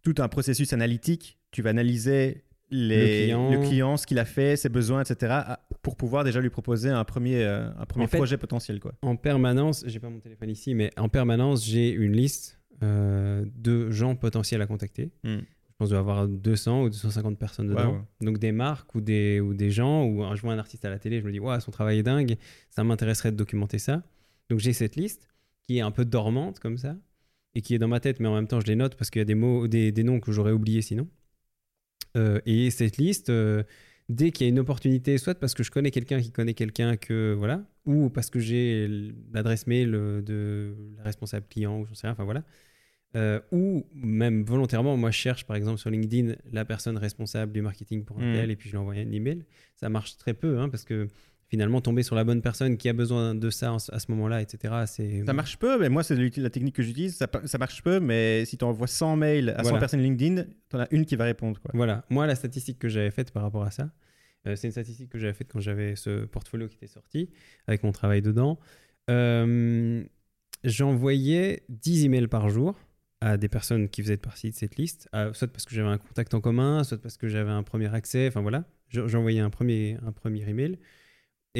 [0.02, 1.38] tout un processus analytique.
[1.50, 3.50] Tu vas analyser les, Le client.
[3.50, 5.34] le client, ce qu'il a fait, ses besoins, etc.
[5.82, 8.78] pour pouvoir déjà lui proposer un premier, euh, un premier En fait- projet potentiel.
[8.78, 8.92] Quoi.
[9.02, 13.90] En permanence, j'ai pas mon téléphone ici, mais en permanence, j'ai une liste euh, de
[13.90, 15.10] gens potentiels à contacter.
[15.24, 15.38] Hmm.
[15.38, 18.04] Je pense avoir 200 ou 250 personnes dedans.
[18.20, 20.90] Donc des marques ou des, ou des gens, ou un- je vois un artiste à
[20.90, 22.36] la télé, je me dis, ouais, son travail est dingue,
[22.70, 24.02] ça m'intéresserait de documenter ça.
[24.50, 25.28] Donc j'ai cette liste
[25.68, 26.96] qui est un peu dormante comme ça,
[27.54, 29.20] et qui est dans ma tête, mais en même temps je les note parce qu'il
[29.20, 31.06] y a des mots, des, des noms que j'aurais oubliés sinon.
[32.16, 33.62] Euh, et cette liste, euh,
[34.08, 36.96] dès qu'il y a une opportunité, soit parce que je connais quelqu'un qui connaît quelqu'un
[36.96, 38.88] que voilà, ou parce que j'ai
[39.32, 42.44] l'adresse mail euh, de la responsable client ou j'en sais rien, enfin voilà.
[43.16, 47.60] Euh, ou même volontairement, moi je cherche par exemple sur LinkedIn la personne responsable du
[47.62, 48.34] marketing pour un Mm.
[48.34, 49.44] tel et puis je lui envoie un email.
[49.76, 51.08] Ça marche très peu hein, parce que
[51.48, 54.84] finalement tomber sur la bonne personne qui a besoin de ça à ce moment-là, etc.
[55.26, 57.16] Ça marche peu, mais moi, c'est la technique que j'utilise.
[57.16, 59.78] Ça, marche peu, mais si tu envoies 100 mails à 100 Voilà.
[59.78, 61.58] personnes LinkedIn, tu en as une qui va répondre.
[61.60, 61.70] Quoi.
[61.74, 63.90] Voilà, moi la statistique que j'avais faite par rapport à ça,
[64.46, 67.30] euh, c'est une statistique que j'avais faite quand j'avais ce portfolio qui était sorti,
[67.66, 68.58] avec mon travail dedans.
[69.10, 70.04] Euh,
[70.64, 72.74] J'envoyais 10 emails par jour
[73.20, 75.98] à des personnes qui faisaient partie de cette liste, à- soit parce que j'avais un
[75.98, 78.64] contact en commun, soit parce que j'avais un premier accès, enfin voilà.
[78.88, 80.78] Je- J'envoyais un premier, un premier email.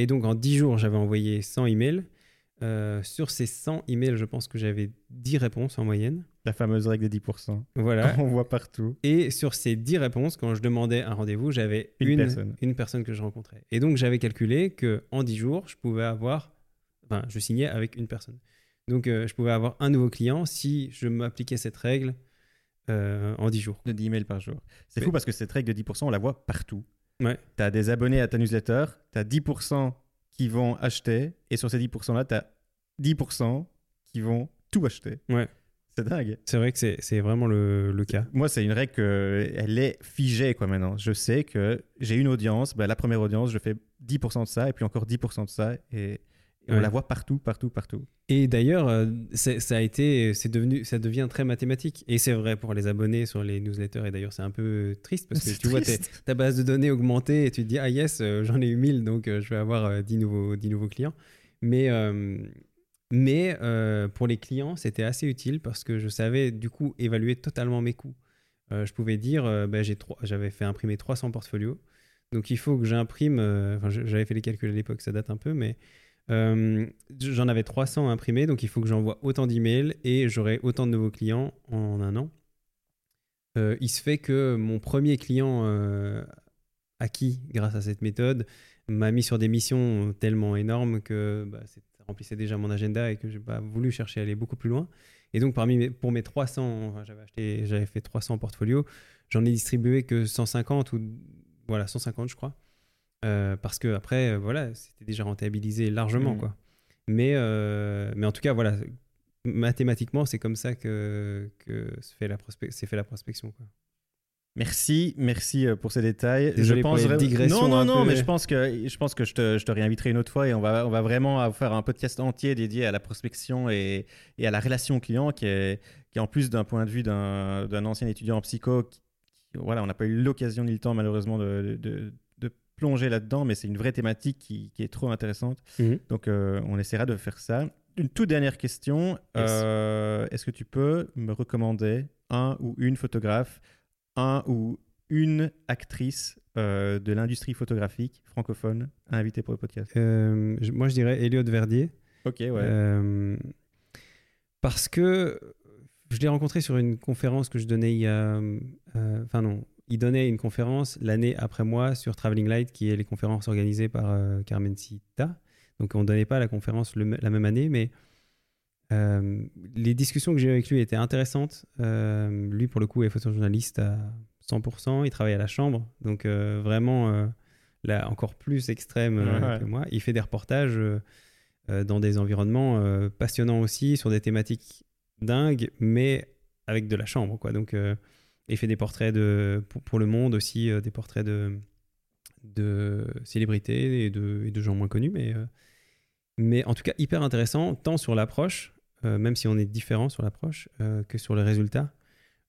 [0.01, 2.05] Et donc en 10 jours, j'avais envoyé 100 emails.
[2.63, 6.25] Euh, sur ces 100 emails, je pense que j'avais 10 réponses en moyenne.
[6.45, 7.63] La fameuse règle des 10%.
[7.75, 8.15] Voilà.
[8.19, 8.97] On voit partout.
[9.03, 12.55] Et sur ces 10 réponses, quand je demandais un rendez-vous, j'avais Une une, personne.
[12.63, 13.65] une personne que je rencontrais.
[13.73, 16.53] Et donc, j'avais calculé que en 10 jours, je pouvais avoir.
[17.05, 18.39] Enfin, je signais avec une personne.
[18.87, 22.15] Donc, euh, je pouvais avoir un nouveau client si je m'appliquais cette règle
[22.89, 23.81] euh, en 10 jours.
[23.85, 24.57] de 10 mails par jour.
[24.89, 26.85] C'est Mais- fou parce que cette règle de 10%, on la voit partout.
[27.21, 27.39] Ouais.
[27.57, 29.93] Tu as des abonnés à ta newsletter, tu as 10%
[30.33, 32.51] qui vont acheter, et sur ces 10%-là, tu as
[33.01, 33.67] 10%
[34.07, 35.19] qui vont tout acheter.
[35.29, 35.49] Ouais.
[35.97, 36.39] C'est dingue.
[36.45, 38.25] C'est vrai que c'est vraiment le, le cas.
[38.33, 40.97] Moi, c'est une règle que, elle est figée quoi maintenant.
[40.97, 43.75] Je sais que j'ai une audience, ben, la première audience, je fais
[44.07, 46.21] 10% de ça, et puis encore 10% de ça, et,
[46.69, 48.05] et on la voit partout, partout, partout.
[48.29, 52.05] Et d'ailleurs, euh, ça a été, c'est devenu, ça devient très mathématique.
[52.09, 54.07] Et c'est vrai pour les abonnés sur les newsletters.
[54.07, 55.81] Et d'ailleurs, c'est un peu triste parce que tu vois
[56.27, 58.77] ta base de données augmenter et tu te dis ah yes euh, j'en ai eu
[58.77, 61.15] 1000 donc euh, je vais avoir euh, 10 nouveaux 10 nouveaux clients
[61.63, 61.89] mais
[63.11, 63.57] mais
[64.15, 67.95] pour les clients c'était assez utile parce que je savais du coup évaluer totalement mes
[67.95, 68.15] coûts
[68.71, 71.81] je pouvais dire bah, j'ai trois- j'avais fait imprimer 300 portfolios
[72.33, 73.39] donc il faut que j'imprime
[73.89, 75.77] j'avais fait les calculs à l'époque ça date un peu mais
[76.31, 76.87] euh,
[77.21, 80.93] j'en avais 300 imprimés donc il faut que j'envoie autant d'emails et j'aurai autant de
[80.93, 82.31] nouveaux clients en un an
[83.57, 86.25] euh, il se fait que mon premier client euh,
[87.01, 88.47] acquis grâce à cette méthode
[88.89, 93.17] m'a mis sur des missions tellement énormes que bah, ça remplissait déjà mon agenda et
[93.17, 94.89] que j'ai pas voulu chercher à aller beaucoup plus loin.
[95.35, 98.87] Et donc parmi pour mes 300, enfin, j'avais acheté, j'avais fait 300 portfolios,
[99.29, 101.01] j'en ai distribué que 150 ou
[101.67, 102.57] voilà 150 je crois,
[103.25, 106.39] Euh, parce que après euh, voilà c'était déjà rentabilisé largement Mhm.
[106.39, 106.57] quoi.
[107.09, 108.77] Mais euh, mais en tout cas voilà
[109.45, 112.29] mathématiquement c'est comme ça que que se fait
[112.71, 113.67] s'est fait la prospection quoi.
[114.57, 116.53] Merci, merci pour ces détails.
[116.53, 118.09] Désolé pour les vra- digressions Non, non, non, peu.
[118.11, 120.49] mais je pense que je pense que je te, je te réinviterai une autre fois
[120.49, 124.07] et on va, on va vraiment faire un podcast entier dédié à la prospection et,
[124.37, 125.81] et à la relation client qui est,
[126.11, 128.83] qui est en plus d'un point de vue d'un ancien étudiant en psycho.
[128.83, 129.01] qui-
[129.55, 132.13] voilà, on n'a pas eu l'occasion ni le temps malheureusement de, de, de
[132.79, 135.59] plonger là-dedans, mais c'est une vraie thématique qui, qui est trop intéressante.
[136.09, 137.69] Donc, euh, on essaiera de faire ça.
[137.99, 139.11] Une toute dernière question.
[139.37, 139.51] Yes.
[139.51, 143.61] Euh, Est-ce que tu peux me recommander un ou une photographe,
[144.17, 144.79] un ou
[145.11, 149.91] une actrice euh, de l'industrie photographique francophone à inviter pour le podcast?
[149.95, 151.91] Je- moi je dirais Elliot Verdier.
[152.25, 153.37] Ok, ouais.
[154.61, 155.39] Parce que
[156.11, 158.41] je l'ai rencontré sur une conférence que je donnais il y a.
[158.95, 163.05] Enfin, non, il donnait une conférence l'année après moi sur Traveling Light, qui est les
[163.05, 165.41] conférences organisées par euh, Carmen Cita.
[165.81, 167.91] Donc, on ne donnait pas la conférence le- la même année, mais
[168.93, 169.43] euh,
[169.75, 171.67] les discussions que j'ai eues avec lui étaient intéressantes.
[171.81, 173.99] Euh, lui, pour le coup, est photojournaliste à
[174.51, 175.05] 100%.
[175.05, 175.87] Il travaille à la chambre.
[176.01, 177.29] Donc, vraiment,
[177.85, 179.85] là encore plus extrême Ouais, que moi.
[179.91, 180.81] Il fait des reportages
[181.69, 182.83] dans des environnements
[183.19, 184.85] passionnants aussi, sur des thématiques
[185.21, 186.29] dingues, mais
[186.67, 187.53] avec de la chambre, quoi.
[187.53, 187.77] Donc,
[188.49, 191.59] il fait des portraits de, pour, pour le monde aussi, euh, des portraits de,
[192.45, 195.45] de célébrités et de, et de gens moins connus, mais, euh,
[196.37, 200.09] mais en tout cas hyper intéressant, tant sur l'approche, euh, même si on est différent
[200.09, 201.93] sur l'approche, euh, que sur les résultats.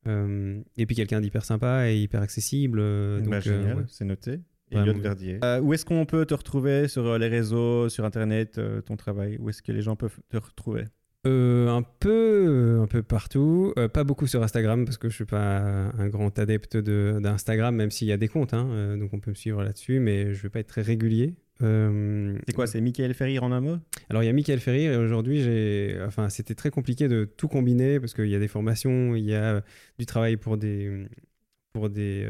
[0.07, 2.79] Euh, et puis quelqu'un d'hyper sympa et hyper accessible.
[2.79, 3.83] euh, donc, Bah, euh, génial, ouais.
[3.87, 4.39] c'est noté.
[4.71, 5.39] Elliot Verdier.
[5.43, 9.35] Euh, où est-ce qu'on peut te retrouver sur les réseaux, sur Internet, euh, ton travail?
[9.39, 10.85] Où est-ce que les gens peuvent te retrouver?
[11.27, 13.73] Euh, un peu, un peu partout.
[13.77, 15.59] Euh, pas beaucoup sur Instagram parce que je suis pas
[15.97, 19.19] un grand adepte de- d'Instagram, même s'il y a des comptes, hein, euh, donc on
[19.19, 21.35] peut me suivre là-dessus, mais je vais pas être très régulier.
[21.59, 23.77] C'est quoi C'est Michael Ferrir en un mot?
[24.09, 27.49] Alors il y a Michael Ferrir et aujourd'hui j'ai, enfin c'était très compliqué de tout
[27.49, 29.61] combiner parce qu'il y a des formations, il y a
[29.97, 31.05] du travail pour des
[31.73, 32.25] pour des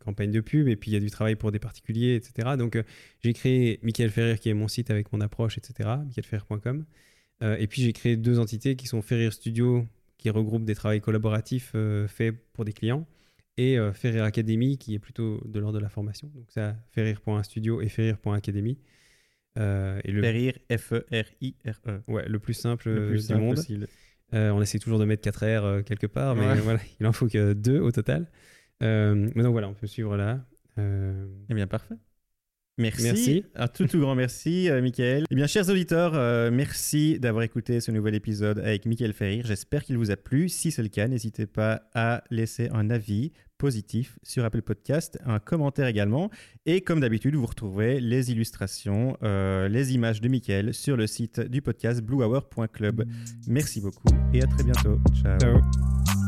[0.00, 2.56] campagnes de pub et puis il y a du travail pour des particuliers, etc.
[2.58, 2.76] Donc
[3.22, 5.88] j'ai créé Michael Ferrir qui est mon site avec mon approche, etc.
[6.06, 6.84] michaelferrir.com.
[7.42, 9.86] Euh, et puis j'ai créé deux entités qui sont Ferrir Studio
[10.18, 13.06] qui regroupe des travaux collaboratifs euh, faits pour des clients
[13.56, 16.28] et euh, Ferrir Academy qui est plutôt de l'ordre de la formation.
[16.34, 18.78] Donc ça ferrir.studio et ferrir.academy.
[19.58, 22.02] Euh, et le, Ferrir, F-E-R-I-R-E.
[22.08, 23.54] Ouais, le plus simple, Le euh, plus du simple monde.
[23.56, 23.86] possible.
[24.32, 26.60] Euh, on essaie toujours de mettre 4 R euh, quelque part, mais Ouais.
[26.60, 28.28] voilà, il en faut que 2 au total.
[28.82, 30.44] Euh, mais donc voilà, on peut suivre là.
[30.78, 31.94] Euh, Eh bien, parfait.
[32.76, 33.02] Merci.
[33.04, 33.44] Merci.
[33.54, 35.24] Un tout, tout grand merci, euh, Michael.
[35.30, 39.46] Eh bien, chers auditeurs, euh, merci d'avoir écouté ce nouvel épisode avec Michael Ferrir.
[39.46, 40.48] J'espère qu'il vous a plu.
[40.48, 45.38] Si c'est le cas, n'hésitez pas à laisser un avis positif sur Apple Podcast, un
[45.38, 46.30] commentaire également.
[46.66, 51.40] Et comme d'habitude, vous retrouvez les illustrations, euh, les images de Michael sur le site
[51.40, 53.04] du podcast bluehour.club.
[53.46, 54.98] Merci beaucoup et à très bientôt.
[55.22, 55.38] Ciao.
[55.38, 56.23] ciao.